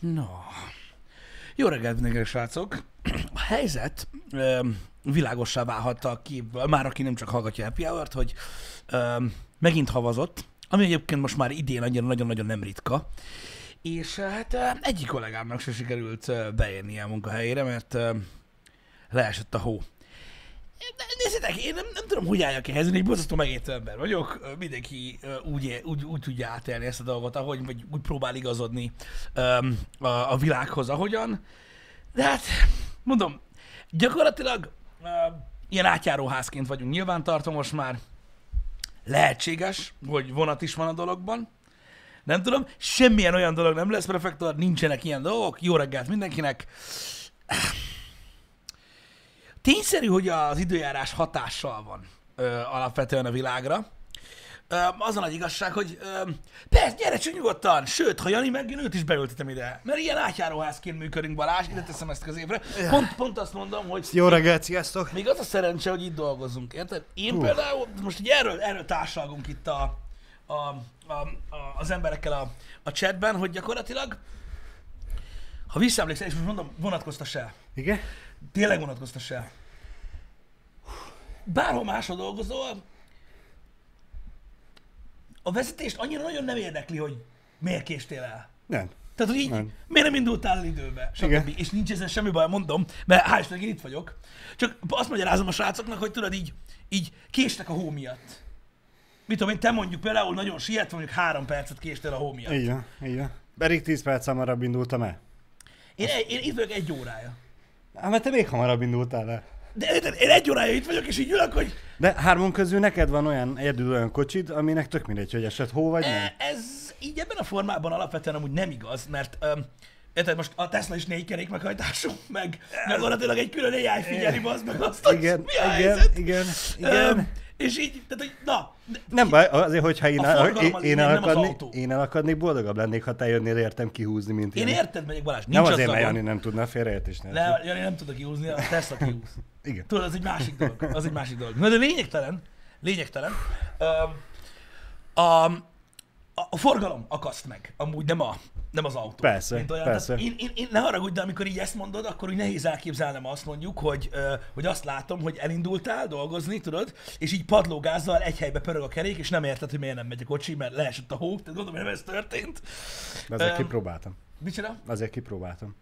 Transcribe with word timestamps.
No. 0.00 0.26
Jó 1.56 1.68
reggelt 1.68 1.94
mindenkinek, 1.94 2.26
srácok! 2.26 2.84
A 3.34 3.38
helyzet 3.40 4.08
öm, 4.32 4.78
világossá 5.02 5.64
válhat 5.64 6.04
a 6.04 6.20
képből, 6.22 6.66
már 6.66 6.86
aki 6.86 7.02
nem 7.02 7.14
csak 7.14 7.28
hallgatja 7.28 7.64
Happy 7.64 7.84
Hour-t, 7.84 8.12
hogy 8.12 8.34
öm, 8.86 9.34
megint 9.58 9.90
havazott, 9.90 10.44
ami 10.68 10.84
egyébként 10.84 11.20
most 11.20 11.36
már 11.36 11.50
idén 11.50 11.82
annyira 11.82 12.06
nagyon-nagyon 12.06 12.46
nem 12.46 12.62
ritka, 12.62 13.08
és 13.82 14.18
ö, 14.18 14.22
hát 14.22 14.54
ö, 14.54 14.64
egyik 14.80 15.06
kollégámnak 15.06 15.60
se 15.60 15.72
sikerült 15.72 16.28
ö, 16.28 16.50
beérni 16.50 17.00
a 17.00 17.06
munkahelyére, 17.06 17.62
mert 17.62 17.94
ö, 17.94 18.16
leesett 19.10 19.54
a 19.54 19.58
hó. 19.58 19.80
Nézzétek, 21.24 21.56
én 21.56 21.74
nem, 21.74 21.84
nem 21.94 22.06
tudom, 22.06 22.26
hogy 22.26 22.42
álljak 22.42 22.68
ehhez, 22.68 22.86
én 22.86 22.94
egy 22.94 23.04
borzasztó 23.04 23.36
megértő 23.36 23.72
ember 23.72 23.98
vagyok, 23.98 24.54
mindenki 24.58 25.18
úgy, 25.44 25.80
úgy, 25.84 26.04
úgy 26.04 26.20
tudja 26.20 26.48
átélni 26.48 26.86
ezt 26.86 27.00
a 27.00 27.04
dolgot, 27.04 27.36
ahogy, 27.36 27.64
vagy 27.64 27.84
úgy 27.90 28.00
próbál 28.00 28.34
igazodni 28.34 28.92
öm, 29.34 29.78
a, 29.98 30.06
a 30.08 30.36
világhoz, 30.36 30.88
ahogyan. 30.88 31.44
De 32.14 32.22
hát, 32.22 32.42
mondom, 33.02 33.40
gyakorlatilag 33.90 34.70
ö, 35.02 35.06
ilyen 35.68 35.84
átjáróházként 35.84 36.66
vagyunk 36.66 36.92
nyilvántartva 36.92 37.50
most 37.50 37.72
már. 37.72 37.98
Lehetséges, 39.04 39.94
hogy 40.06 40.32
vonat 40.32 40.62
is 40.62 40.74
van 40.74 40.88
a 40.88 40.92
dologban. 40.92 41.48
Nem 42.24 42.42
tudom, 42.42 42.66
semmilyen 42.76 43.34
olyan 43.34 43.54
dolog 43.54 43.74
nem 43.74 43.90
lesz, 43.90 44.06
prefektor, 44.06 44.56
nincsenek 44.56 45.04
ilyen 45.04 45.22
dolgok. 45.22 45.62
Jó 45.62 45.76
reggelt 45.76 46.08
mindenkinek. 46.08 46.66
Tényszerű, 49.72 50.06
hogy 50.06 50.28
az 50.28 50.58
időjárás 50.58 51.12
hatással 51.12 51.82
van 51.82 52.06
ö, 52.36 52.60
alapvetően 52.60 53.26
a 53.26 53.30
világra. 53.30 53.86
Ö, 54.68 54.76
az 54.98 55.16
a 55.16 55.20
nagy 55.20 55.32
igazság, 55.32 55.72
hogy 55.72 55.98
ö, 56.00 56.30
persze, 56.68 56.94
gyere 56.96 57.18
csak 57.18 57.34
nyugodtan, 57.34 57.86
sőt, 57.86 58.20
ha 58.20 58.28
Jani 58.28 58.48
megjön, 58.48 58.78
őt 58.78 58.94
is 58.94 59.04
beültetem 59.04 59.48
ide. 59.48 59.80
Mert 59.82 59.98
ilyen 59.98 60.16
átjáróházként 60.16 60.98
működünk, 60.98 61.34
Balázs, 61.34 61.66
ide 61.70 61.82
teszem 61.82 62.10
ezt 62.10 62.24
középre. 62.24 62.60
Pont, 62.90 63.14
pont 63.14 63.38
azt 63.38 63.52
mondom, 63.52 63.88
hogy 63.88 64.08
Jó 64.12 64.28
reggelt, 64.28 64.62
sziasztok! 64.62 65.12
még 65.12 65.28
az 65.28 65.38
a 65.38 65.42
szerencse, 65.42 65.90
hogy 65.90 66.02
itt 66.02 66.14
dolgozunk, 66.14 66.72
érted? 66.72 67.04
Én 67.14 67.34
uh. 67.34 67.44
például, 67.44 67.86
most 68.02 68.20
így 68.20 68.28
erről, 68.28 68.60
erről 68.60 68.84
társalgunk 68.84 69.48
itt 69.48 69.66
a, 69.66 69.98
a, 70.46 70.52
a, 70.52 71.12
a, 71.50 71.74
az 71.78 71.90
emberekkel 71.90 72.32
a, 72.32 72.50
a 72.82 72.92
chatben, 72.92 73.36
hogy 73.36 73.50
gyakorlatilag, 73.50 74.18
ha 75.66 75.78
visszaemlékszel, 75.78 76.26
és 76.26 76.32
most 76.32 76.46
mondom, 76.46 76.70
vonatkoztass 76.76 77.34
el. 77.34 77.52
Igen? 77.74 78.00
Tényleg 78.52 78.80
vonatkoztass 78.80 79.30
el. 79.30 79.50
Bárhol 81.52 81.84
máshol 81.84 82.16
dolgozol, 82.16 82.82
a 85.42 85.52
vezetést 85.52 85.96
annyira 85.98 86.22
nagyon 86.22 86.44
nem 86.44 86.56
érdekli, 86.56 86.96
hogy 86.96 87.24
miért 87.58 87.82
késtél 87.82 88.22
el. 88.22 88.48
Nem. 88.66 88.88
Tehát, 89.14 89.32
hogy 89.32 89.42
így, 89.42 89.50
Nem. 89.50 89.72
miért 89.86 90.06
nem 90.06 90.16
indultál 90.16 90.58
el 90.58 90.64
időbe, 90.64 91.10
Igen. 91.20 91.40
stb. 91.40 91.58
És 91.58 91.70
nincs 91.70 91.90
ezzel 91.90 92.06
semmi 92.06 92.30
baj, 92.30 92.48
mondom, 92.48 92.84
mert 93.06 93.26
hál' 93.26 93.38
Istennek 93.40 93.62
én 93.62 93.68
itt 93.68 93.80
vagyok. 93.80 94.18
Csak 94.56 94.78
azt 94.88 95.08
magyarázom 95.08 95.46
a 95.46 95.50
srácoknak, 95.50 95.98
hogy 95.98 96.10
tudod, 96.10 96.32
így, 96.32 96.52
így 96.88 97.12
késtek 97.30 97.68
a 97.68 97.72
hó 97.72 97.90
miatt. 97.90 98.42
Mit 99.26 99.38
tudom 99.38 99.52
én, 99.52 99.60
te 99.60 99.70
mondjuk 99.70 100.00
például 100.00 100.34
nagyon 100.34 100.58
sietve, 100.58 100.96
mondjuk 100.96 101.16
három 101.16 101.46
percet 101.46 101.78
késtél 101.78 102.12
a 102.12 102.16
hó 102.16 102.32
miatt. 102.32 102.52
Így 102.52 102.66
van. 103.16 103.30
Pedig 103.58 103.82
10 103.82 104.02
perc 104.02 104.26
hamarabb 104.26 104.62
indultam 104.62 105.02
el. 105.02 105.20
Én, 105.94 106.08
én 106.28 106.40
itt 106.42 106.54
vagyok 106.54 106.70
egy 106.70 106.92
órája. 106.92 107.32
Hát 107.94 108.10
mert 108.10 108.22
te 108.22 108.30
még 108.30 108.48
hamarabb 108.48 108.82
indultál 108.82 109.30
el. 109.30 109.42
De 109.78 109.94
én 110.20 110.30
egy 110.30 110.50
órája 110.50 110.72
itt 110.72 110.86
vagyok, 110.86 111.06
és 111.06 111.18
így 111.18 111.30
ülök, 111.30 111.52
hogy 111.52 111.74
De 111.96 112.14
hármon 112.16 112.52
közül 112.52 112.78
neked 112.78 113.08
van 113.08 113.26
olyan 113.26 113.58
egyedül 113.58 113.92
olyan 113.92 114.12
kocsid, 114.12 114.50
aminek 114.50 114.88
tök 114.88 115.06
mindegy, 115.06 115.32
hogy 115.32 115.44
esett 115.44 115.70
hó 115.70 115.90
vagy 115.90 116.02
nem. 116.02 116.12
E, 116.12 116.34
ez 116.38 116.58
így 117.00 117.18
ebben 117.18 117.36
a 117.36 117.44
formában 117.44 117.92
alapvetően 117.92 118.36
amúgy 118.36 118.50
nem 118.50 118.70
igaz, 118.70 119.06
mert 119.10 119.36
öm, 119.40 119.64
érted, 120.14 120.36
most 120.36 120.52
a 120.54 120.68
Tesla 120.68 120.94
is 120.96 121.06
négy 121.06 121.24
kerék 121.24 121.48
meghajtású, 121.48 122.10
meg 122.28 122.58
gyakorlatilag 122.88 123.38
egy 123.38 123.50
külön 123.50 123.72
AI 123.72 124.02
figyeli, 124.02 124.40
az 124.44 124.62
meg 124.62 124.80
azt, 124.82 125.08
Igen, 125.12 125.38
mi 125.40 125.56
a 125.56 125.76
igen, 125.78 125.96
helyzet. 125.96 126.18
igen, 126.18 126.44
igen. 126.78 126.92
Öm, 126.94 127.28
és 127.58 127.78
így, 127.78 128.02
tehát, 128.08 128.24
hogy 128.24 128.36
na, 128.44 128.74
Nem 129.08 129.28
baj, 129.28 129.48
azért, 129.50 129.84
hogyha 129.84 130.08
én, 130.08 130.24
el, 130.24 130.46
én, 130.46 130.74
én, 130.82 130.96
nem 130.96 131.22
autó. 131.24 131.70
én 131.72 131.90
elakadnék, 131.90 132.36
boldogabb 132.36 132.76
lennék, 132.76 133.04
ha 133.04 133.16
te 133.16 133.28
jönnél 133.28 133.56
értem 133.56 133.90
kihúzni, 133.90 134.32
mint 134.32 134.56
én 134.56 134.66
én. 134.66 134.74
érted, 134.74 135.06
megyek 135.06 135.22
Balázs, 135.22 135.44
nincs 135.44 135.56
Nem 135.56 135.64
az 135.64 135.70
azért, 135.70 135.90
mert. 135.90 136.02
Jani 136.02 136.20
nem 136.20 136.40
tudna 136.40 136.66
félreértést 136.66 137.22
ne. 137.22 137.30
Ne, 137.30 137.64
Jani 137.64 137.80
nem 137.80 137.96
tudok 137.96 138.14
kihúzni, 138.14 138.48
a 138.48 138.54
Tesla 138.70 138.96
kihúz. 138.96 139.36
Igen. 139.62 139.86
Tudod, 139.86 140.04
az 140.04 140.14
egy 140.14 140.22
másik 140.22 140.56
dolog. 140.56 140.82
Az 140.92 141.04
egy 141.04 141.12
másik 141.12 141.38
dolog. 141.38 141.56
Na 141.56 141.68
de 141.68 141.76
lényegtelen, 141.76 142.42
lényegtelen. 142.80 143.32
A, 143.78 143.84
a, 145.20 145.44
a 146.50 146.56
forgalom 146.56 147.04
akaszt 147.08 147.46
meg, 147.46 147.74
amúgy 147.76 148.06
nem, 148.06 148.20
a, 148.20 148.36
nem 148.70 148.84
az 148.84 148.94
autó. 148.94 149.14
Persze, 149.20 149.56
mint 149.56 149.70
olyan. 149.70 149.84
persze. 149.84 150.06
Tehát 150.06 150.20
Én, 150.22 150.34
én, 150.38 150.50
én, 150.54 150.68
ne 150.70 150.80
haragudj, 150.80 151.12
de 151.12 151.20
amikor 151.20 151.46
így 151.46 151.58
ezt 151.58 151.74
mondod, 151.74 152.04
akkor 152.04 152.28
úgy 152.28 152.36
nehéz 152.36 152.64
elképzelnem 152.64 153.26
azt 153.26 153.44
mondjuk, 153.46 153.78
hogy, 153.78 154.08
ö, 154.12 154.34
hogy 154.54 154.66
azt 154.66 154.84
látom, 154.84 155.20
hogy 155.20 155.36
elindultál 155.36 156.06
dolgozni, 156.06 156.60
tudod, 156.60 156.92
és 157.18 157.32
így 157.32 157.44
padlógázzal 157.44 158.18
egy 158.22 158.38
helybe 158.38 158.60
pörög 158.60 158.82
a 158.82 158.88
kerék, 158.88 159.16
és 159.16 159.28
nem 159.28 159.44
érted, 159.44 159.70
hogy 159.70 159.78
miért 159.78 159.96
nem 159.96 160.06
megy 160.06 160.22
a 160.22 160.26
kocsi, 160.26 160.54
mert 160.54 160.74
leesett 160.74 161.12
a 161.12 161.16
hó. 161.16 161.28
Tehát 161.28 161.44
gondolom, 161.44 161.74
hogy 161.74 161.82
nem 161.82 161.92
ez 161.92 162.02
történt. 162.02 162.62
De 163.28 163.34
azért 163.34 163.50
Öm, 163.50 163.56
kipróbáltam. 163.56 164.16
Micsoda? 164.38 164.76
Azért 164.86 165.10
kipróbáltam. 165.10 165.76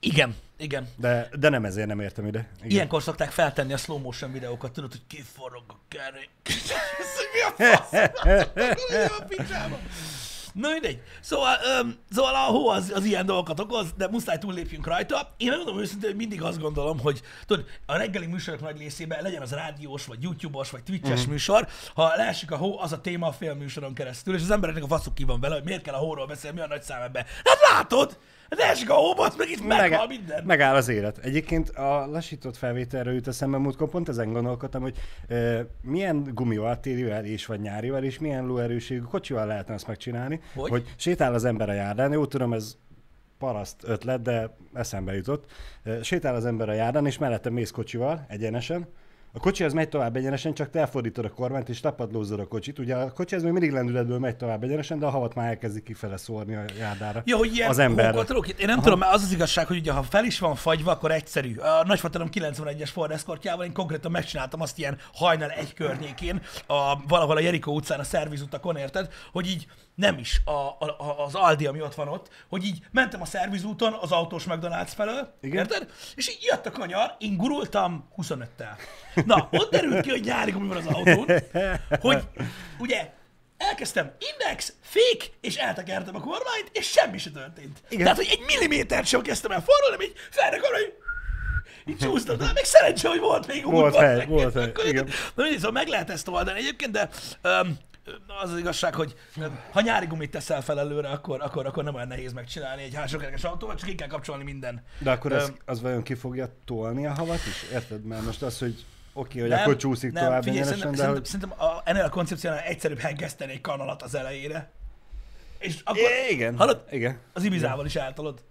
Igen, 0.00 0.36
igen. 0.56 0.88
De, 0.96 1.28
de 1.38 1.48
nem 1.48 1.64
ezért 1.64 1.86
nem 1.86 2.00
értem 2.00 2.26
ide. 2.26 2.48
Igen. 2.58 2.70
Ilyenkor 2.70 3.02
szokták 3.02 3.30
feltenni 3.30 3.72
a 3.72 3.76
slow 3.76 3.98
motion 3.98 4.32
videókat, 4.32 4.72
tudod, 4.72 4.90
hogy 4.90 5.02
kiforog 5.06 5.64
a 5.68 5.74
kerék. 5.88 6.30
Mi 7.32 7.64
a 7.64 7.76
fasz? 7.76 7.92
a 9.20 9.24
picsába. 9.28 9.78
Na 10.60 10.68
mindegy. 10.70 11.02
Szóval, 11.20 11.56
öm, 11.78 11.96
szóval 12.10 12.34
a 12.34 12.38
hó 12.38 12.68
az, 12.68 12.92
az 12.94 13.04
ilyen 13.04 13.26
dolgokat 13.26 13.60
okoz, 13.60 13.92
de 13.96 14.08
muszáj 14.08 14.38
túllépjünk 14.38 14.86
rajta. 14.86 15.34
Én 15.36 15.48
megmondom 15.48 15.78
őszintén, 15.78 16.08
hogy 16.08 16.18
mindig 16.18 16.42
azt 16.42 16.60
gondolom, 16.60 16.98
hogy 17.00 17.20
tudod, 17.46 17.64
a 17.86 17.96
reggeli 17.96 18.26
műsorok 18.26 18.60
nagy 18.60 18.78
részében 18.78 19.22
legyen 19.22 19.42
az 19.42 19.50
rádiós, 19.50 20.06
vagy 20.06 20.22
YouTube-os, 20.22 20.70
vagy 20.70 20.82
Twitch-es 20.82 21.20
Mhm. 21.22 21.30
műsor, 21.30 21.68
ha 21.94 22.12
leesik 22.16 22.50
a 22.50 22.56
hó, 22.56 22.78
az 22.80 22.92
a 22.92 23.00
téma 23.00 23.26
a 23.26 23.32
fél 23.32 23.54
műsoron 23.54 23.94
keresztül, 23.94 24.34
és 24.34 24.42
az 24.42 24.50
embereknek 24.50 24.84
a 24.84 24.86
faszuk 24.86 25.14
ki 25.14 25.24
van 25.24 25.40
vele, 25.40 25.54
hogy 25.54 25.64
miért 25.64 25.82
kell 25.82 25.94
a 25.94 25.98
hóról 25.98 26.26
beszélni, 26.26 26.56
mi 26.56 26.62
a 26.62 26.66
nagy 26.68 26.82
szám 26.82 27.02
ebbe. 27.02 27.26
Hát 27.44 27.58
látod! 27.72 28.18
Leesik 28.48 28.90
a 28.90 28.94
hóba, 28.94 29.24
az 29.24 29.34
meg 29.36 29.48
itt 29.50 29.66
meghal 29.66 30.06
minden. 30.06 30.44
megáll 30.44 30.74
az 30.74 30.88
élet. 30.88 31.18
Egyébként 31.18 31.68
a 31.68 32.06
lassított 32.06 32.56
felvételről 32.56 33.14
jut 33.14 33.28
eszembe 33.28 33.58
múltkor, 33.58 33.88
pont 33.88 34.08
ezen 34.08 34.32
gondolkodtam, 34.32 34.82
hogy 34.82 34.96
e, 35.28 35.66
milyen 35.82 36.30
gumival, 36.34 36.80
térivel 36.80 37.24
és 37.24 37.46
vagy 37.46 37.60
nyárival, 37.60 38.04
és 38.04 38.18
milyen 38.18 38.46
lóerőségű 38.46 39.00
kocsival 39.00 39.46
lehetne 39.46 39.74
azt 39.74 39.86
megcsinálni, 39.86 40.40
Hogy? 40.54 40.70
hogy 40.70 40.94
sétál 40.96 41.34
az 41.34 41.44
ember 41.44 41.68
a 41.68 41.72
járdán, 41.72 42.12
jó 42.12 42.26
tudom, 42.26 42.52
ez 42.52 42.76
paraszt 43.38 43.76
ötlet, 43.82 44.22
de 44.22 44.56
eszembe 44.74 45.14
jutott. 45.14 45.50
Sétál 46.02 46.34
az 46.34 46.46
ember 46.46 46.68
a 46.68 46.72
járdán, 46.72 47.06
és 47.06 47.18
mellette 47.18 47.50
mész 47.50 47.70
kocsival, 47.70 48.24
egyenesen, 48.28 48.86
a 49.36 49.38
kocsi 49.40 49.64
az 49.64 49.72
megy 49.72 49.88
tovább 49.88 50.16
egyenesen, 50.16 50.54
csak 50.54 50.70
te 50.70 50.78
elfordítod 50.78 51.24
a 51.24 51.30
kormányt 51.30 51.68
és 51.68 51.80
tapadlózod 51.80 52.40
a 52.40 52.46
kocsit. 52.48 52.78
Ugye 52.78 52.94
a 52.94 53.12
kocsi 53.12 53.34
az 53.34 53.42
még 53.42 53.52
mindig 53.52 53.72
lendületből 53.72 54.18
megy 54.18 54.36
tovább 54.36 54.62
egyenesen, 54.62 54.98
de 54.98 55.06
a 55.06 55.10
havat 55.10 55.34
már 55.34 55.48
elkezdi 55.48 55.82
kifele 55.82 56.16
szórni 56.16 56.54
a 56.54 56.64
járdára. 56.78 57.22
Ja, 57.24 57.36
hogy 57.36 57.54
ilyen 57.54 57.68
az 57.70 57.78
ember. 57.78 58.14
Én 58.56 58.66
nem 58.66 58.80
tudom, 58.80 58.98
mert 58.98 59.12
az 59.14 59.22
az 59.22 59.32
igazság, 59.32 59.66
hogy 59.66 59.76
ugye 59.76 59.92
ha 59.92 60.02
fel 60.02 60.24
is 60.24 60.38
van 60.38 60.54
fagyva, 60.54 60.90
akkor 60.90 61.10
egyszerű. 61.10 61.56
A 61.56 61.84
nagyfaterom 61.86 62.28
91-es 62.32 62.88
Ford 62.92 63.10
Escortjával 63.10 63.64
én 63.64 63.72
konkrétan 63.72 64.10
megcsináltam 64.10 64.60
azt 64.60 64.78
ilyen 64.78 64.98
hajnal 65.14 65.50
egy 65.50 65.74
környékén, 65.74 66.42
a, 66.66 67.06
valahol 67.08 67.36
a 67.36 67.40
Jerikó 67.40 67.74
utcán, 67.74 68.00
a 68.00 68.04
szervizutakon, 68.04 68.76
érted? 68.76 69.12
Hogy 69.32 69.46
így 69.48 69.66
nem 69.94 70.18
is 70.18 70.40
a, 70.44 70.50
a- 70.50 71.24
az 71.26 71.34
Aldi, 71.34 71.66
ami 71.66 71.80
ott 71.80 71.94
van 71.94 72.08
ott, 72.08 72.28
hogy 72.48 72.64
így 72.64 72.78
mentem 72.90 73.20
a 73.20 73.24
szervizúton 73.24 73.96
az 74.00 74.12
autós 74.12 74.44
McDonald's 74.48 74.90
felől, 74.94 75.34
Igen. 75.40 75.56
érted? 75.56 75.90
És 76.14 76.28
így 76.28 76.38
jött 76.50 76.66
a 76.66 76.70
kanyar, 76.70 77.14
én 77.18 77.36
gurultam 77.36 78.08
25-tel. 78.16 78.76
Na, 79.26 79.48
ott 79.50 79.70
derült 79.70 80.00
ki, 80.00 80.10
hogy 80.10 80.24
nyári 80.24 80.50
gumi 80.50 80.68
van 80.68 80.76
az 80.76 80.86
autón, 80.86 81.26
hogy 82.00 82.22
ugye 82.78 83.10
elkezdtem 83.56 84.12
index, 84.18 84.72
fék, 84.80 85.30
és 85.40 85.56
eltekertem 85.56 86.16
a 86.16 86.20
kormányt, 86.20 86.70
és 86.72 86.86
semmi 86.86 87.18
se 87.18 87.30
történt. 87.30 87.78
Igen. 87.88 88.02
Tehát, 88.02 88.16
hogy 88.18 88.28
egy 88.30 88.42
millimétert 88.46 89.06
sem 89.06 89.22
kezdtem 89.22 89.50
el 89.50 89.64
forralni, 89.66 90.04
így 90.04 90.12
felrekom, 90.30 90.70
hogy 90.72 90.94
így 91.86 91.96
csúsztam, 91.98 92.36
de 92.36 92.44
még 92.54 92.64
szerencsé, 92.64 93.08
hogy 93.08 93.20
volt 93.20 93.46
még 93.46 93.64
Volt 93.64 93.94
út, 93.94 94.00
hely, 94.00 94.26
volt 94.26 94.54
hely, 94.54 94.64
Akkor- 94.64 94.86
igen. 94.86 95.04
Na 95.34 95.42
mindegy, 95.42 95.56
szóval 95.56 95.72
meg 95.72 95.88
lehet 95.88 96.10
ezt 96.10 96.28
oldani 96.28 96.58
egyébként, 96.58 96.92
de 96.92 97.08
um, 97.44 97.78
az 98.42 98.50
az 98.52 98.58
igazság, 98.58 98.94
hogy 98.94 99.14
ha 99.72 99.80
nyári 99.80 100.06
gumit 100.06 100.30
teszel 100.30 100.62
fel 100.62 100.78
előre, 100.78 101.08
akkor, 101.08 101.42
akkor, 101.42 101.66
akkor 101.66 101.84
nem 101.84 101.94
olyan 101.94 102.08
nehéz 102.08 102.32
megcsinálni 102.32 102.82
egy 102.82 102.94
hátsókerekes 102.94 103.44
autóval, 103.44 103.74
csak 103.74 103.88
ki 103.88 103.94
kell 103.94 104.08
kapcsolni 104.08 104.44
minden. 104.44 104.84
De 104.98 105.10
akkor 105.10 105.32
ez, 105.32 105.48
Öm, 105.48 105.56
az 105.64 105.80
vajon 105.80 106.02
ki 106.02 106.14
fogja 106.14 106.48
tolni 106.64 107.06
a 107.06 107.12
havat 107.12 107.40
is? 107.46 107.70
Érted? 107.72 108.04
Mert 108.04 108.24
most 108.24 108.42
az, 108.42 108.58
hogy 108.58 108.84
oké, 109.16 109.40
hogy 109.40 109.48
Nem, 109.48 109.58
akkor 109.58 109.76
csúszik 109.76 110.12
nem, 110.12 110.24
tovább 110.24 110.42
figyelj, 110.42 110.60
egyenesen, 110.60 110.78
szerintem, 110.78 111.14
de 111.14 111.22
szerintem, 111.24 111.48
hogy... 111.48 111.58
szerintem 111.58 111.78
a, 111.78 111.90
ennél 111.90 112.04
a 112.04 112.08
koncepciónál 112.08 112.58
egyszerűbb 112.58 112.98
hengeszteni 112.98 113.52
egy 113.52 113.60
kanalat 113.60 114.02
az 114.02 114.14
elejére. 114.14 114.70
És 115.58 115.80
akkor, 115.84 115.98
É, 115.98 116.32
igen, 116.32 116.56
hallod, 116.56 116.84
igen. 116.90 117.18
az 117.32 117.44
Ibizával 117.44 117.86
is 117.86 117.96
eltolod. 117.96 118.44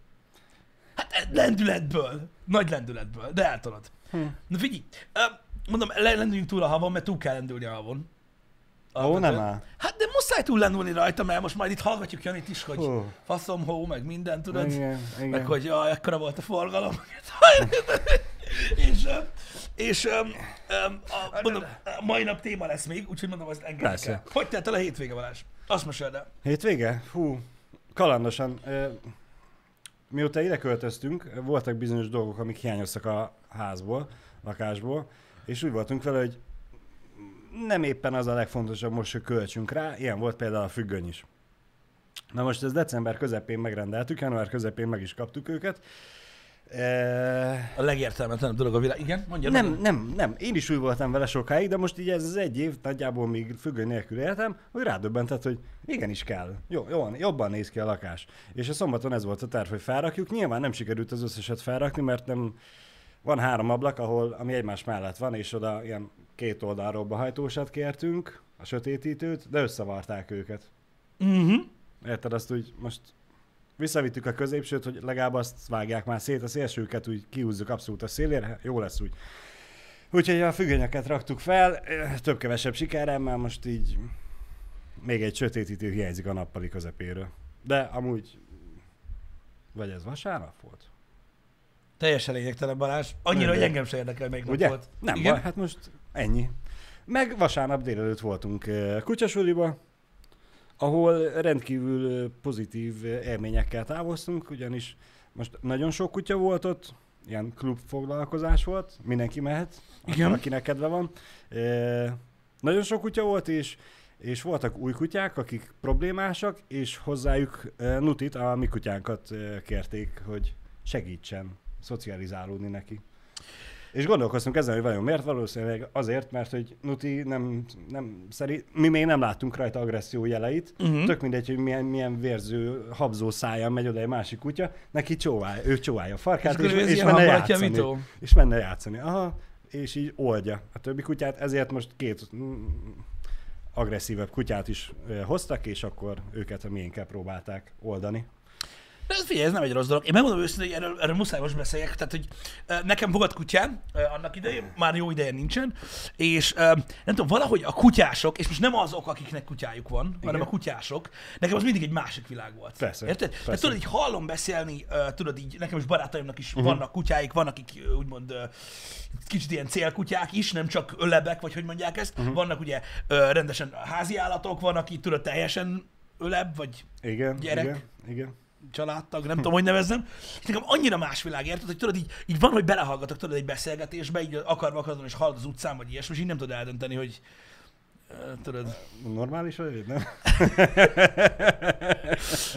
Hát 0.95 1.27
lendületből, 1.31 2.29
nagy 2.45 2.69
lendületből, 2.69 3.31
de 3.33 3.45
eltolod. 3.45 3.91
Hm. 4.09 4.21
Na 4.47 4.57
figyelj, 4.57 4.83
mondom, 5.69 5.89
le- 5.95 6.13
lendüljünk 6.13 6.49
túl 6.49 6.63
a 6.63 6.67
havon, 6.67 6.91
mert 6.91 7.05
túl 7.05 7.17
kell 7.17 7.33
lendülni 7.33 7.65
a 7.65 7.73
havon. 7.73 8.09
Alapvetően. 8.91 9.33
nem 9.33 9.43
áll? 9.43 9.63
Hát 9.77 9.95
de 9.97 10.05
muszáj 10.13 10.43
túllendulni 10.43 10.91
rajta, 10.91 11.23
mert 11.23 11.41
most 11.41 11.55
majd 11.55 11.71
itt 11.71 11.79
hallgatjuk 11.79 12.23
Janit 12.23 12.49
is, 12.49 12.63
hogy 12.63 12.77
Hú. 12.77 13.11
faszom 13.25 13.65
hó, 13.65 13.85
meg 13.85 14.03
minden, 14.05 14.41
tudod? 14.41 14.71
Igen, 14.71 14.99
igen. 15.17 15.29
Meg 15.29 15.45
hogy 15.45 15.63
jaj, 15.63 15.91
ekkora 15.91 16.17
volt 16.17 16.37
a 16.37 16.41
forgalom. 16.41 17.01
és, 18.91 19.07
és 19.75 20.05
ö, 20.05 20.09
ö, 20.67 20.73
a, 21.33 21.39
mondom, 21.41 21.63
a 21.83 22.03
mai 22.03 22.23
nap 22.23 22.41
téma 22.41 22.65
lesz 22.65 22.85
még, 22.85 23.09
úgyhogy 23.09 23.29
mondom, 23.29 23.47
azt 23.47 23.61
engedjük 23.61 23.89
Persze. 23.89 24.11
el. 24.11 24.23
Hogy 24.31 24.47
telt 24.47 24.67
el 24.67 24.73
a 24.73 24.77
hétvége, 24.77 25.13
Balázs? 25.13 25.41
Azt 25.67 25.85
meséld 25.85 26.15
el. 26.15 26.31
Hétvége? 26.43 27.03
Hú, 27.11 27.39
kalandosan. 27.93 28.59
Mióta 30.09 30.41
ide 30.41 30.57
költöztünk, 30.57 31.31
voltak 31.43 31.75
bizonyos 31.75 32.09
dolgok, 32.09 32.37
amik 32.37 32.57
hiányoztak 32.57 33.05
a 33.05 33.33
házból, 33.49 34.09
lakásból, 34.43 35.09
és 35.45 35.63
úgy 35.63 35.71
voltunk 35.71 36.03
vele, 36.03 36.19
hogy 36.19 36.37
nem 37.67 37.83
éppen 37.83 38.13
az 38.13 38.27
a 38.27 38.33
legfontosabb 38.33 38.91
most, 38.91 39.11
hogy 39.11 39.21
költsünk 39.21 39.71
rá, 39.71 39.97
ilyen 39.97 40.19
volt 40.19 40.35
például 40.35 40.63
a 40.63 40.69
függöny 40.69 41.07
is. 41.07 41.25
Na 42.33 42.43
most 42.43 42.63
ez 42.63 42.71
december 42.71 43.17
közepén 43.17 43.59
megrendeltük, 43.59 44.19
január 44.19 44.49
közepén 44.49 44.87
meg 44.87 45.01
is 45.01 45.13
kaptuk 45.13 45.49
őket. 45.49 45.79
E... 46.69 47.73
A 47.75 47.81
legértelmetlenebb 47.81 48.57
dolog 48.57 48.75
a 48.75 48.79
világ. 48.79 48.99
Igen, 48.99 49.25
mondja. 49.29 49.49
Nem, 49.49 49.65
mondja. 49.65 49.91
nem, 49.91 50.13
nem. 50.15 50.35
Én 50.37 50.55
is 50.55 50.69
úgy 50.69 50.77
voltam 50.77 51.11
vele 51.11 51.25
sokáig, 51.25 51.69
de 51.69 51.77
most 51.77 51.99
így 51.99 52.09
ez 52.09 52.23
az 52.23 52.35
egy 52.35 52.57
év, 52.57 52.75
nagyjából 52.81 53.27
még 53.27 53.55
függöny 53.59 53.87
nélkül 53.87 54.19
éltem, 54.19 54.57
hogy 54.71 54.83
rádöbbentett, 54.83 55.43
hogy 55.43 55.59
igenis 55.85 56.23
kell. 56.23 56.55
Jó, 56.67 56.85
jó, 56.89 57.09
jobban 57.17 57.51
néz 57.51 57.69
ki 57.69 57.79
a 57.79 57.85
lakás. 57.85 58.25
És 58.53 58.69
a 58.69 58.73
szombaton 58.73 59.13
ez 59.13 59.23
volt 59.23 59.41
a 59.41 59.47
terv, 59.47 59.69
hogy 59.69 59.81
felrakjuk. 59.81 60.29
Nyilván 60.29 60.61
nem 60.61 60.71
sikerült 60.71 61.11
az 61.11 61.23
összeset 61.23 61.61
felrakni, 61.61 62.01
mert 62.01 62.25
nem 62.25 62.53
van 63.21 63.39
három 63.39 63.69
ablak, 63.69 63.99
ahol, 63.99 64.31
ami 64.39 64.53
egymás 64.53 64.83
mellett 64.83 65.17
van, 65.17 65.33
és 65.33 65.53
oda 65.53 65.83
ilyen 65.83 66.11
két 66.35 66.63
oldalról 66.63 67.05
behajtósat 67.05 67.69
kértünk, 67.69 68.43
a 68.57 68.65
sötétítőt, 68.65 69.49
de 69.49 69.61
összevarták 69.61 70.31
őket. 70.31 70.71
Uh-huh. 71.19 71.63
Érted 72.05 72.33
azt 72.33 72.51
úgy 72.51 72.73
most 72.79 73.01
visszavittük 73.77 74.25
a 74.25 74.33
középsőt, 74.33 74.83
hogy 74.83 74.99
legalább 75.01 75.33
azt 75.33 75.67
vágják 75.67 76.05
már 76.05 76.21
szét, 76.21 76.43
a 76.43 76.47
szélsőket 76.47 77.07
úgy 77.07 77.25
kihúzzuk 77.29 77.69
abszolút 77.69 78.03
a 78.03 78.07
szélére, 78.07 78.59
jó 78.61 78.79
lesz 78.79 79.01
úgy. 79.01 79.13
Úgyhogy 80.11 80.41
a 80.41 80.51
függönyöket 80.51 81.07
raktuk 81.07 81.39
fel, 81.39 81.81
több-kevesebb 82.21 82.75
sikerrel, 82.75 83.19
most 83.19 83.65
így 83.65 83.97
még 85.01 85.23
egy 85.23 85.35
sötétítő 85.35 85.91
hiányzik 85.91 86.27
a 86.27 86.33
nappali 86.33 86.69
közepéről. 86.69 87.27
De 87.63 87.79
amúgy, 87.79 88.39
vagy 89.73 89.89
ez 89.89 90.03
vasárnap 90.03 90.61
volt? 90.61 90.83
Teljesen 91.97 92.33
lényegtelen 92.33 92.77
Balázs. 92.77 93.11
Annyira, 93.23 93.53
hogy 93.53 93.61
engem 93.61 93.85
se 93.85 93.97
érdekel, 93.97 94.29
még 94.29 94.45
Ugye? 94.47 94.67
volt. 94.67 94.89
Nem 94.99 95.15
Igen? 95.15 95.33
baj, 95.33 95.41
hát 95.41 95.55
most 95.55 95.77
ennyi. 96.11 96.49
Meg 97.05 97.37
vasárnap 97.37 97.81
délelőtt 97.81 98.19
voltunk 98.19 98.69
kutyasuliba, 99.03 99.77
ahol 100.77 101.29
rendkívül 101.29 102.31
pozitív 102.41 103.05
élményekkel 103.05 103.85
távoztunk, 103.85 104.49
ugyanis 104.49 104.97
most 105.31 105.57
nagyon 105.61 105.91
sok 105.91 106.11
kutya 106.11 106.37
volt 106.37 106.65
ott, 106.65 106.93
ilyen 107.27 107.53
klubfoglalkozás 107.55 108.63
volt, 108.63 108.99
mindenki 109.03 109.39
mehet, 109.39 109.81
Igen. 110.05 110.33
akinek 110.33 110.61
kedve 110.61 110.87
van. 110.87 111.11
Eh, 111.49 112.13
Nagyon 112.59 112.83
sok 112.83 113.01
kutya 113.01 113.23
volt, 113.23 113.47
és, 113.47 113.77
és 114.17 114.41
voltak 114.41 114.77
új 114.77 114.91
kutyák, 114.91 115.37
akik 115.37 115.73
problémásak, 115.81 116.61
és 116.67 116.97
hozzájuk 116.97 117.71
eh, 117.77 117.99
Nutit, 117.99 118.35
a 118.35 118.55
mi 118.55 118.67
kutyánkat 118.67 119.31
eh, 119.31 119.61
kérték, 119.61 120.21
hogy 120.25 120.55
segítsen 120.83 121.57
szocializálódni 121.81 122.67
neki. 122.67 122.99
És 123.95 124.05
gondolkoztunk 124.05 124.55
ezen, 124.55 124.73
hogy 124.73 124.83
vajon 124.83 125.03
miért? 125.03 125.23
Valószínűleg 125.23 125.87
azért, 125.91 126.31
mert 126.31 126.51
hogy 126.51 126.75
Nuti 126.81 127.23
nem, 127.23 127.65
nem 127.89 128.27
szerint, 128.29 128.65
mi 128.73 128.87
még 128.87 129.05
nem 129.05 129.19
láttunk 129.19 129.55
rajta 129.55 129.79
agresszió 129.79 130.25
jeleit. 130.25 130.73
Uh-huh. 130.79 131.05
Tök 131.05 131.21
mindegy, 131.21 131.47
hogy 131.47 131.57
milyen, 131.57 131.85
milyen 131.85 132.19
vérző, 132.19 132.87
habzó 132.91 133.29
száján 133.29 133.71
megy 133.71 133.87
oda 133.87 133.99
egy 133.99 134.07
másik 134.07 134.39
kutya, 134.39 134.71
neki 134.91 135.15
csóválja, 135.15 135.65
ő 135.65 135.79
csóválja 135.79 136.13
a 136.13 136.17
És 136.17 136.21
farkát, 136.21 136.59
és, 136.59 136.71
és, 136.71 136.93
ilyen 136.93 137.05
menne 137.05 137.23
játszani. 137.23 137.67
mitó? 137.67 137.97
És 138.19 138.33
menne 138.33 138.57
játszani. 138.57 138.97
Aha, 138.97 139.39
és 139.67 139.95
így 139.95 140.13
oldja 140.15 140.61
a 140.73 140.79
többi 140.79 141.01
kutyát, 141.01 141.39
ezért 141.39 141.71
most 141.71 141.89
két 141.97 142.29
mm, 142.35 142.65
agresszívebb 143.73 144.29
kutyát 144.29 144.67
is 144.67 144.93
hoztak, 145.25 145.65
és 145.65 145.83
akkor 145.83 146.17
őket 146.31 146.63
a 146.63 146.69
miénkkel 146.69 147.05
próbálták 147.05 147.73
oldani. 147.81 148.25
De 149.07 149.13
ez 149.13 149.25
figyelj, 149.25 149.45
ez 149.45 149.51
nem 149.51 149.63
egy 149.63 149.71
rossz 149.71 149.87
dolog. 149.87 150.05
Én 150.05 150.13
megmondom 150.13 150.39
őszintén, 150.39 150.67
hogy 150.67 150.83
erről, 150.83 150.99
erről 151.01 151.15
muszáj 151.15 151.39
most 151.39 151.55
beszéljek. 151.55 151.95
Tehát, 151.95 152.11
hogy 152.11 152.27
nekem 152.83 153.11
volt 153.11 153.33
kutyám 153.33 153.81
annak 154.15 154.35
idején, 154.35 154.71
már 154.77 154.95
jó 154.95 155.11
ideje 155.11 155.31
nincsen, 155.31 155.73
és 156.15 156.53
nem 156.53 156.85
tudom, 157.05 157.27
valahogy 157.27 157.63
a 157.63 157.71
kutyások, 157.71 158.37
és 158.37 158.47
most 158.47 158.59
nem 158.59 158.75
azok, 158.75 159.07
akiknek 159.07 159.43
kutyájuk 159.43 159.89
van, 159.89 160.05
Igen. 160.05 160.19
hanem 160.23 160.41
a 160.41 160.45
kutyások, 160.45 161.09
nekem 161.39 161.55
az 161.55 161.63
mindig 161.63 161.83
egy 161.83 161.89
másik 161.89 162.27
világ 162.27 162.55
volt. 162.55 162.77
Persze, 162.77 163.07
Érted? 163.07 163.29
Tehát 163.29 163.45
persze. 163.45 163.61
tudod, 163.61 163.75
így 163.75 163.85
hallom 163.85 164.25
beszélni, 164.25 164.85
tudod 165.15 165.37
így, 165.37 165.55
nekem 165.59 165.77
is 165.77 165.85
barátaimnak 165.85 166.39
is 166.39 166.47
uh-huh. 166.47 166.63
vannak 166.63 166.91
kutyáik, 166.91 167.33
van, 167.33 167.47
akik 167.47 167.71
úgymond 167.97 168.33
kicsit 169.27 169.51
ilyen 169.51 169.67
célkutyák 169.67 170.33
is, 170.33 170.51
nem 170.51 170.67
csak 170.67 170.93
ölebek, 170.97 171.41
vagy 171.41 171.53
hogy 171.53 171.63
mondják 171.63 171.97
ezt. 171.97 172.13
Uh-huh. 172.17 172.33
Vannak 172.33 172.59
ugye 172.59 172.81
rendesen 173.07 173.73
házi 173.83 174.17
állatok, 174.17 174.59
van, 174.59 174.75
aki 174.75 174.99
tudod 174.99 175.21
teljesen 175.21 175.89
öleb, 176.17 176.55
vagy 176.55 176.85
Igen, 177.01 177.35
Gyerek. 177.35 177.63
igen, 177.63 177.81
igen. 178.07 178.43
Családtag, 178.71 179.25
nem 179.25 179.35
tudom, 179.35 179.53
hogy 179.53 179.63
nevezzem. 179.63 180.07
És 180.39 180.45
nekem 180.45 180.63
annyira 180.65 180.97
más 180.97 181.23
világ, 181.23 181.47
érted, 181.47 181.65
hogy 181.65 181.77
tudod, 181.77 181.95
így, 181.95 182.11
így 182.25 182.39
van, 182.39 182.51
hogy 182.51 182.65
belehallgatok 182.65 183.17
tudod 183.17 183.35
egy 183.35 183.45
beszélgetésbe, 183.45 184.21
így 184.21 184.41
akarva 184.45 184.79
akarom, 184.79 185.05
és 185.05 185.13
hallod 185.13 185.35
az 185.35 185.45
utcán, 185.45 185.77
vagy 185.77 185.91
ilyesmi, 185.91 186.15
és 186.15 186.21
így 186.21 186.27
nem 186.27 186.37
tudod 186.37 186.55
eldönteni, 186.55 186.95
hogy 186.95 187.21
ö, 188.09 188.33
tudod. 188.43 188.75
Normális 189.03 189.55
vagy, 189.55 189.85
nem? 189.87 190.03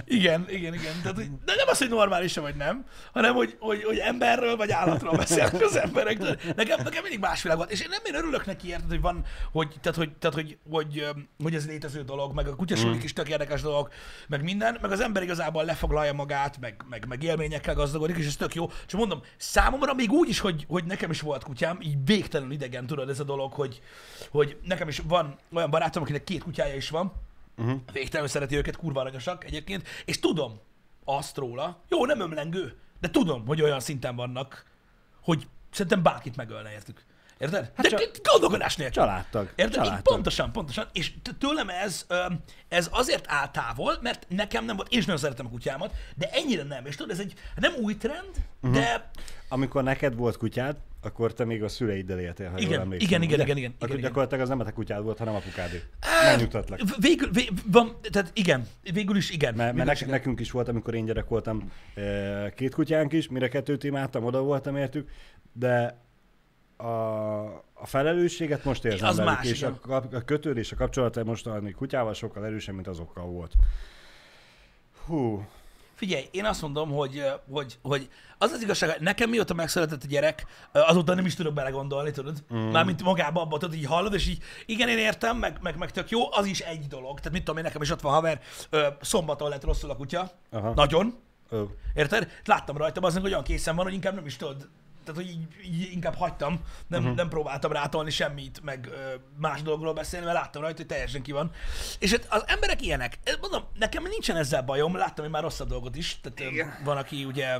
Igen, 0.04 0.46
igen, 0.48 0.74
igen. 0.74 0.92
Tehát, 1.02 1.16
de 1.44 1.54
nem 1.54 1.67
az, 1.68 1.78
hogy 1.78 1.88
normális 1.88 2.36
vagy 2.36 2.54
nem, 2.54 2.84
hanem 3.12 3.34
hogy, 3.34 3.56
hogy, 3.60 3.84
hogy 3.84 3.98
emberről 3.98 4.56
vagy 4.56 4.70
állatról 4.70 5.16
beszélnek 5.16 5.62
az 5.62 5.76
emberek. 5.76 6.18
Nekem, 6.56 6.80
nekem 6.84 7.02
mindig 7.02 7.20
más 7.20 7.42
világ 7.42 7.56
volt. 7.56 7.70
És 7.70 7.80
én 7.80 7.88
nem 7.90 8.00
én 8.04 8.14
örülök 8.14 8.46
neki, 8.46 8.68
érted, 8.68 8.88
hogy 8.88 9.00
van, 9.00 9.24
hogy, 9.52 9.74
tehát, 9.80 9.98
hogy, 9.98 10.12
tehát, 10.12 10.36
hogy, 10.36 10.58
hogy, 10.70 11.06
hogy 11.42 11.54
ez 11.54 11.66
létező 11.66 12.02
dolog, 12.02 12.34
meg 12.34 12.46
a 12.46 12.56
kutyasulik 12.56 13.02
is 13.02 13.12
tök 13.12 13.28
érdekes 13.28 13.62
dolog, 13.62 13.88
meg 14.28 14.42
minden, 14.42 14.78
meg 14.80 14.90
az 14.92 15.00
ember 15.00 15.22
igazából 15.22 15.64
lefoglalja 15.64 16.12
magát, 16.12 16.60
meg, 16.60 16.84
meg, 16.88 17.06
meg 17.08 17.22
élményekkel 17.22 17.74
gazdagodik, 17.74 18.16
és 18.16 18.26
ez 18.26 18.36
tök 18.36 18.54
jó. 18.54 18.70
Csak 18.86 19.00
mondom, 19.00 19.22
számomra 19.36 19.94
még 19.94 20.10
úgy 20.10 20.28
is, 20.28 20.38
hogy, 20.38 20.64
hogy 20.68 20.84
nekem 20.84 21.10
is 21.10 21.20
volt 21.20 21.44
kutyám, 21.44 21.78
így 21.80 21.96
végtelenül 22.04 22.52
idegen, 22.52 22.86
tudod, 22.86 23.08
ez 23.08 23.20
a 23.20 23.24
dolog, 23.24 23.52
hogy, 23.52 23.82
hogy 24.30 24.56
nekem 24.62 24.88
is 24.88 25.02
van 25.08 25.36
olyan 25.52 25.70
barátom, 25.70 26.02
akinek 26.02 26.24
két 26.24 26.42
kutyája 26.42 26.74
is 26.74 26.90
van, 26.90 27.12
Uh-huh. 27.58 27.80
Végtelenül 27.92 28.30
szereti 28.30 28.56
őket, 28.56 28.76
kurva 28.76 29.00
aranyosak 29.00 29.44
egyébként, 29.44 29.88
és 30.04 30.20
tudom 30.20 30.60
azt 31.16 31.36
róla, 31.36 31.82
jó, 31.88 32.06
nem 32.06 32.20
ömlengő, 32.20 32.78
de 33.00 33.10
tudom, 33.10 33.46
hogy 33.46 33.62
olyan 33.62 33.80
szinten 33.80 34.16
vannak, 34.16 34.64
hogy 35.22 35.46
szerintem 35.70 36.02
bárkit 36.02 36.36
megölne 36.36 36.72
értük. 36.72 37.04
Érted? 37.38 37.72
Hát 37.74 37.88
de 37.88 37.96
csak- 37.96 38.20
gondolkodás 38.32 38.76
nélkül. 38.76 39.02
Családtag. 39.02 39.52
Érted? 39.54 39.74
Családtag. 39.74 40.02
pontosan, 40.14 40.52
pontosan. 40.52 40.86
És 40.92 41.12
tőlem 41.38 41.68
ez, 41.68 42.06
ez 42.68 42.88
azért 42.92 43.24
áll 43.28 43.50
távol, 43.50 43.98
mert 44.00 44.26
nekem 44.28 44.64
nem 44.64 44.76
volt, 44.76 44.92
én 44.92 44.98
is 44.98 45.04
nagyon 45.04 45.20
szeretem 45.20 45.46
a 45.46 45.50
kutyámat, 45.50 45.94
de 46.14 46.30
ennyire 46.30 46.62
nem. 46.62 46.86
És 46.86 46.96
tudod, 46.96 47.10
ez 47.10 47.18
egy 47.18 47.34
nem 47.56 47.72
új 47.74 47.96
trend, 47.96 48.30
uh-huh. 48.60 48.80
de 48.80 49.10
Amikor 49.48 49.82
neked 49.82 50.14
volt 50.14 50.36
kutyád, 50.36 50.76
akkor 51.08 51.32
te 51.32 51.44
még 51.44 51.62
a 51.62 51.68
szüleiddel 51.68 52.18
éltél, 52.20 52.50
ha 52.50 52.58
Igen, 52.58 52.70
jól 52.70 52.80
emlékszem. 52.80 53.08
igen, 53.08 53.22
igen, 53.22 53.40
igen, 53.40 53.56
igen, 53.56 53.74
Akkor 53.78 53.88
igen, 53.88 54.00
gyakorlatilag 54.00 54.42
az 54.42 54.48
nem 54.48 54.60
a 54.60 54.64
te 54.64 54.70
kutyád 54.72 55.02
volt, 55.02 55.18
hanem 55.18 55.34
apukádé. 55.34 55.82
Hát, 56.00 56.30
Megnyugtatlak. 56.30 56.80
végül, 57.00 57.30
vé, 57.30 57.48
van, 57.66 57.96
tehát 58.10 58.30
igen, 58.34 58.66
végül 58.92 59.16
is 59.16 59.30
igen. 59.30 59.54
Mert, 59.54 59.74
mert 59.74 59.88
nek, 59.88 60.06
nekünk 60.06 60.40
is 60.40 60.50
volt, 60.50 60.68
amikor 60.68 60.94
én 60.94 61.04
gyerek 61.04 61.28
voltam, 61.28 61.72
eh, 61.94 62.50
két 62.54 62.74
kutyánk 62.74 63.12
is, 63.12 63.28
mire 63.28 63.48
kettőt 63.48 63.84
imádtam, 63.84 64.24
oda 64.24 64.42
voltam 64.42 64.76
értük, 64.76 65.10
de 65.52 65.98
a, 66.76 67.44
a 67.72 67.84
felelősséget 67.86 68.64
most 68.64 68.84
érzem 68.84 69.08
Az 69.08 69.16
velük, 69.16 69.32
más, 69.32 69.50
és 69.50 69.58
igen. 69.60 69.78
a, 69.82 69.94
a 69.94 70.24
kötődés, 70.24 70.72
a 70.72 70.76
kapcsolat 70.76 71.24
most 71.24 71.46
a 71.46 71.62
kutyával 71.76 72.14
sokkal 72.14 72.44
erősebb, 72.46 72.74
mint 72.74 72.86
azokkal 72.86 73.24
volt. 73.24 73.52
Hú, 75.06 75.46
Figyelj, 75.98 76.28
én 76.30 76.44
azt 76.44 76.62
mondom, 76.62 76.90
hogy, 76.90 77.24
hogy, 77.50 77.78
hogy 77.82 78.08
az 78.38 78.50
az 78.52 78.62
igazság, 78.62 78.90
hogy 78.90 79.00
nekem 79.00 79.30
mióta 79.30 79.54
megszületett 79.54 80.02
a 80.02 80.06
gyerek, 80.06 80.46
azóta 80.72 81.14
nem 81.14 81.26
is 81.26 81.34
tudok 81.34 81.54
belegondolni, 81.54 82.10
tudod? 82.10 82.44
Mm. 82.54 82.58
Mármint 82.58 83.02
magába 83.02 83.40
abba, 83.40 83.58
tudod, 83.58 83.74
így 83.74 83.84
hallod, 83.84 84.14
és 84.14 84.28
így 84.28 84.42
igen, 84.66 84.88
én 84.88 84.98
értem, 84.98 85.36
meg, 85.36 85.58
meg, 85.62 85.76
meg 85.78 85.90
tök 85.90 86.10
jó, 86.10 86.32
az 86.32 86.46
is 86.46 86.60
egy 86.60 86.86
dolog. 86.86 87.18
Tehát 87.18 87.32
mit 87.32 87.42
tudom 87.42 87.56
én, 87.56 87.64
nekem 87.64 87.82
is 87.82 87.90
ott 87.90 88.00
van 88.00 88.12
haver, 88.12 88.40
szombaton 89.00 89.48
lett 89.48 89.64
rosszul 89.64 89.90
a 89.90 89.96
kutya, 89.96 90.30
Aha. 90.50 90.72
nagyon, 90.74 91.14
ö, 91.48 91.62
érted? 91.94 92.30
Láttam 92.44 92.76
rajta, 92.76 93.00
az 93.00 93.14
hogy 93.14 93.24
olyan 93.24 93.42
készen 93.42 93.76
van, 93.76 93.84
hogy 93.84 93.94
inkább 93.94 94.14
nem 94.14 94.26
is 94.26 94.36
tudod, 94.36 94.68
tehát 95.08 95.22
hogy 95.22 95.30
így, 95.30 95.74
így 95.74 95.92
inkább 95.92 96.14
hagytam, 96.14 96.60
nem, 96.86 97.00
uh-huh. 97.00 97.16
nem 97.16 97.28
próbáltam 97.28 97.72
rátolni 97.72 98.10
semmit, 98.10 98.60
meg 98.62 98.88
ö, 98.90 99.14
más 99.36 99.62
dologról 99.62 99.92
beszélni, 99.92 100.26
mert 100.26 100.38
láttam 100.38 100.62
rajta, 100.62 100.76
hogy 100.76 100.86
teljesen 100.86 101.22
ki 101.22 101.32
van. 101.32 101.50
És 101.98 102.10
hát 102.10 102.26
az 102.28 102.44
emberek 102.46 102.82
ilyenek. 102.82 103.18
Mondom, 103.40 103.62
nekem 103.78 104.02
nincsen 104.02 104.36
ezzel 104.36 104.62
bajom, 104.62 104.96
láttam 104.96 105.24
én 105.24 105.30
már 105.30 105.42
rosszabb 105.42 105.68
dolgot 105.68 105.96
is. 105.96 106.20
Tehát 106.20 106.52
ö, 106.52 106.84
van, 106.84 106.96
aki 106.96 107.24
ugye 107.24 107.58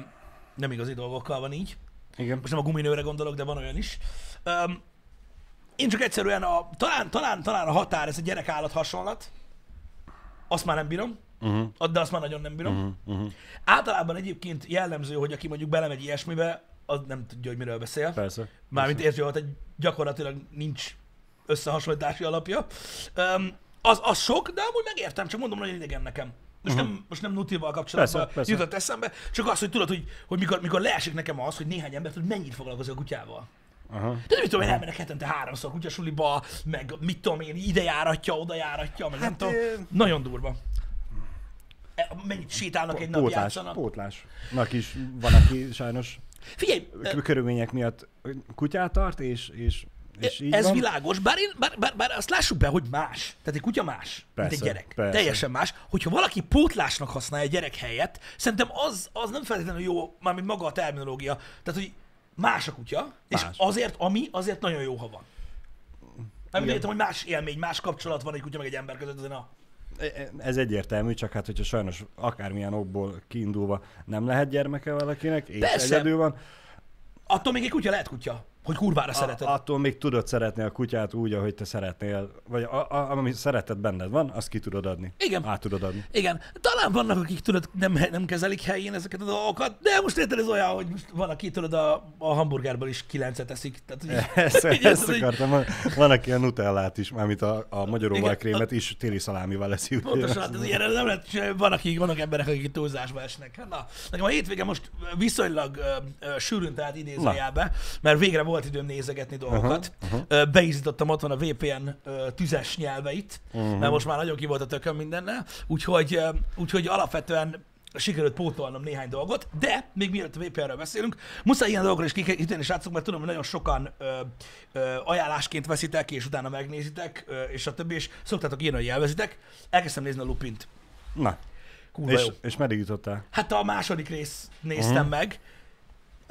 nem 0.55 0.73
igazi 0.73 0.95
dolgokkal 0.95 1.41
van 1.41 1.53
így. 1.53 1.77
igen. 2.17 2.39
Most 2.39 2.51
nem 2.51 2.61
a 2.61 2.63
guminőre 2.63 3.01
gondolok, 3.01 3.35
de 3.35 3.45
van 3.45 3.57
olyan 3.57 3.77
is. 3.77 3.99
Um, 4.45 4.83
én 5.77 5.89
csak 5.89 6.01
egyszerűen 6.01 6.43
a, 6.43 6.71
talán, 6.77 7.11
talán, 7.11 7.43
talán 7.43 7.69
a 7.69 7.73
határ, 7.73 8.09
ez 8.09 8.19
a 8.19 8.23
gyerek-állat 8.23 8.73
hasonlat, 8.73 9.31
azt 10.49 10.65
már 10.65 10.77
nem 10.77 10.89
bírom, 10.89 11.19
uh-huh. 11.41 11.93
de 11.93 12.01
azt 12.01 12.13
már 12.13 12.21
nagyon 12.21 12.41
nem 12.41 12.57
bírom. 12.57 12.77
Uh-huh. 12.77 13.17
Uh-huh. 13.17 13.33
Általában 13.65 14.17
egyébként 14.17 14.67
jellemző, 14.67 15.15
hogy 15.15 15.33
aki 15.33 15.49
mondjuk 15.49 15.71
belemegy 15.71 16.03
ilyesmibe, 16.03 16.63
az 16.91 17.01
nem 17.07 17.27
tudja, 17.27 17.51
hogy 17.51 17.59
miről 17.59 17.79
beszél. 17.79 18.13
Persze. 18.13 18.49
Mármint 18.69 19.01
értjük, 19.01 19.25
hogy 19.25 19.37
egy 19.37 19.49
gyakorlatilag 19.77 20.37
nincs 20.51 20.97
összehasonlítási 21.47 22.25
alapja. 22.25 22.67
Um, 23.17 23.57
az, 23.83 24.01
az 24.03 24.19
sok, 24.19 24.49
de 24.51 24.61
amúgy 24.61 24.83
megértem, 24.85 25.27
csak 25.27 25.41
mondom, 25.41 25.59
nagyon 25.59 25.75
idegen 25.75 26.03
nekem. 26.03 26.33
Most, 26.63 26.77
uh-huh. 26.77 26.91
nem, 26.91 27.05
most 27.09 27.23
nem 27.23 27.33
Nutival 27.33 27.73
kapcsolatban 27.73 28.21
Persze, 28.21 28.35
persze. 28.35 28.53
jutott 28.53 28.75
eszembe, 28.75 29.13
csak 29.33 29.49
az, 29.49 29.59
hogy 29.59 29.71
tudod, 29.71 29.89
hogy, 29.89 30.05
hogy 30.27 30.39
mikor, 30.39 30.61
mikor 30.61 30.81
leesik 30.81 31.15
nekem 31.15 31.41
az, 31.41 31.57
hogy 31.57 31.67
néhány 31.67 31.95
ember 31.95 32.13
tud, 32.13 32.25
mennyit 32.27 32.55
foglalkozik 32.55 32.93
a 32.93 32.97
kutyával. 32.97 33.49
Aha. 33.91 34.17
De 34.29 34.37
mit 34.41 34.51
tudom 34.51 34.61
én, 34.67 34.69
elmennek 34.73 34.97
hetente 34.97 35.27
háromszor 35.27 35.71
kutyasuliba, 35.71 36.43
meg 36.65 36.95
mit 37.01 37.21
tudom 37.21 37.41
én, 37.41 37.57
ide 37.57 37.83
járatja, 37.83 38.35
oda 38.35 38.55
járatja, 38.55 39.09
meg 39.09 39.19
hát, 39.21 39.29
nem 39.29 39.39
tudom. 39.39 39.55
ö- 39.55 39.91
Nagyon 39.91 40.23
durva. 40.23 40.57
E, 41.95 42.11
Mennyit 42.25 42.51
sétálnak 42.51 43.01
egy 43.01 43.11
nap, 43.11 43.21
Pótlás, 43.21 43.43
játszanak. 43.43 43.73
pótlásnak 43.75 44.73
is 44.73 44.97
van, 45.21 45.35
aki 45.35 45.73
sajnos 45.73 46.19
Figyelj, 46.39 46.89
körülmények 47.23 47.73
miatt 47.73 48.09
kutyát 48.55 48.93
tart, 48.93 49.21
és, 49.21 49.49
és, 49.49 49.87
és 50.19 50.41
így 50.41 50.53
ez 50.53 50.65
van. 50.65 50.73
világos, 50.73 51.19
bár, 51.19 51.39
én, 51.39 51.51
bár, 51.59 51.75
bár, 51.79 51.97
bár 51.97 52.11
azt 52.11 52.31
lássuk 52.31 52.59
be, 52.59 52.67
hogy 52.67 52.85
más. 52.91 53.37
Tehát 53.39 53.55
egy 53.55 53.61
kutya 53.61 53.83
más, 53.83 54.27
mint 54.35 54.53
egy 54.53 54.59
Persze, 54.59 54.65
gyerek. 54.65 54.93
persze. 54.95 55.13
Teljesen 55.13 55.51
más. 55.51 55.75
Hogyha 55.89 56.11
valaki 56.11 56.41
pótlásnak 56.41 57.09
használja 57.09 57.47
egy 57.47 57.53
gyerek 57.53 57.77
helyett, 57.77 58.21
szerintem 58.37 58.69
az, 58.73 59.09
az 59.13 59.31
nem 59.31 59.43
feltétlenül 59.45 59.83
jó, 59.83 60.17
mármint 60.21 60.47
maga 60.47 60.67
a 60.67 60.73
terminológia. 60.73 61.35
Tehát, 61.63 61.81
hogy 61.81 61.93
más 62.35 62.69
a 62.69 62.73
kutya, 62.73 63.15
és 63.29 63.43
Más. 63.45 63.57
azért, 63.59 63.95
ami, 63.99 64.29
azért 64.31 64.61
nagyon 64.61 64.83
jó, 64.83 64.95
ha 64.95 65.09
van. 65.09 65.23
Nem 66.51 66.69
értem, 66.69 66.89
hogy 66.89 66.99
más 66.99 67.25
élmény, 67.25 67.59
más 67.59 67.81
kapcsolat 67.81 68.23
van 68.23 68.35
egy 68.35 68.41
kutya 68.41 68.59
meg 68.59 68.67
egy 68.67 68.75
ember 68.75 68.97
között, 68.97 69.17
azért 69.17 69.33
na. 69.33 69.49
Ez 70.39 70.57
egyértelmű, 70.57 71.15
csak 71.15 71.33
hát, 71.33 71.47
hogyha 71.47 71.65
sajnos 71.65 72.05
akármilyen 72.15 72.75
okból 72.75 73.23
kiindulva 73.29 73.83
nem 74.05 74.27
lehet 74.27 74.49
gyermeke 74.49 74.93
valakinek, 74.93 75.49
és 75.49 75.59
Persze. 75.59 75.95
egyedül 75.95 76.17
van, 76.17 76.37
Attól 77.31 77.53
még 77.53 77.65
egy 77.65 77.71
kutya 77.71 77.91
lehet 77.91 78.09
kutya, 78.09 78.45
hogy 78.69 78.77
kurvára 78.77 79.13
szereted. 79.13 79.47
a, 79.47 79.53
attól 79.53 79.79
még 79.79 79.99
tudod 79.99 80.27
szeretni 80.27 80.63
a 80.63 80.71
kutyát 80.71 81.15
úgy, 81.15 81.33
ahogy 81.33 81.55
te 81.55 81.65
szeretnél, 81.65 82.31
vagy 82.49 82.63
a, 82.63 82.91
a, 82.91 83.11
ami 83.11 83.33
szeretet 83.33 83.79
benned 83.79 84.11
van, 84.11 84.31
azt 84.31 84.49
ki 84.49 84.59
tudod 84.59 84.87
adni. 84.87 85.13
Igen. 85.19 85.45
Át 85.47 85.61
tudod 85.61 85.83
adni. 85.83 86.05
Igen, 86.13 86.41
talán 86.61 86.93
vannak, 86.93 87.19
akik 87.19 87.41
tudod, 87.41 87.69
nem, 87.79 87.99
nem 88.11 88.25
kezelik 88.25 88.63
helyén 88.63 88.95
ezeket 88.95 89.21
a 89.21 89.25
dolgokat, 89.25 89.77
de 89.81 90.01
most 90.01 90.19
érted, 90.19 90.39
ez 90.39 90.49
olyan, 90.49 90.69
hogy 90.69 90.87
most 90.87 91.07
van, 91.13 91.31
aki 91.31 91.51
tudod, 91.51 91.73
a, 91.73 92.13
a 92.19 92.35
hamburgerből 92.35 92.89
is 92.89 93.05
kilencet 93.07 93.51
eszik. 93.51 93.79
Tehát, 93.87 94.03
hogy, 94.03 94.45
Ezt, 94.45 94.73
így 94.73 94.85
ezt 94.85 95.09
akartam, 95.09 95.51
van, 95.51 95.65
van, 95.97 96.11
aki 96.11 96.33
a 96.33 96.39
nutellát 96.39 96.99
is, 96.99 97.11
mármint 97.11 97.43
a, 97.43 97.67
a 97.71 97.87
magyaróval 97.87 98.37
krémet 98.37 98.71
is 98.71 98.97
téli 98.99 99.19
szalámival 99.19 99.77
ugye? 99.91 100.01
Pontosan, 100.01 100.43
hát 100.43 100.55
ez 100.55 100.65
ilyen 100.65 100.93
nem 100.93 101.07
lehet, 101.07 101.27
van, 101.57 101.73
akik, 101.73 101.99
vannak 101.99 102.19
emberek, 102.19 102.47
akik 102.47 102.73
túlzásba 102.73 103.23
esnek. 103.23 103.57
Hát 103.57 103.69
Na, 103.69 103.87
nekem 104.11 104.27
a 104.27 104.29
hétvége 104.29 104.65
most 104.65 104.91
viszonylag 105.19 105.77
ö, 105.77 106.39
sűrűn, 106.39 106.75
tehát 106.75 106.97
idézőjelbe, 106.97 107.73
mert 108.01 108.19
végre 108.19 108.43
volt 108.43 108.58
időm 108.65 108.87
nézegetni 108.87 109.37
dolgokat. 109.37 109.93
Uh-huh, 110.03 110.21
uh-huh. 110.31 110.51
Beízítottam, 110.51 111.09
ott 111.09 111.21
van 111.21 111.31
a 111.31 111.37
VPN 111.37 111.89
tüzes 112.35 112.77
nyelveit, 112.77 113.41
uh-huh. 113.53 113.79
mert 113.79 113.93
most 113.93 114.07
már 114.07 114.17
nagyon 114.17 114.37
ki 114.37 114.47
volt 114.47 114.61
a 114.61 114.67
tököm 114.67 114.97
mindennel, 114.97 115.47
úgyhogy, 115.67 116.21
úgyhogy 116.57 116.87
alapvetően 116.87 117.67
sikerült 117.95 118.33
pótolnom 118.33 118.83
néhány 118.83 119.09
dolgot, 119.09 119.49
de 119.59 119.91
még 119.93 120.11
mielőtt 120.11 120.37
a 120.37 120.41
VPN-ről 120.41 120.77
beszélünk, 120.77 121.17
muszáj 121.45 121.69
ilyen 121.69 121.83
dolgokra 121.83 122.05
is 122.05 122.13
kitérni, 122.13 122.63
srácok, 122.63 122.93
mert 122.93 123.05
tudom, 123.05 123.21
hogy 123.21 123.29
nagyon 123.29 123.45
sokan 123.45 123.91
ö, 123.99 124.21
ö, 124.73 124.97
ajánlásként 125.05 125.67
veszitek, 125.67 126.11
és 126.11 126.27
utána 126.27 126.49
megnézitek, 126.49 127.25
ö, 127.27 127.43
és 127.43 127.67
a 127.67 127.75
többi, 127.75 127.95
és 127.95 128.11
szoktátok 128.23 128.63
írni, 128.63 128.77
hogy 128.77 128.87
élvezitek. 128.87 129.39
Elkezdtem 129.71 130.03
nézni 130.03 130.21
a 130.21 130.25
Lupint. 130.25 130.69
Na, 131.15 131.39
Kurva 131.93 132.13
és, 132.13 132.27
jó. 132.27 132.33
és 132.43 132.57
meddig 132.57 132.79
jutottál? 132.79 133.25
Hát 133.31 133.53
a 133.53 133.63
második 133.63 134.09
rész 134.09 134.51
néztem 134.61 134.95
uh-huh. 134.95 135.09
meg. 135.09 135.41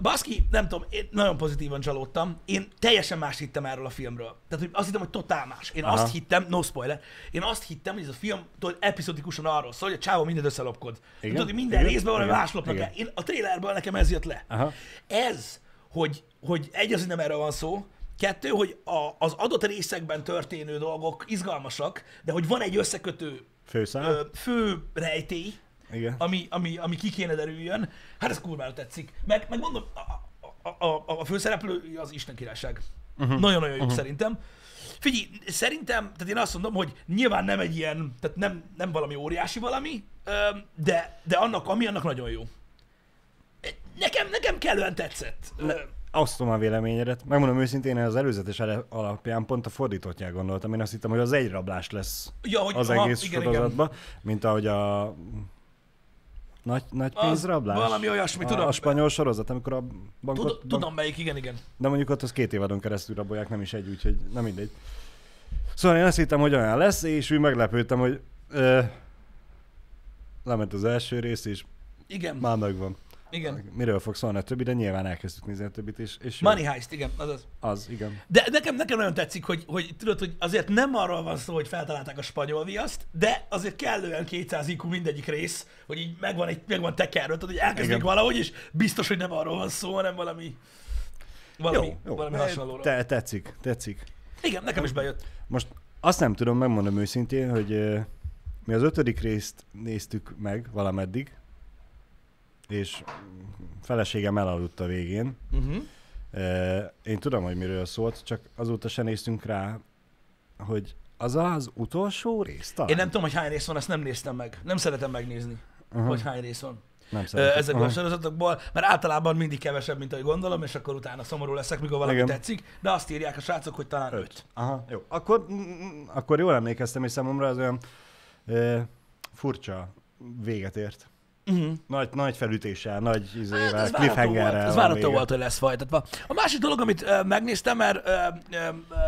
Baszki, 0.01 0.47
nem 0.51 0.67
tudom, 0.67 0.85
én 0.89 1.07
nagyon 1.11 1.37
pozitívan 1.37 1.79
csalódtam. 1.79 2.39
Én 2.45 2.67
teljesen 2.79 3.17
más 3.17 3.37
hittem 3.37 3.65
erről 3.65 3.85
a 3.85 3.89
filmről. 3.89 4.35
Tehát 4.49 4.65
hogy 4.65 4.69
azt 4.73 4.85
hittem, 4.85 5.01
hogy 5.01 5.09
totál 5.09 5.45
más. 5.45 5.69
Én 5.69 5.83
Aha. 5.83 5.93
azt 5.93 6.11
hittem, 6.11 6.45
no 6.49 6.61
spoiler, 6.61 7.01
én 7.31 7.41
azt 7.43 7.63
hittem, 7.63 7.93
hogy 7.93 8.03
ez 8.03 8.09
a 8.09 8.13
film 8.13 8.45
tudod, 8.59 8.77
epizodikusan 8.79 9.45
arról 9.45 9.71
szól, 9.73 9.89
hogy 9.89 9.97
a 9.97 10.01
csávó 10.01 10.23
mindent 10.23 10.45
összelopkod. 10.47 10.99
Igen, 11.19 11.29
Tudod, 11.31 11.45
hogy 11.45 11.55
minden 11.55 11.79
igen, 11.79 11.91
részben 11.91 12.13
valami 12.13 12.31
más 12.31 12.53
lopnak 12.53 12.77
el. 12.77 12.91
Én 12.95 13.09
a 13.13 13.23
trailerből 13.23 13.73
nekem 13.73 13.95
ez 13.95 14.11
jött 14.11 14.23
le. 14.23 14.45
Aha. 14.47 14.71
Ez, 15.07 15.61
hogy, 15.89 16.23
hogy 16.45 16.69
egy 16.71 16.93
az, 16.93 16.99
hogy 16.99 17.09
nem 17.09 17.19
erről 17.19 17.37
van 17.37 17.51
szó, 17.51 17.85
kettő, 18.19 18.49
hogy 18.49 18.77
a, 18.83 19.09
az 19.19 19.33
adott 19.37 19.65
részekben 19.65 20.23
történő 20.23 20.77
dolgok 20.77 21.23
izgalmasak, 21.27 22.03
de 22.23 22.31
hogy 22.31 22.47
van 22.47 22.61
egy 22.61 22.77
összekötő 22.77 23.45
Főszál? 23.65 24.11
ö, 24.11 24.21
fő 24.33 24.83
rejtély, 24.93 25.53
Igen. 25.91 26.15
ami, 26.17 26.47
ami, 26.49 26.77
ami 26.77 26.95
ki 26.95 27.09
kéne 27.09 27.35
derüljön, 27.35 27.89
hát 28.19 28.29
ez 28.29 28.41
kurvára 28.41 28.73
tetszik. 28.73 29.13
Meg, 29.25 29.45
meg 29.49 29.59
mondom, 29.59 29.83
a, 29.93 30.69
a, 30.69 30.85
a, 30.85 31.19
a 31.19 31.25
főszereplő 31.25 31.97
az 31.97 32.11
Isten 32.11 32.35
királyság. 32.35 32.81
Uh-huh. 33.17 33.39
Nagyon-nagyon 33.39 33.75
jó 33.75 33.81
uh-huh. 33.81 33.97
szerintem. 33.97 34.39
Figyelj, 34.99 35.29
szerintem, 35.47 36.11
tehát 36.13 36.29
én 36.29 36.37
azt 36.37 36.53
mondom, 36.53 36.73
hogy 36.73 36.93
nyilván 37.05 37.45
nem 37.45 37.59
egy 37.59 37.75
ilyen, 37.75 38.15
tehát 38.19 38.37
nem, 38.37 38.63
nem 38.77 38.91
valami 38.91 39.15
óriási 39.15 39.59
valami, 39.59 40.03
de, 40.75 41.21
de 41.23 41.37
annak, 41.37 41.67
ami 41.67 41.87
annak 41.87 42.03
nagyon 42.03 42.29
jó. 42.29 42.43
Nekem, 43.99 44.29
nekem 44.29 44.57
kellően 44.57 44.95
tetszett. 44.95 45.53
Ö, 45.57 45.73
Osztom 46.11 46.49
a 46.49 46.57
véleményedet. 46.57 47.25
Megmondom 47.25 47.59
őszintén, 47.59 47.97
én 47.97 48.03
az 48.03 48.15
előzetes 48.15 48.59
alapján 48.89 49.45
pont 49.45 49.65
a 49.65 49.69
fordítottját 49.69 50.31
gondoltam. 50.31 50.73
Én 50.73 50.81
azt 50.81 50.91
hittem, 50.91 51.09
hogy 51.09 51.19
az 51.19 51.31
egy 51.31 51.49
rablás 51.49 51.91
lesz 51.91 52.31
Ja, 52.43 52.59
hogy- 52.59 52.75
az 52.75 52.89
aha, 52.89 53.03
egész 53.03 53.23
igen, 53.23 53.41
igen. 53.41 53.53
sorozatban, 53.53 53.91
mint 54.21 54.43
ahogy 54.43 54.67
a 54.67 55.15
nagy, 56.67 56.83
nagy 56.91 57.11
Az 57.15 57.25
pénzrablás. 57.25 57.77
valami 57.77 58.09
olyasmi, 58.09 58.43
a, 58.43 58.47
tudom. 58.47 58.67
A 58.67 58.71
spanyol 58.71 59.09
sorozat, 59.09 59.49
amikor 59.49 59.73
a 59.73 59.83
bankot... 60.21 60.59
Tud, 60.59 60.69
tudom 60.69 60.93
melyik, 60.93 61.17
igen, 61.17 61.37
igen. 61.37 61.55
De 61.77 61.87
mondjuk 61.87 62.09
ott 62.09 62.21
az 62.21 62.31
két 62.31 62.53
évadon 62.53 62.79
keresztül 62.79 63.15
rabolják, 63.15 63.49
nem 63.49 63.61
is 63.61 63.73
egy, 63.73 63.87
úgyhogy 63.89 64.15
nem 64.33 64.43
mindegy. 64.43 64.69
Szóval 65.75 65.97
én 65.97 66.03
azt 66.03 66.17
hittem, 66.17 66.39
hogy 66.39 66.53
olyan 66.53 66.77
lesz, 66.77 67.03
és 67.03 67.31
úgy 67.31 67.39
meglepődtem, 67.39 67.99
hogy 67.99 68.19
ö, 68.49 68.79
lement 70.43 70.73
az 70.73 70.83
első 70.83 71.19
rész, 71.19 71.45
és 71.45 71.63
Igen, 72.07 72.35
már 72.35 72.57
megvan. 72.57 72.95
Igen. 73.29 73.63
Miről 73.73 73.99
fog 73.99 74.15
szólni 74.15 74.37
a 74.37 74.41
többi, 74.41 74.63
de 74.63 74.73
nyilván 74.73 75.05
elkezdtük 75.05 75.45
nézni 75.45 75.65
a 75.65 75.69
többit, 75.69 75.99
és, 75.99 76.17
és 76.21 76.41
jó. 76.41 76.49
Money 76.49 76.63
Heist, 76.63 76.91
igen, 76.91 77.11
azaz. 77.17 77.47
Az, 77.59 77.87
igen. 77.89 78.21
De 78.27 78.47
nekem, 78.51 78.75
nekem 78.75 78.97
nagyon 78.97 79.13
tetszik, 79.13 79.43
hogy, 79.43 79.63
hogy 79.67 79.95
tudod, 79.97 80.19
hogy 80.19 80.35
azért 80.39 80.67
nem 80.67 80.95
arról 80.95 81.23
van 81.23 81.37
szó, 81.37 81.53
hogy 81.53 81.67
feltalálták 81.67 82.17
a 82.17 82.21
spanyol 82.21 82.65
viaszt, 82.65 83.07
de 83.11 83.45
azért 83.49 83.75
kellően 83.75 84.25
200 84.25 84.67
IQ 84.67 84.87
mindegyik 84.87 85.25
rész, 85.25 85.67
hogy 85.85 85.97
így 85.97 86.17
megvan, 86.19 86.47
egy, 86.47 86.61
megvan 86.67 86.95
tekerve, 86.95 87.33
tudod, 87.33 87.49
hogy 87.49 87.57
elkezdik 87.57 87.95
Igen. 87.95 88.05
valahogy, 88.05 88.37
és 88.37 88.51
biztos, 88.71 89.07
hogy 89.07 89.17
nem 89.17 89.31
arról 89.31 89.57
van 89.57 89.69
szó, 89.69 89.93
hanem 89.93 90.15
valami, 90.15 90.55
valami, 91.57 91.95
jó, 92.05 92.15
valami 92.15 92.37
hasonlóról. 92.37 92.83
Te... 92.83 92.95
Te, 92.95 93.03
tetszik, 93.03 93.55
tetszik. 93.61 94.03
Igen, 94.41 94.63
nekem 94.63 94.83
is 94.83 94.91
bejött. 94.91 95.25
Most 95.47 95.67
azt 95.99 96.19
nem 96.19 96.33
tudom, 96.33 96.57
megmondom 96.57 96.97
őszintén, 96.97 97.49
hogy 97.49 97.99
mi 98.65 98.73
az 98.73 98.81
ötödik 98.81 99.19
részt 99.19 99.65
néztük 99.71 100.35
meg 100.39 100.69
valameddig, 100.71 101.31
és 102.67 103.03
feleségem 103.81 104.37
elaludt 104.37 104.79
a 104.79 104.85
végén. 104.85 105.37
Uh-huh. 105.51 105.83
Én 107.03 107.19
tudom, 107.19 107.43
hogy 107.43 107.55
miről 107.55 107.85
szólt, 107.85 108.23
csak 108.23 108.41
azóta 108.55 108.87
se 108.87 109.01
néztünk 109.01 109.43
rá, 109.45 109.79
hogy 110.57 110.95
az 111.17 111.35
az 111.35 111.69
utolsó 111.73 112.43
rész 112.43 112.71
talán? 112.73 112.89
Én 112.91 112.95
nem 112.97 113.05
tudom, 113.05 113.21
hogy 113.21 113.33
hány 113.33 113.49
rész 113.49 113.65
van, 113.67 113.77
ezt 113.77 113.87
nem 113.87 114.01
néztem 114.01 114.35
meg. 114.35 114.59
Nem 114.63 114.77
szeretem 114.77 115.11
megnézni, 115.11 115.57
Aha. 115.93 116.07
hogy 116.07 116.21
hány 116.21 116.41
rész 116.41 116.59
van. 116.59 116.81
nem 117.09 117.25
szeretem. 117.25 117.57
ezekből 117.57 117.81
a 117.81 117.85
Aha. 117.85 117.93
sorozatokból, 117.93 118.59
mert 118.73 118.85
általában 118.85 119.35
mindig 119.35 119.59
kevesebb, 119.59 119.97
mint 119.97 120.13
ahogy 120.13 120.25
gondolom, 120.25 120.63
és 120.63 120.75
akkor 120.75 120.95
utána 120.95 121.23
szomorú 121.23 121.53
leszek, 121.53 121.79
mikor 121.79 121.97
valami 121.97 122.13
Igen. 122.13 122.27
tetszik, 122.27 122.63
de 122.81 122.91
azt 122.91 123.11
írják 123.11 123.37
a 123.37 123.41
srácok, 123.41 123.75
hogy 123.75 123.87
talán 123.87 124.13
öt. 124.13 124.19
Öt. 124.21 124.45
Aha, 124.53 124.85
jó. 124.89 125.03
Akkor, 125.07 125.45
mm, 125.51 126.03
akkor 126.07 126.39
jól 126.39 126.53
emlékeztem, 126.53 127.03
és 127.03 127.11
számomra 127.11 127.47
az 127.47 127.57
olyan 127.57 127.79
ö, 128.45 128.79
furcsa 129.33 129.93
véget 130.41 130.75
ért. 130.75 131.09
Uh-huh. 131.49 131.71
Nagy, 131.87 132.09
nagy 132.13 132.37
felütéssel, 132.37 132.99
nagy 132.99 133.29
izével, 133.39 133.73
Hát, 133.73 133.73
ez 133.85 133.91
cliffhangerrel. 133.91 134.67
ez 134.67 134.75
várható 134.75 135.11
volt, 135.11 135.29
hogy 135.29 135.37
lesz 135.37 135.57
folytatva. 135.57 136.03
A 136.27 136.33
másik 136.33 136.59
dolog, 136.59 136.81
amit 136.81 137.01
ö, 137.01 137.23
megnéztem, 137.23 137.77
mert 137.77 138.07
ö, 138.07 138.11
ö, 138.51 138.57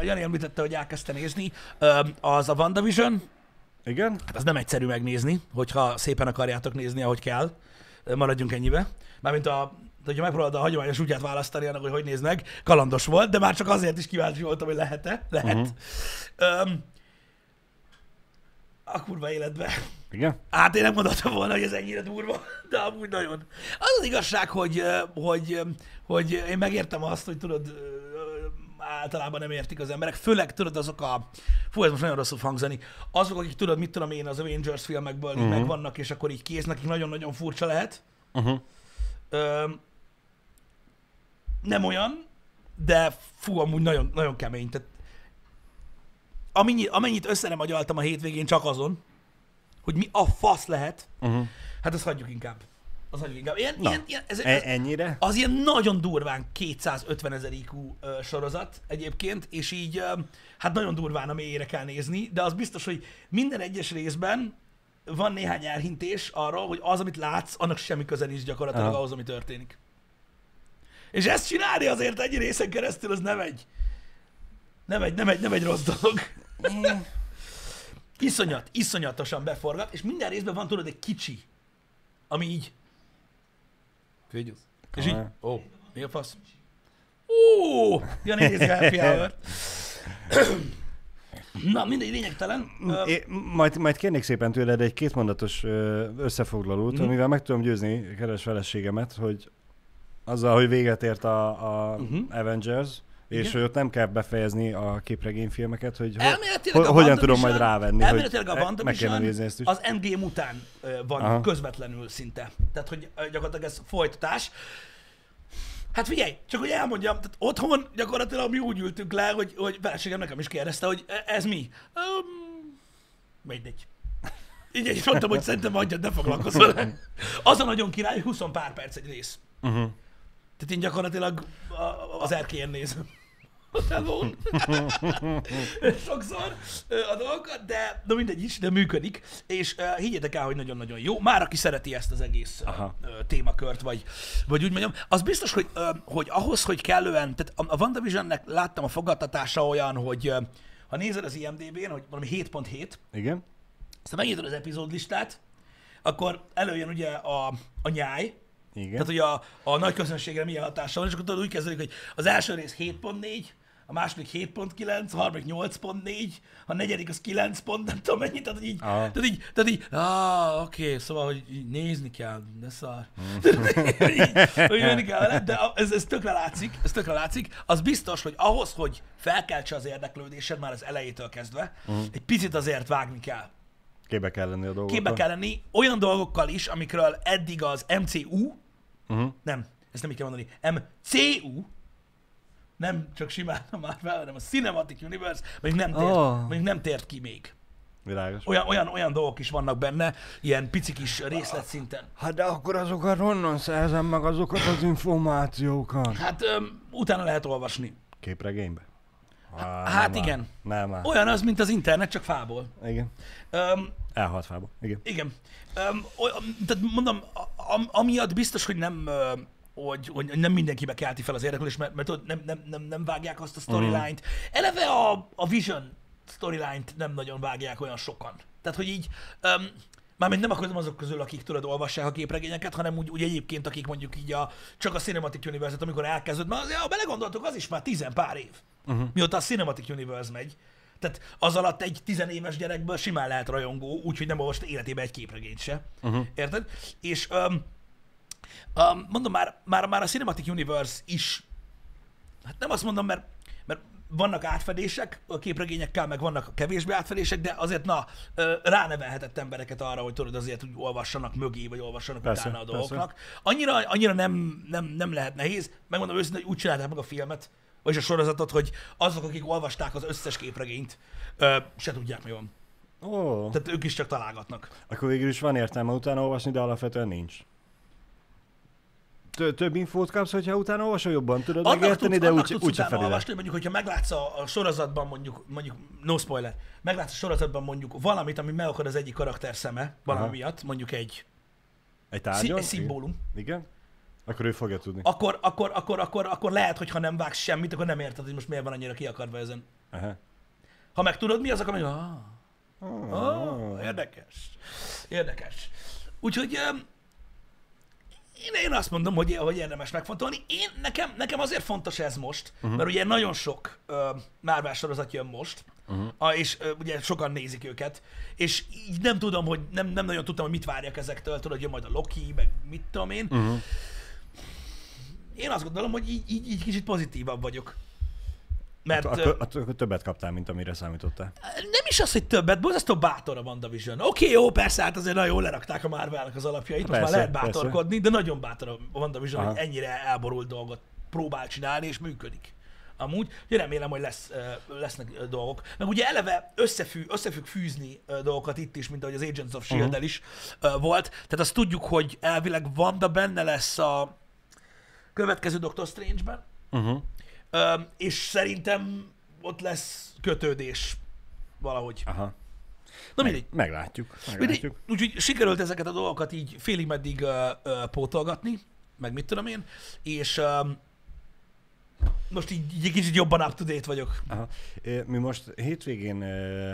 Jani 0.04 0.22
említette, 0.22 0.62
hogy 0.62 0.74
elkezdte 0.74 1.14
nézni, 1.14 1.52
ö, 1.80 2.00
az 2.22 2.50
a 2.50 2.54
WandaVision. 2.54 3.22
Igen? 3.86 4.20
Hát 4.26 4.36
az 4.36 4.44
nem 4.44 4.56
egyszerű 4.56 4.86
megnézni, 4.86 5.42
hogyha 5.54 5.98
szépen 5.98 6.28
akarjátok 6.28 6.74
nézni, 6.74 7.02
ahogy 7.04 7.20
kell. 7.20 7.52
Maradjunk 8.16 8.52
ennyibe. 8.52 8.88
Mármint 9.22 9.46
a 9.46 9.72
hogyha 10.06 10.22
megpróbálod 10.22 10.56
a 10.56 10.60
hagyományos 10.60 11.00
útját 11.00 11.22
választani 11.22 11.66
annak, 11.66 11.82
hogy 11.82 11.92
hogy 11.92 12.04
néz 12.04 12.22
meg, 12.22 12.44
kalandos 12.64 13.06
volt, 13.06 13.30
de 13.30 13.40
már 13.40 13.56
csak 13.56 13.68
azért 13.68 13.98
is 13.98 14.08
kíváncsi 14.08 14.42
voltam, 14.42 14.68
hogy 14.68 14.76
lehet-e. 14.76 15.26
Lehet. 15.30 15.56
Uh-huh. 15.58 16.62
Um, 16.68 16.84
a 18.84 19.04
kurva 19.04 19.32
életbe. 19.32 19.70
Igen? 20.12 20.40
Hát 20.50 20.76
én 20.76 20.82
nem 20.82 20.94
gondoltam 20.94 21.34
volna, 21.34 21.54
hogy 21.54 21.64
ez 21.64 21.72
ennyire 21.72 22.02
durva, 22.02 22.42
de 22.70 22.78
amúgy 22.78 23.10
nagyon. 23.10 23.44
Az 23.80 23.98
az 24.00 24.06
igazság, 24.06 24.50
hogy, 24.50 24.84
hogy, 25.14 25.62
hogy 26.04 26.44
én 26.50 26.58
megértem 26.58 27.04
azt, 27.04 27.26
hogy 27.26 27.38
tudod, 27.38 27.76
általában 28.78 29.40
nem 29.40 29.52
értik 29.52 29.80
az 29.80 29.90
emberek, 29.90 30.14
főleg 30.14 30.54
tudod 30.54 30.78
azok 30.78 31.02
a, 31.02 31.30
fú, 31.72 31.84
ez 31.84 31.90
most 31.90 32.02
nagyon 32.02 32.18
rosszul 32.18 32.38
hangzani, 32.42 32.80
azok, 33.12 33.38
akik 33.38 33.54
tudod, 33.54 33.78
mit 33.78 33.92
tudom 33.92 34.12
én, 34.12 34.28
az 34.28 34.40
Avengers 34.40 34.86
filmekből 34.86 35.34
uh-huh. 35.34 35.50
megvannak, 35.50 35.98
és 35.98 36.12
akkor 36.12 36.32
így 36.32 36.42
kész, 36.42 36.66
nekik 36.66 36.88
nagyon-nagyon 36.88 37.34
furcsa 37.34 37.66
lehet. 37.66 38.04
Uh-huh. 38.34 38.60
Ö, 39.30 39.70
nem 41.62 41.84
olyan, 41.84 42.26
de 42.86 43.16
fú, 43.36 43.60
amúgy 43.60 43.82
nagyon, 43.82 44.12
nagyon 44.14 44.36
kemény. 44.36 44.70
Tehát 44.70 44.88
amennyi, 46.52 46.86
amennyit 46.86 47.26
össze 47.26 47.50
nem 47.50 47.60
agyaltam 47.60 47.98
a 47.98 48.02
hétvégén 48.02 48.46
csak 48.46 48.66
azon, 48.66 49.04
hogy 49.82 49.96
mi 49.96 50.10
a 50.12 50.26
fasz 50.26 50.66
lehet, 50.66 51.08
Uh-huh. 51.22 51.48
hát 51.84 51.94
azt 51.94 52.04
hagyjuk 52.04 52.30
inkább. 52.30 52.56
Az 53.10 53.20
hagyjuk 53.20 53.38
inkább. 53.38 53.58
Ilyen, 53.58 53.76
Na, 53.80 53.90
ilyen, 53.90 54.04
ilyen, 54.08 54.24
ez, 54.28 54.40
E- 54.40 54.50
ez, 54.50 54.62
ennyire? 54.62 55.18
az 55.20 55.36
ilyen 55.36 55.52
nagyon 55.52 56.02
durván 56.02 56.46
250 56.52 57.34
ezer 57.34 57.54
IQ 57.54 57.96
ö, 58.02 58.18
sorozat 58.24 58.82
egyébként, 58.88 59.48
és 59.50 59.72
így 59.72 59.98
ö, 59.98 60.14
hát 60.58 60.74
nagyon 60.74 60.96
durván 60.96 61.30
a 61.30 61.34
mélyére 61.34 61.66
kell 61.66 61.84
nézni, 61.84 62.30
de 62.34 62.44
az 62.44 62.54
biztos, 62.54 62.86
hogy 62.86 63.06
minden 63.30 63.60
egyes 63.60 63.92
részben 63.92 64.54
van 65.06 65.34
néhány 65.34 65.66
elhintés 65.66 66.30
arról, 66.34 66.68
hogy 66.68 66.80
az, 66.82 67.00
amit 67.00 67.18
látsz, 67.18 67.54
annak 67.58 67.78
semmi 67.78 68.06
köze 68.06 68.26
nincs 68.26 68.44
gyakorlatilag 68.44 68.88
Aha. 68.88 68.98
ahhoz, 68.98 69.12
ami 69.12 69.24
történik. 69.24 69.78
És 71.12 71.26
ezt 71.26 71.48
csinálni 71.48 71.86
azért 71.86 72.20
egy 72.20 72.38
részen 72.38 72.70
keresztül, 72.70 73.12
az 73.12 73.20
nem 73.20 73.40
egy, 73.40 73.66
nem 74.86 75.02
egy, 75.04 75.14
nem 75.14 75.30
egy, 75.30 75.40
nem 75.40 75.54
egy 75.54 75.64
rossz 75.64 75.82
dolog. 75.84 76.20
Iszonyat, 78.20 78.70
iszonyatosan 78.72 79.44
beforgat, 79.44 79.94
és 79.94 80.02
minden 80.02 80.30
részben 80.30 80.54
van 80.54 80.68
tudod 80.68 80.88
egy 80.88 81.00
kicsi, 81.00 81.40
ami 82.28 82.46
így... 82.46 82.72
Figyelsz. 84.30 84.60
És 84.96 85.06
így... 85.06 85.16
Ó, 85.42 85.62
mi 85.94 86.02
a 86.04 86.10
fasz? 86.10 86.38
Ó, 87.28 88.02
Jani 88.24 88.48
nézi 88.48 88.64
a 88.64 88.78
happy 88.78 88.98
hour 88.98 89.34
Na, 91.74 91.86
mindegy, 91.86 92.10
lényegtelen. 92.12 92.68
É, 93.06 93.24
majd, 93.54 93.78
majd 93.78 93.98
kérnék 93.98 94.24
szépen 94.24 94.52
tőled 94.52 94.82
egy 94.82 94.94
kétmondatos 94.94 95.64
összefoglalót, 96.18 96.94
Mhm. 96.94 97.04
amivel 97.04 97.28
meg 97.28 97.42
tudom 97.42 97.62
győzni 97.62 98.16
keres 98.18 98.42
feleségemet, 98.44 99.14
hogy 99.14 99.50
azzal, 100.24 100.56
hogy 100.56 100.68
véget 100.70 101.04
ért 101.04 101.24
a, 101.24 101.48
a 101.94 101.98
Mhm. 101.98 102.18
Avengers, 102.30 102.90
és 103.30 103.52
hogy 103.52 103.62
ott 103.62 103.74
nem 103.74 103.90
kell 103.90 104.06
befejezni 104.06 104.74
a 104.74 105.02
képregényfilmeket, 105.04 105.98
hogy 105.98 106.16
ho- 106.72 106.86
hogyan 106.86 107.18
tudom 107.18 107.40
majd 107.40 107.58
rávenni, 107.58 108.04
hogy 108.04 108.36
a 108.36 108.40
e- 108.40 108.54
meg 108.54 108.64
WandaVision 108.64 109.22
nézni 109.22 109.44
ezt 109.44 109.60
is. 109.60 109.66
Az 109.66 109.80
Endgame 109.82 110.26
után 110.26 110.64
van 111.08 111.22
Aha. 111.22 111.42
közvetlenül 111.42 112.10
szinte. 112.10 112.52
Tehát, 112.74 112.90
hogy 112.90 113.10
gyakorlatilag 113.16 113.64
ez 113.64 113.82
folytatás. 113.86 114.52
Hát 115.92 116.08
figyelj, 116.08 116.38
csak 116.46 116.60
hogy 116.60 116.70
elmondjam, 116.70 117.16
tehát 117.16 117.36
otthon 117.38 117.88
gyakorlatilag 117.96 118.50
mi 118.52 118.60
úgy 118.60 118.80
ültünk 118.80 119.14
le, 119.14 119.32
hogy, 119.32 119.54
hogy 119.58 119.80
feleségem 119.82 120.20
nekem 120.20 120.40
is 120.40 120.48
kérdezte, 120.48 120.86
hogy 120.86 121.04
e- 121.08 121.24
ez 121.26 121.46
mi? 121.46 121.70
Um, 121.96 122.80
mindegy. 123.42 123.88
Így 124.72 124.88
így 124.88 125.02
mondtam, 125.06 125.30
hogy 125.30 125.42
szerintem 125.42 125.74
hagyjad, 125.74 126.02
ne 126.02 126.12
foglalkozz 126.12 126.56
vele. 126.56 126.98
Az 127.44 127.60
a 127.60 127.64
nagyon 127.66 127.92
király, 127.92 128.14
hogy 128.14 128.24
20 128.24 128.42
pár 128.52 128.74
perc 128.74 128.96
egy 128.96 129.06
rész. 129.06 129.40
Uh-huh. 129.62 129.90
Tehát 130.58 130.74
én 130.74 130.80
gyakorlatilag 130.80 131.44
az 132.20 132.32
erkélyen 132.32 132.70
nézem. 132.70 133.10
Otthon. 133.72 134.36
Sokszor 136.06 136.56
ö, 136.88 137.00
a 137.12 137.16
dolgokat, 137.16 137.66
de, 137.66 138.04
de 138.08 138.14
mindegy 138.14 138.44
is, 138.44 138.60
de 138.60 138.70
működik. 138.70 139.22
És 139.48 139.76
uh, 139.78 139.98
higgyetek 139.98 140.36
el, 140.36 140.46
hogy 140.46 140.56
nagyon-nagyon 140.56 141.00
jó. 141.00 141.20
Már 141.20 141.42
aki 141.42 141.56
szereti 141.56 141.96
ezt 141.96 142.12
az 142.12 142.22
egész 142.22 142.62
Aha. 142.66 142.96
uh, 143.02 143.10
témakört, 143.28 143.82
vagy, 143.82 144.04
vagy 144.48 144.64
úgy 144.64 144.72
mondjam, 144.72 144.94
az 145.08 145.22
biztos, 145.22 145.54
hogy, 145.54 145.68
uh, 145.76 145.98
hogy 146.06 146.28
ahhoz, 146.30 146.64
hogy 146.64 146.82
kellően, 146.82 147.36
tehát 147.36 147.54
a, 147.56 147.64
a 147.68 147.78
WandaVisionnek 147.80 148.44
láttam 148.46 148.84
a 148.84 148.88
fogadtatása 148.88 149.68
olyan, 149.68 149.96
hogy 149.96 150.30
uh, 150.30 150.38
ha 150.88 150.98
nézed 150.98 151.24
az 151.24 151.36
IMDb-n, 151.36 151.92
hogy 151.92 152.04
valami 152.10 152.28
7.7, 152.32 152.90
Igen? 153.14 153.44
aztán 154.04 154.20
megnyitod 154.20 154.46
az 154.46 154.54
epizódlistát, 154.54 155.40
akkor 156.02 156.44
előjön 156.54 156.90
ugye 156.90 157.10
a, 157.10 157.54
a 157.82 157.90
nyáj, 157.90 158.34
Igen. 158.74 158.92
tehát, 158.92 159.06
hogy 159.06 159.18
a, 159.18 159.44
a 159.64 159.78
nagy 159.78 159.94
közönségre 159.94 160.46
milyen 160.46 160.64
hatással 160.64 161.02
van, 161.02 161.12
és 161.12 161.14
akkor 161.14 161.26
tudod, 161.26 161.44
úgy 161.44 161.52
kezdődik, 161.52 161.78
hogy 161.78 161.92
az 162.16 162.26
első 162.26 162.54
rész 162.54 162.76
7.4, 162.80 163.46
a 163.90 163.94
második 163.94 164.30
7.9, 164.34 165.14
a 165.14 165.18
harmadik 165.18 165.46
8.4, 165.48 166.34
a 166.66 166.74
negyedik 166.74 167.10
az 167.10 167.22
9 167.22 167.60
pont, 167.60 167.86
nem 167.86 168.02
tudom 168.02 168.20
mennyit, 168.20 168.44
tehát 168.44 168.64
így, 168.64 168.80
Aha. 168.82 169.12
tehát 169.12 169.26
így, 169.26 169.44
tehát 169.54 169.70
így, 169.70 169.88
ah, 169.92 170.62
oké, 170.64 170.84
okay, 170.86 171.00
szóval, 171.00 171.26
hogy 171.26 171.44
így 171.52 171.68
nézni 171.68 172.10
kell, 172.12 172.42
de 172.60 172.70
szar. 172.70 173.08
hogy 173.98 174.10
így, 174.10 174.50
hogy 174.68 174.82
menni 174.82 175.04
kell 175.04 175.20
vele, 175.20 175.40
de 175.40 175.60
ez, 175.76 175.92
ez 175.92 176.06
tökre 176.06 176.32
látszik, 176.32 176.80
ez 176.84 176.92
tökre 176.92 177.14
látszik. 177.14 177.64
Az 177.66 177.82
biztos, 177.82 178.22
hogy 178.22 178.34
ahhoz, 178.38 178.74
hogy 178.74 179.02
felkeltse 179.16 179.76
az 179.76 179.86
érdeklődésed 179.86 180.60
már 180.60 180.72
az 180.72 180.86
elejétől 180.86 181.30
kezdve, 181.30 181.74
egy 182.12 182.22
picit 182.22 182.56
azért 182.56 182.88
vágni 182.88 183.20
kell. 183.20 183.50
Képbe 184.08 184.32
kell 184.32 184.50
lenni 184.50 184.66
a 184.68 184.74
dolgokkal. 184.74 184.96
Képbe 184.96 185.14
kell 185.14 185.28
lenni 185.28 185.62
olyan 185.72 186.00
dolgokkal 186.00 186.50
is, 186.50 186.68
amikről 186.68 187.18
eddig 187.24 187.64
az 187.64 187.86
MCU, 188.00 188.54
Uh-huh. 189.08 189.34
nem, 189.44 189.66
ezt 189.92 190.02
nem 190.02 190.12
így 190.12 190.18
kell 190.18 190.30
mondani, 190.30 190.48
MCU, 190.62 191.64
nem 192.80 193.08
csak 193.16 193.30
simán 193.30 193.62
a 193.72 193.78
Marvel, 193.78 194.18
hanem 194.18 194.36
a 194.36 194.40
Cinematic 194.40 195.02
Universe, 195.02 195.44
még 195.62 195.74
nem 195.74 195.92
tért, 195.94 196.12
Oh. 196.16 196.48
még 196.48 196.62
nem 196.62 196.82
tért 196.82 197.06
ki 197.06 197.20
még. 197.20 197.54
Világos. 198.04 198.48
Olyan, 198.48 198.68
olyan, 198.68 198.88
olyan 198.88 199.14
dolgok 199.14 199.40
is 199.40 199.50
vannak 199.50 199.78
benne, 199.78 200.14
ilyen 200.42 200.70
pici 200.70 200.94
kis 200.94 201.24
részletszinten. 201.24 202.04
Hát 202.18 202.34
de 202.34 202.44
akkor 202.44 202.76
azokat 202.76 203.18
honnan 203.18 203.58
szerzem 203.58 204.06
meg 204.06 204.26
azokat 204.26 204.60
az 204.60 204.84
információkat? 204.84 206.18
Hát 206.18 206.42
öm, 206.44 206.82
utána 206.92 207.24
lehet 207.24 207.46
olvasni. 207.46 207.94
Képregénybe? 208.20 208.82
Á, 209.58 209.90
Hát 209.90 210.14
nem 210.14 210.24
igen. 210.24 210.48
Nem 210.62 210.94
áll. 210.94 211.04
Olyan 211.04 211.28
az, 211.28 211.42
mint 211.42 211.60
az 211.60 211.70
internet, 211.70 212.10
csak 212.12 212.24
fából. 212.24 212.66
Igen. 212.86 213.12
Öm, 213.50 213.90
Elhalt 214.14 214.46
fába. 214.46 214.70
Igen. 214.82 215.00
Igen. 215.04 215.34
Um, 215.92 216.06
olyan, 216.18 216.36
tehát 216.68 216.84
mondom, 216.94 217.20
am, 217.56 217.88
amiatt 217.92 218.34
biztos, 218.34 218.66
hogy 218.66 218.76
nem, 218.76 219.04
ö, 219.08 219.32
hogy, 219.86 220.08
hogy 220.08 220.38
nem 220.38 220.52
mindenkibe 220.52 220.94
kelti 220.94 221.22
fel 221.22 221.36
az 221.36 221.44
érdeklődés, 221.44 221.78
mert, 221.78 221.94
mert 221.94 222.08
tudod, 222.08 222.26
nem, 222.26 222.42
nem, 222.46 222.64
nem, 222.66 222.82
nem 222.82 223.06
vágják 223.06 223.42
azt 223.42 223.58
a 223.58 223.60
storyline-t. 223.60 224.22
Eleve 224.52 224.86
a, 224.86 225.30
a 225.36 225.48
Vision 225.48 225.92
storyline-t 226.28 226.94
nem 226.98 227.14
nagyon 227.14 227.40
vágják 227.40 227.82
olyan 227.82 227.98
sokan. 227.98 228.34
Tehát, 228.62 228.78
hogy 228.78 228.88
így, 228.88 229.08
um, 229.44 229.68
mármint 230.18 230.42
nem 230.42 230.52
akarom 230.52 230.78
azok 230.78 230.98
közül, 230.98 231.22
akik 231.22 231.44
tudod, 231.44 231.66
olvassák 231.66 232.06
a 232.06 232.12
képregényeket, 232.12 232.76
hanem 232.76 232.98
úgy, 232.98 233.10
úgy 233.10 233.24
egyébként, 233.24 233.68
akik 233.68 233.88
mondjuk 233.88 234.18
így 234.18 234.34
a, 234.34 234.52
csak 234.78 234.96
a 234.96 235.00
Cinematic 235.00 235.46
Universe-et, 235.46 235.82
amikor 235.82 236.06
elkezdődött, 236.06 236.52
mert 236.52 236.64
azért, 236.64 236.80
ha 236.80 236.88
belegondoltok, 236.88 237.46
az 237.46 237.56
is 237.56 237.68
már 237.68 237.82
tizen 237.82 238.14
pár 238.14 238.38
év, 238.38 238.62
uh-huh. 238.86 239.08
mióta 239.14 239.38
a 239.38 239.42
Cinematic 239.42 239.90
Universe 239.90 240.32
megy. 240.32 240.58
Tehát 241.00 241.22
az 241.40 241.56
alatt 241.56 241.82
egy 241.82 242.00
tizenéves 242.06 242.58
gyerekből 242.58 242.98
simán 242.98 243.28
lehet 243.28 243.50
rajongó, 243.50 244.02
úgyhogy 244.04 244.28
nem 244.28 244.40
olvasta 244.40 244.66
életében 244.66 245.04
egy 245.04 245.12
képregényt 245.12 245.60
se. 245.60 245.82
Uh-huh. 246.02 246.26
Érted? 246.36 246.66
És 247.02 247.28
um, 247.30 247.66
um, 248.76 249.08
mondom, 249.10 249.32
már, 249.32 249.62
már, 249.66 249.86
már 249.86 250.02
a 250.02 250.06
Cinematic 250.06 250.48
Universe 250.48 251.02
is, 251.06 251.44
hát 252.44 252.56
nem 252.60 252.70
azt 252.70 252.84
mondom, 252.84 253.06
mert, 253.06 253.26
mert 253.66 253.80
vannak 254.08 254.44
átfedések 254.44 255.22
a 255.28 255.40
képregényekkel, 255.40 256.08
meg 256.08 256.20
vannak 256.20 256.56
kevésbé 256.56 256.94
átfedések, 256.94 257.42
de 257.42 257.56
azért 257.58 257.86
na, 257.86 258.06
ránevelhetett 258.64 259.38
embereket 259.38 259.82
arra, 259.82 260.02
hogy 260.02 260.14
tudod 260.14 260.36
azért 260.36 260.64
úgy 260.64 260.70
olvassanak 260.76 261.36
mögé, 261.36 261.68
vagy 261.68 261.80
olvassanak 261.80 262.22
Persze, 262.22 262.50
utána 262.50 262.64
a 262.64 262.66
persze. 262.66 262.78
dolgoknak. 262.78 263.20
Annyira, 263.44 263.78
annyira 263.88 264.14
nem, 264.14 264.64
nem, 264.68 264.86
nem 264.86 265.14
lehet 265.14 265.36
nehéz. 265.36 265.72
Megmondom 265.88 266.18
őszintén, 266.18 266.42
hogy 266.42 266.52
úgy 266.52 266.58
csinálták 266.58 266.90
meg 266.90 266.98
a 266.98 267.04
filmet, 267.04 267.50
vagyis 267.84 268.00
a 268.00 268.06
sorozatot, 268.06 268.52
hogy 268.52 268.72
azok, 268.98 269.24
akik 269.24 269.48
olvasták 269.48 269.96
az 269.96 270.04
összes 270.04 270.38
képregényt, 270.38 270.98
se 271.78 271.92
tudják, 271.94 272.24
mi 272.24 272.32
van. 272.32 272.52
Ó, 273.02 273.50
Tehát 273.50 273.68
ők 273.68 273.84
is 273.84 273.94
csak 273.94 274.08
találgatnak. 274.08 274.84
akkor 274.88 275.10
végül 275.10 275.30
is 275.30 275.40
van 275.40 275.56
értelme 275.56 275.92
utána 275.92 276.22
olvasni, 276.22 276.52
de 276.52 276.60
alapvetően 276.60 277.08
nincs. 277.08 277.38
Tö- 279.40 279.56
több 279.56 279.76
infót 279.76 280.12
kapsz, 280.12 280.32
hogyha 280.32 280.56
utána 280.56 280.84
olvasol 280.84 281.12
jobban, 281.12 281.44
tudod 281.44 281.66
Annak 281.66 281.80
megérteni, 281.80 282.18
tudsz, 282.18 282.24
de 282.28 282.34
úgy, 282.34 282.44
tudsz 282.44 282.64
úgy 282.64 282.72
utána 282.72 282.98
olvasni, 282.98 283.34
mondjuk, 283.34 283.56
hogyha 283.56 283.70
meglátsz 283.70 284.12
a, 284.12 284.40
a 284.42 284.48
sorozatban 284.48 285.08
mondjuk, 285.08 285.44
mondjuk, 285.48 285.76
no 286.04 286.18
spoiler, 286.18 286.56
meglátsz 286.82 287.12
a 287.12 287.16
sorozatban 287.16 287.64
mondjuk 287.64 288.02
valamit, 288.02 288.38
ami 288.38 288.52
meg 288.52 288.68
akar 288.68 288.86
az 288.86 288.96
egyik 288.96 289.14
karakter 289.14 289.56
szeme, 289.56 289.96
valami 290.04 290.24
Aha. 290.26 290.34
miatt, 290.34 290.64
mondjuk 290.64 290.92
egy, 290.92 291.26
Egy 292.10 292.22
tárgyon? 292.22 292.58
egy 292.58 292.64
szimbólum, 292.64 293.20
Igen? 293.36 293.66
Akkor 294.26 294.46
ő 294.46 294.52
fogja 294.52 294.78
tudni. 294.78 295.02
akkor, 295.04 295.38
akkor, 295.42 295.72
akkor, 295.74 296.00
akkor, 296.00 296.26
akkor 296.26 296.52
lehet, 296.52 296.78
hogy 296.78 296.90
ha 296.90 297.00
nem 297.00 297.18
vágsz 297.18 297.38
semmit, 297.38 297.74
akkor 297.74 297.86
nem 297.86 298.00
érted, 298.00 298.26
hogy 298.26 298.34
most 298.34 298.48
miért 298.48 298.64
van 298.64 298.74
annyira 298.74 298.94
kiakadva 298.94 299.38
ezen. 299.38 299.64
Aha. 299.92 300.16
Ha 300.94 301.02
meg 301.02 301.18
tudod 301.18 301.42
mi 301.42 301.52
az, 301.52 301.60
akkor 301.60 301.74
mondjuk, 301.74 301.94
ah, 301.94 302.12
Oh, 302.82 303.14
ah, 303.14 303.84
érdekes. 303.84 304.58
Érdekes. 305.08 305.70
Úgyhogy 306.20 306.58
én, 308.46 308.64
én 308.64 308.74
azt 308.74 308.92
mondom, 308.92 309.16
hogy, 309.16 309.36
hogy 309.36 309.58
érdemes 309.58 309.92
megfontolni. 309.92 310.38
Én, 310.48 310.70
nekem, 310.82 311.14
nekem 311.18 311.40
azért 311.40 311.64
fontos 311.64 312.00
ez 312.00 312.18
most, 312.18 312.54
uh-huh. 312.56 312.78
mert 312.78 312.90
ugye 312.90 313.04
nagyon 313.04 313.34
sok 313.34 313.80
uh, 313.88 313.96
Marvel 314.42 314.74
sorozat 314.74 315.14
jön 315.14 315.26
most, 315.26 315.66
uh-huh. 315.88 316.40
és 316.40 316.58
uh, 316.60 316.68
ugye 316.80 317.02
sokan 317.02 317.32
nézik 317.32 317.64
őket, 317.64 318.02
és 318.36 318.64
így 318.90 319.02
nem 319.02 319.20
tudom, 319.20 319.46
hogy 319.46 319.60
nem, 319.72 319.88
nem 319.88 320.06
nagyon 320.06 320.26
tudtam, 320.26 320.46
hogy 320.46 320.54
mit 320.54 320.66
várjak 320.66 320.98
ezektől, 320.98 321.40
tudod, 321.40 321.62
jön 321.62 321.70
majd 321.70 321.86
a 321.86 321.90
Loki, 321.92 322.34
meg 322.36 322.50
mit 322.70 322.84
tudom 322.92 323.10
én. 323.10 323.28
Uh-huh. 323.30 323.62
Én 325.36 325.50
azt 325.50 325.64
gondolom, 325.64 325.92
hogy 325.92 326.10
így, 326.10 326.32
így, 326.32 326.50
így 326.50 326.64
kicsit 326.64 326.84
pozitívabb 326.84 327.42
vagyok. 327.42 327.76
Mert 328.90 329.06
ö, 329.06 329.10
akkor, 329.10 329.62
akkor 329.62 329.76
többet 329.76 330.04
kaptál, 330.04 330.32
mint 330.32 330.50
amire 330.50 330.74
számítottál. 330.74 331.32
nem 331.54 331.84
is 331.88 332.00
az, 332.00 332.12
hogy 332.12 332.24
többet, 332.24 332.60
borzasztó 332.60 332.96
bátor 332.96 333.38
a 333.38 333.42
WandaVision. 333.42 334.00
Oké, 334.00 334.08
okay, 334.08 334.30
jó, 334.30 334.50
persze, 334.52 334.84
hát 334.84 334.98
azért 334.98 335.16
nagyon 335.16 335.30
jól 335.30 335.42
lerakták 335.42 335.84
a 335.84 335.88
Marvelnek 335.88 336.36
az 336.36 336.46
alapjait, 336.46 336.88
most 336.88 337.00
Persze, 337.00 337.18
már 337.18 337.26
lehet 337.26 337.32
persze. 337.32 337.60
bátorkodni, 337.60 338.00
de 338.00 338.10
nagyon 338.10 338.42
bátor 338.42 338.68
a 338.68 338.78
WandaVision, 339.00 339.42
Aha. 339.42 339.50
hogy 339.50 339.60
ennyire 339.60 340.04
elborult 340.06 340.48
dolgot 340.48 340.80
próbál 341.10 341.48
csinálni, 341.48 341.88
és 341.88 341.98
működik. 341.98 342.54
Amúgy, 342.98 343.28
ugye 343.46 343.58
remélem, 343.58 343.90
hogy 343.90 344.00
lesz, 344.00 344.32
lesznek 344.68 345.28
dolgok. 345.30 345.62
Meg 345.78 345.88
ugye 345.88 346.06
eleve 346.08 346.54
összefű, 346.56 347.06
összefügg 347.08 347.46
fűzni 347.46 348.00
dolgokat 348.24 348.58
itt 348.58 348.76
is, 348.76 348.90
mint 348.90 349.04
ahogy 349.04 349.16
az 349.16 349.22
Agents 349.22 349.54
of 349.54 349.66
S.H.I.E.L.-del 349.66 350.04
is 350.04 350.22
ö, 350.60 350.78
volt. 350.82 351.10
Tehát 351.10 351.40
azt 351.40 351.54
tudjuk, 351.54 351.84
hogy 351.84 352.18
elvileg 352.22 352.68
Wanda 352.76 353.08
benne 353.08 353.44
lesz 353.44 353.78
a 353.78 354.18
következő 355.14 355.58
Doctor 355.58 355.88
Strange-ben, 355.88 356.48
Uh-huh. 356.72 357.02
És 357.98 358.14
szerintem 358.14 359.06
ott 359.42 359.62
lesz 359.62 360.14
kötődés 360.22 360.98
valahogy. 361.60 362.04
Aha. 362.06 362.34
Na 363.16 363.24
mindegy. 363.24 363.46
Meglátjuk. 363.54 364.08
Mindegy. 364.28 364.40
Meglátjuk. 364.40 364.76
Úgyhogy 364.88 365.20
sikerült 365.20 365.60
ezeket 365.60 365.88
a 365.88 365.92
dolgokat 365.92 366.32
így 366.32 366.56
félig 366.60 366.88
meddig 366.88 367.22
ö, 367.22 367.50
ö, 367.64 367.84
pótolgatni, 367.92 368.60
meg 368.98 369.14
mit 369.14 369.26
tudom 369.26 369.46
én, 369.48 369.64
és 370.04 370.38
ö, 370.38 370.60
most 372.30 372.52
így, 372.52 372.74
így 372.76 372.86
egy 372.86 372.92
kicsit 372.92 373.16
jobban 373.16 373.42
up 373.42 373.54
to 373.54 373.64
date 373.64 373.86
vagyok. 373.88 374.22
Aha. 374.28 374.48
Mi 375.06 375.18
most 375.18 375.52
hétvégén 375.56 376.22
ö, 376.22 376.74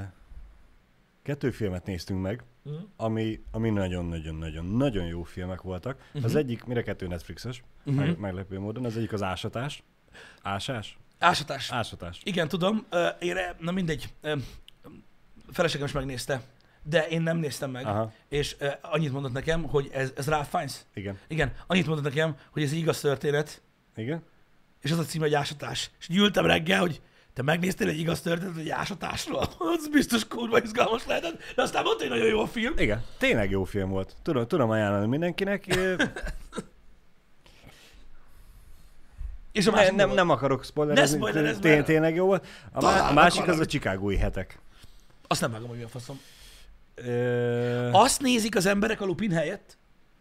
kettő 1.24 1.52
filmet 1.52 1.86
néztünk 1.86 2.22
meg, 2.22 2.44
Mhm. 2.64 2.76
ami, 2.98 3.42
ami 3.52 3.70
nagyon-nagyon-nagyon-nagyon 3.70 5.06
jó 5.06 5.24
filmek 5.24 5.62
voltak. 5.62 5.98
Uh-huh. 6.08 6.24
Az 6.24 6.32
Mhm. 6.32 6.40
egyik, 6.40 6.64
mire 6.64 6.82
kettő 6.84 7.08
Netflixes, 7.08 7.64
uh-huh. 7.86 8.06
meg, 8.06 8.18
meglepő 8.20 8.60
módon, 8.60 8.86
az 8.86 8.98
egyik 8.98 9.14
az 9.14 9.22
Ásatás. 9.24 9.84
Ásás? 10.42 10.98
Ásatás. 11.20 11.72
Ásatás. 11.72 12.20
Igen, 12.24 12.48
tudom. 12.48 12.86
Én, 13.20 13.38
na 13.60 13.72
mindegy. 13.72 14.10
Feleségem 15.52 15.86
is 15.86 15.92
megnézte, 15.92 16.42
de 16.84 17.08
én 17.08 17.22
nem 17.22 17.38
néztem 17.38 17.72
meg. 17.72 17.86
Aha, 17.86 18.12
És 18.30 18.56
annyit 18.82 19.12
mondott 19.12 19.32
nekem, 19.34 19.64
hogy 19.64 19.90
ez, 19.94 20.12
ez 20.16 20.28
Ralph 20.28 20.50
Fiennes. 20.50 20.76
igen. 20.94 21.20
Igen, 21.28 21.54
annyit 21.68 21.86
mondott 21.88 22.06
nekem, 22.06 22.36
hogy 22.52 22.64
ez 22.64 22.72
egy 22.72 22.78
igaz 22.78 23.00
történet, 23.00 23.62
Igen? 23.96 24.24
és 24.82 24.92
az 24.92 25.00
a 25.00 25.04
cím, 25.04 25.22
hogy 25.22 25.34
ásatás. 25.34 25.90
És 26.00 26.10
így 26.10 26.18
ültem 26.18 26.46
reggel, 26.46 26.80
hogy 26.80 27.02
te 27.34 27.42
megnéztél 27.42 27.88
egy 27.88 28.00
igaz 28.00 28.22
történetet 28.22 28.58
egy 28.62 28.70
ásatásról? 28.70 29.40
Az 29.76 29.88
biztos 29.92 30.28
kurva 30.28 30.62
izgalmas 30.62 31.06
lehetett, 31.06 31.42
de 31.56 31.62
aztán 31.62 31.84
mondta, 31.84 32.04
hogy 32.04 32.12
nagyon 32.18 32.28
jó 32.28 32.42
a 32.42 32.48
film. 32.48 32.74
Igen, 32.78 33.04
tényleg 33.18 33.50
jó 33.50 33.64
film 33.64 33.90
volt. 33.90 34.16
Tudom, 34.22 34.48
tudom 34.48 34.70
ajánlani 34.70 35.08
mindenkinek. 35.08 35.66
És 39.56 39.68
a 39.68 39.72
másik 39.72 39.96
nem, 39.96 40.06
volt. 40.06 40.20
nem 40.20 40.30
akarok 40.30 40.64
spoilerezni, 40.64 41.20
Ne 41.62 41.84
tényleg 41.84 42.16
jó 42.16 42.26
volt. 42.26 42.46
A, 42.72 42.82
má, 42.82 43.10
a 43.10 43.14
másik 43.14 43.48
az 43.48 43.60
a 43.60 43.66
Chicagói 43.66 44.18
hetek. 44.18 44.60
Azt 45.28 45.42
nem 45.42 45.52
vágom, 45.52 45.68
hogy 45.68 45.78
mi 45.78 45.84
a 45.84 45.88
faszom. 45.88 46.20
Ö, 46.96 47.90
Azt 47.92 48.22
nézik 48.22 48.56
az 48.56 48.66
emberek 48.66 49.02
a 49.02 49.06
Lupin 49.06 49.32
helyett? 49.32 49.78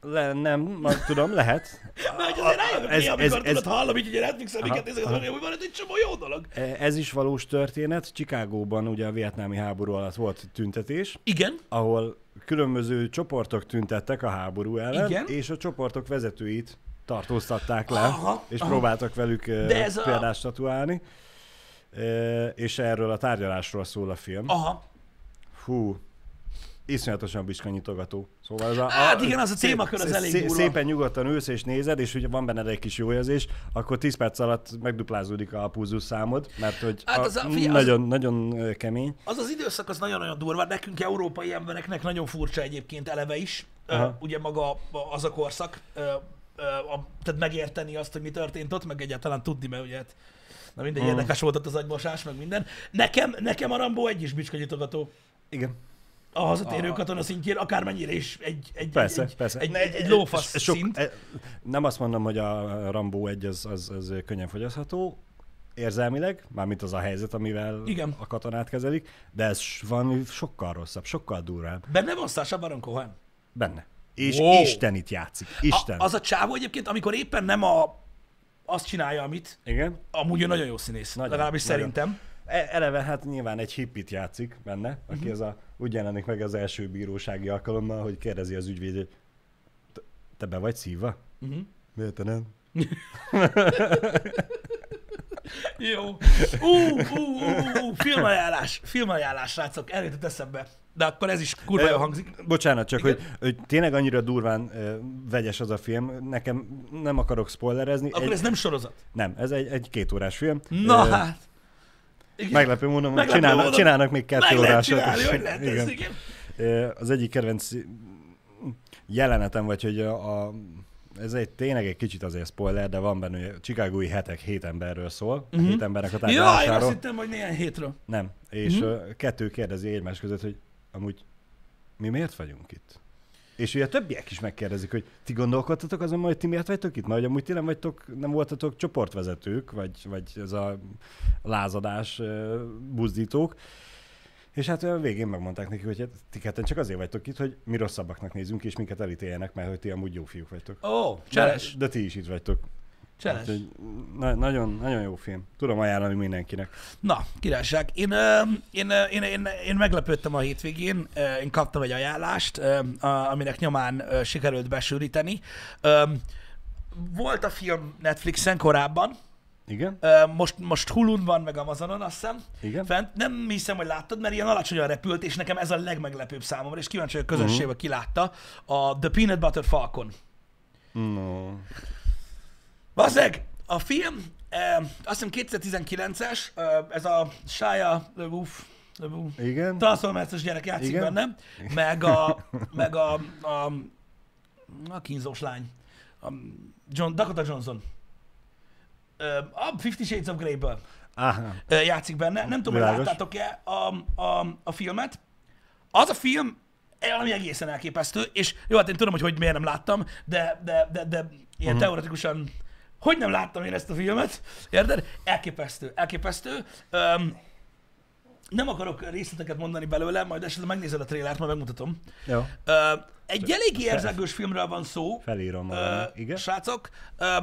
le, 0.07 0.33
nem, 0.33 0.61
ma, 0.61 1.05
tudom, 1.07 1.35
lehet. 1.35 1.81
Mert 2.19 2.31
hogy 2.31 2.41
azért 2.41 2.57
rájövök 2.57 2.91
ez- 2.91 3.03
ez, 3.03 3.09
amikor 3.09 3.25
ez- 3.39 3.45
ez- 3.45 3.63
tudod, 3.63 3.73
hallom 3.79 3.97
így, 3.97 4.07
hogy 4.07 4.17
a 4.17 4.21
Netflixen 4.21 4.63
miket 4.63 4.85
nézek, 4.85 5.05
hogy 5.05 5.41
van 5.41 5.53
egy 5.53 5.71
csomó 5.75 5.93
jó 6.09 6.15
dolog. 6.17 6.47
Ez 6.79 6.97
is 6.97 7.13
valós 7.13 7.47
történet. 7.47 8.13
Chicagóban 8.13 8.89
ugye 8.89 9.07
a 9.07 9.13
vietnámi 9.13 9.57
háború 9.57 9.93
alatt 9.93 10.15
volt 10.15 10.45
tüntetés, 10.55 11.19
Igen, 11.25 11.59
ahol 11.69 12.17
különböző 12.45 13.09
csoportok 13.09 13.67
tüntettek 13.67 14.23
a 14.23 14.29
háború 14.29 14.77
ellen, 14.79 15.11
Igen. 15.11 15.27
és 15.27 15.51
a 15.51 15.57
csoportok 15.57 16.07
vezetőit 16.09 16.79
tartóztatták 17.05 17.91
le, 17.91 18.01
Aha, 18.01 18.43
és 18.49 18.61
aha. 18.61 18.71
próbáltak 18.71 19.15
velük 19.15 19.47
De 19.47 19.85
ez 19.85 19.97
a- 19.97 20.03
példást 20.03 20.39
statuálni. 20.39 21.01
Ö, 21.97 22.47
És 22.47 22.79
erről 22.79 23.11
a 23.11 23.17
tárgyalásról 23.17 23.85
szól 23.85 24.11
a 24.11 24.17
film. 24.17 24.45
aha. 24.49 24.83
Hú, 25.65 25.97
iszonyatosan 26.87 27.45
biskanyitogató. 27.45 28.29
Szóval 28.49 28.71
ez 28.71 28.77
a, 28.77 28.89
Hát 28.91 29.21
igen, 29.23 29.39
az 29.39 29.51
a 29.51 29.55
témakör 29.61 30.01
az 30.01 30.13
elég 30.13 30.33
durva. 30.33 30.55
Szépen 30.55 30.85
nyugodtan 30.85 31.27
ülsz 31.27 31.49
és 31.49 31.63
nézed, 31.63 31.99
és 31.99 32.15
ugye 32.15 32.29
van 32.29 32.47
benned 32.47 32.67
egy 32.67 32.79
kis 32.79 32.97
jó 32.99 33.13
érzés, 33.13 33.47
akkor 33.73 33.99
10 33.99 34.15
perc 34.17 34.39
alatt 34.39 34.69
megduplázódik 34.83 35.53
a 35.53 35.69
pulzus 35.69 36.03
számod, 36.03 36.49
mert 36.59 36.79
hogy 36.81 37.03
Hát 37.07 37.19
a, 37.19 37.23
az 37.23 37.37
a- 37.37 37.41
figyelj, 37.41 37.67
az- 37.67 37.73
nagyon, 37.73 38.01
nagyon 38.01 38.59
ö, 38.59 38.73
kemény. 38.73 39.15
Az 39.25 39.37
az 39.39 39.51
időszak 39.51 39.89
az 39.89 39.99
nagyon-nagyon 39.99 40.39
durva, 40.39 40.65
nekünk 40.65 41.01
európai 41.01 41.53
embereknek 41.53 42.03
nagyon 42.03 42.27
furcsa 42.27 42.63
egyébként 42.63 43.09
eleve 43.09 43.37
is, 43.37 43.67
Aha. 43.87 44.17
ugye 44.21 44.39
maga 44.39 44.71
a- 44.71 44.79
az 45.13 45.25
a 45.25 45.31
korszak, 45.31 45.81
a, 46.63 47.07
tehát 47.23 47.41
megérteni 47.41 47.97
azt, 47.97 48.13
hogy 48.13 48.23
mi 48.23 48.31
történt 48.31 48.73
ott, 48.73 48.85
meg 48.85 49.01
egyáltalán 49.01 49.43
tudni, 49.43 49.67
mert 49.67 49.85
ugye 49.85 49.97
hát, 49.97 50.17
na 50.75 50.83
mindegy, 50.83 51.03
Mhm. 51.03 51.11
érdekes 51.11 51.41
volt 51.41 51.57
ott 51.57 51.67
az 51.67 51.75
agymosás, 51.75 52.23
meg 52.23 52.37
minden. 52.37 52.67
Nekem, 52.91 53.35
nekem 53.39 53.71
a 53.71 53.77
Rambo 53.77 54.07
egy 54.07 54.23
is 54.23 54.33
bicskanyitogató. 54.33 55.11
Igen. 55.49 55.75
A 56.33 56.41
hazatérő 56.45 56.89
A- 56.91 56.93
katona 56.93 57.23
szintjén, 57.23 57.57
akármennyire 57.57 58.13
is 58.13 58.39
egy, 58.41 58.71
egy, 58.75 58.89
Persze, 58.89 59.23
egy, 59.23 59.37
persze. 59.37 59.59
egy, 59.59 59.75
egy, 59.75 59.95
egy 59.95 60.09
lófasz 60.09 60.59
sok, 60.61 60.77
szint. 60.77 60.99
e- 60.99 61.13
Nem 61.63 61.85
azt 61.85 61.99
mondom, 61.99 62.23
hogy 62.23 62.39
a 62.39 62.91
Rambo 62.91 63.27
1 63.27 63.45
az, 63.45 63.67
az, 63.67 63.91
az 63.91 64.13
könnyen 64.27 64.49
fogyasztható, 64.49 65.19
érzelmileg, 65.75 66.45
mármint 66.49 66.83
az 66.83 66.93
a 66.93 66.99
helyzet, 66.99 67.35
amivel 67.35 67.83
Igen. 67.87 68.15
a 68.19 68.27
katonát 68.27 68.69
kezelik, 68.69 69.09
de 69.33 69.45
ez 69.45 69.61
van 69.89 70.25
sokkal 70.25 70.73
rosszabb, 70.73 71.05
sokkal 71.05 71.41
durvább. 71.41 71.85
Benne 71.93 72.15
van 72.15 72.29
Sacha 72.29 72.59
Baron 72.59 72.81
Cohen. 72.81 73.17
Benne. 73.53 73.87
És 74.15 74.39
Wow. 74.39 74.61
Isten 74.63 74.95
itt 74.95 75.09
játszik. 75.11 75.47
Isten. 75.61 75.99
A, 76.01 76.05
az 76.05 76.15
a 76.15 76.21
csávó 76.21 76.55
egyébként, 76.55 76.89
amikor 76.89 77.15
éppen 77.15 77.45
nem 77.45 77.63
a, 77.63 78.03
azt 78.65 78.87
csinálja, 78.87 79.23
amit, 79.23 79.59
Igen. 79.65 79.99
amúgy 80.11 80.43
ő 80.43 80.47
nagyon 80.47 80.67
jó 80.67 80.77
színész, 80.77 81.15
Nagyon, 81.15 81.31
legalábbis 81.31 81.65
nagyon. 81.65 81.79
szerintem. 81.79 82.19
E- 82.47 82.69
Eleve 82.71 83.03
hát 83.03 83.25
nyilván 83.25 83.59
egy 83.59 83.73
hippit 83.73 84.11
játszik 84.11 84.57
benne, 84.65 84.99
aki 85.07 85.19
Mhm. 85.25 85.31
az 85.31 85.41
a, 85.41 85.57
úgy 85.77 85.93
jelenik 85.93 86.25
meg 86.25 86.41
az 86.41 86.55
első 86.55 86.89
bírósági 86.89 87.49
alkalommal, 87.49 88.03
hogy 88.03 88.19
kérdezi 88.19 88.55
az 88.55 88.67
ügyvéd, 88.67 88.95
hogy 88.97 89.09
"Te- 89.93 90.01
te 90.37 90.47
be 90.47 90.59
vagy 90.59 90.77
szívva? 90.77 91.17
Uh-huh. 91.41 91.59
Miért 91.95 92.15
te 92.15 92.23
nem? 92.23 92.43
Jó. 95.79 96.03
Ú, 96.61 96.99
ú, 96.99 97.19
ú, 97.19 97.87
ú, 97.89 97.93
filmajánlás, 97.95 98.81
filmajánlás, 98.85 99.53
srácok, 99.53 99.91
eljutott 99.93 100.25
eszembe. 100.25 100.67
De 100.97 101.05
akkor 101.05 101.31
ez 101.31 101.41
is 101.41 101.55
kurva 101.65 101.89
jól 101.89 101.99
hangzik. 101.99 102.29
Bocsánat, 102.47 102.89
csak 102.89 102.99
Igen? 103.01 103.13
hogy, 103.15 103.25
hogy 103.41 103.57
tényleg 103.67 103.95
annyira 103.95 104.21
durván 104.21 104.71
ö, 104.75 104.95
vegyes 105.31 105.61
az 105.61 105.71
a 105.71 105.77
film, 105.77 106.29
nekem 106.29 106.67
nem 107.03 107.19
akarok 107.19 107.49
spoilerezni. 107.49 108.11
Akkor 108.11 108.23
egy, 108.23 108.33
ez 108.33 108.41
nem 108.41 108.55
sorozat. 108.55 108.93
Nem, 109.13 109.35
ez 109.39 109.51
egy, 109.51 109.67
egy 109.67 109.91
két 109.91 110.13
órás 110.13 110.37
film. 110.37 110.61
Na 110.69 111.07
Ö, 111.07 111.11
hát. 111.11 111.39
Igen. 112.37 112.51
Meglepő 112.53 112.87
módon, 112.89 113.13
Meglepő 113.13 113.33
csinálnak, 113.33 113.59
módon. 113.65 113.79
csinálnak 113.79 114.11
még 114.11 114.25
kettő 114.25 114.47
Meg 114.51 114.59
órásat. 114.59 114.85
csinálni, 114.85 115.23
hogy 115.23 115.41
lehet 115.47 115.61
ez, 115.61 115.67
Igen. 115.73 115.89
igen. 115.89 116.11
Ö, 116.57 116.89
Az 117.01 117.11
egyik 117.11 117.31
kedvenc 117.31 117.69
jelenetem, 119.07 119.65
vagy 119.65 119.83
hogy 119.83 120.01
a, 120.01 120.43
a 120.47 120.53
ez 121.19 121.33
egy 121.33 121.51
tényleg 121.51 121.87
egy 121.87 121.97
kicsit 121.97 122.23
azért 122.23 122.47
spoiler, 122.47 122.89
de 122.89 122.99
van 122.99 123.21
benne, 123.21 123.39
hogy 123.39 123.55
a 123.57 123.61
Chicagói 123.61 124.09
hetek 124.09 124.41
hét 124.41 124.65
emberről 124.65 125.09
szól, 125.09 125.49
uh-huh. 125.53 125.69
hét 125.69 125.83
embernek 125.83 126.13
a 126.13 126.19
Ja, 126.21 126.33
én 126.33 126.41
azt 126.41 126.55
tárgyalásáról. 126.55 126.89
hittem, 126.89 127.17
hogy 127.17 127.29
néhány 127.29 127.55
hétről. 127.55 127.95
Nem. 128.05 128.31
És 128.51 128.75
uh-huh. 128.75 129.17
kettő 129.17 129.51
kérdezi 129.51 129.89
egymás 129.89 130.21
között, 130.21 130.41
hogy 130.41 130.57
amúgy 130.93 131.25
mi 131.97 132.09
miért 132.09 132.35
vagyunk 132.35 132.73
itt? 132.73 133.01
És 133.57 133.75
ugye 133.75 133.85
a 133.85 133.89
többiek 133.89 134.31
is 134.31 134.41
megkérdezik, 134.41 134.91
hogy 134.91 135.05
ti 135.25 135.33
gondolkodtatok 135.33 136.01
azon, 136.01 136.21
hogy 136.21 136.37
ti 136.37 136.47
miért 136.47 136.67
vagytok 136.67 136.97
itt? 136.97 137.07
Mert 137.07 137.21
hogy 137.21 137.29
amúgy 137.29 137.43
ti 137.43 137.53
nem 137.53 137.65
vagytok, 137.65 138.19
nem 138.19 138.31
voltatok 138.31 138.77
csoportvezetők, 138.77 139.71
vagy, 139.71 139.91
vagy 140.09 140.33
ez 140.37 140.53
a 140.53 140.79
lázadás 141.43 142.23
buzdítók. 142.91 143.55
És 144.55 144.67
hát 144.67 144.83
a 144.83 144.99
végén 144.99 145.27
megmondták 145.27 145.69
neki, 145.69 145.83
hogy 145.83 145.99
hát 145.99 146.09
ti 146.31 146.39
ketten 146.39 146.65
csak 146.65 146.79
azért 146.79 146.99
vagytok 146.99 147.27
itt, 147.27 147.37
hogy 147.37 147.57
mi 147.65 147.77
rosszabbaknak 147.77 148.33
nézünk, 148.35 148.65
és 148.65 148.77
minket 148.77 149.01
elítéljenek, 149.01 149.55
mert 149.55 149.69
hogy 149.69 149.79
ti 149.79 149.91
amúgy 149.91 150.15
jó 150.15 150.25
fiúk 150.25 150.49
vagytok. 150.49 150.87
Ó, 150.87 151.15
De, 151.15 151.21
cseles, 151.31 151.75
de 151.77 151.89
ti 151.89 152.05
is 152.05 152.15
itt 152.15 152.27
vagytok. 152.27 152.59
cseles. 153.17 153.41
Úgyhogy 153.41 153.69
na, 154.19 154.35
nagyon, 154.35 154.79
nagyon 154.83 155.03
jó 155.03 155.17
film. 155.17 155.47
Tudom 155.59 155.79
ajánlani 155.79 156.15
mindenkinek. 156.15 156.69
Na, 157.01 157.27
királyság. 157.41 157.91
Én, 157.95 158.11
ö, 158.11 158.41
én, 158.71 158.91
ö, 158.91 159.05
én, 159.05 159.23
én, 159.23 159.49
én 159.67 159.77
meglepődtem 159.77 160.35
a 160.35 160.39
hétvégén, 160.39 161.09
én 161.43 161.51
kaptam 161.51 161.83
egy 161.83 161.93
ajánlást, 161.93 162.59
ö, 162.59 162.79
aminek 163.01 163.59
nyomán 163.59 164.03
sikerült 164.25 164.69
besűríteni. 164.69 165.41
Volt 167.15 167.45
a 167.45 167.51
film 167.51 167.95
Netflixen 168.03 168.57
korábban, 168.59 169.17
Igen? 169.67 169.99
Most, 170.37 170.59
most 170.59 170.89
Hulun 170.89 171.25
van, 171.25 171.41
meg 171.43 171.57
Amazonon, 171.57 172.01
azt 172.03 172.15
hiszem. 172.21 172.37
Igen? 172.61 172.85
Fent. 172.85 173.15
Nem 173.15 173.47
hiszem, 173.49 173.77
hogy 173.77 173.87
láttad, 173.87 174.21
mert 174.21 174.35
ilyen 174.35 174.47
alacsonyan 174.47 174.87
repült, 174.87 175.23
és 175.23 175.37
nekem 175.37 175.57
ez 175.57 175.71
a 175.71 175.77
legmeglepőbb 175.77 176.43
számomra, 176.43 176.79
és 176.79 176.87
kíváncsi 176.87 177.17
vagyok 177.17 177.31
a 177.31 177.35
közönségbe 177.35 177.71
Mhm. 177.73 177.77
ki 177.81 177.89
látta. 177.89 178.33
A 178.65 178.99
The 178.99 179.09
Peanut 179.09 179.39
Butter 179.39 179.65
Falcon. 179.65 180.13
No. 180.93 181.51
Bazzeg, 182.95 183.45
a 183.67 183.79
film, 183.79 184.25
eh, 184.49 184.77
azt 185.05 185.23
hiszem 185.23 185.29
2019-es, 185.31 186.39
eh, 186.55 186.67
ez 186.91 187.05
a 187.05 187.29
Shia 187.47 188.07
LaBeouf, 188.17 188.65
LaBeouf 188.99 189.39
Igen? 189.39 189.79
Transformers-os 189.79 190.43
gyerek 190.43 190.67
játszik 190.67 190.89
Igen. 190.89 191.03
benne, 191.15 191.35
meg 191.75 192.05
a, 192.05 192.47
meg 192.75 192.97
a, 192.97 193.13
a, 193.43 193.73
a 194.89 195.01
kínzós 195.01 195.41
lány, 195.41 195.71
a 196.23 196.29
John, 196.91 197.15
Dakota 197.15 197.43
Johnson. 197.47 197.83
A 199.53 199.75
Fifty 199.79 200.05
Shades 200.05 200.27
of 200.27 200.37
Grey-ből 200.37 200.79
játszik 201.69 202.17
benne. 202.17 202.45
Nem 202.47 202.63
tudom, 202.63 202.73
hogy 202.73 202.83
Világos. 202.83 203.07
láttátok-e 203.07 203.61
a, 203.65 203.95
a, 204.23 204.47
a 204.63 204.73
filmet. 204.73 205.19
Az 205.91 206.09
a 206.09 206.15
film 206.15 206.63
valami 207.01 207.33
egészen 207.33 207.69
elképesztő, 207.69 208.23
és 208.33 208.55
jó, 208.69 208.77
hát 208.77 208.89
én 208.89 208.97
tudom, 208.97 209.13
hogy, 209.13 209.23
hogy 209.23 209.39
miért 209.39 209.55
nem 209.55 209.65
láttam, 209.65 210.07
de, 210.25 210.61
de, 210.65 210.89
de, 210.93 211.05
de 211.05 211.17
ilyen 211.17 211.75
uh-huh. 211.75 211.81
teoretikusan, 211.81 212.49
hogy 213.01 213.19
nem 213.19 213.31
láttam 213.31 213.65
én 213.65 213.75
ezt 213.75 213.91
a 213.91 213.95
filmet, 213.95 214.43
érted? 214.71 215.05
Elképesztő, 215.25 215.93
elképesztő. 215.95 216.65
Um, 216.93 217.41
nem 218.49 218.69
akarok 218.69 219.11
részleteket 219.11 219.57
mondani 219.57 219.85
belőle, 219.85 220.25
majd 220.25 220.43
esetleg 220.45 220.67
megnézed 220.69 221.01
a 221.01 221.05
trélert, 221.05 221.39
majd 221.39 221.51
megmutatom. 221.51 222.01
Jó, 222.27 222.47
Ö, 222.65 222.93
egy 223.27 223.51
elég 223.51 223.81
érzegős 223.81 224.33
filmről 224.33 224.67
van 224.67 224.85
szó, 224.85 225.19
felírom 225.19 225.67
magam. 225.67 226.07
Igen? 226.15 226.37
srácok, 226.37 226.91
ö, 227.19 227.37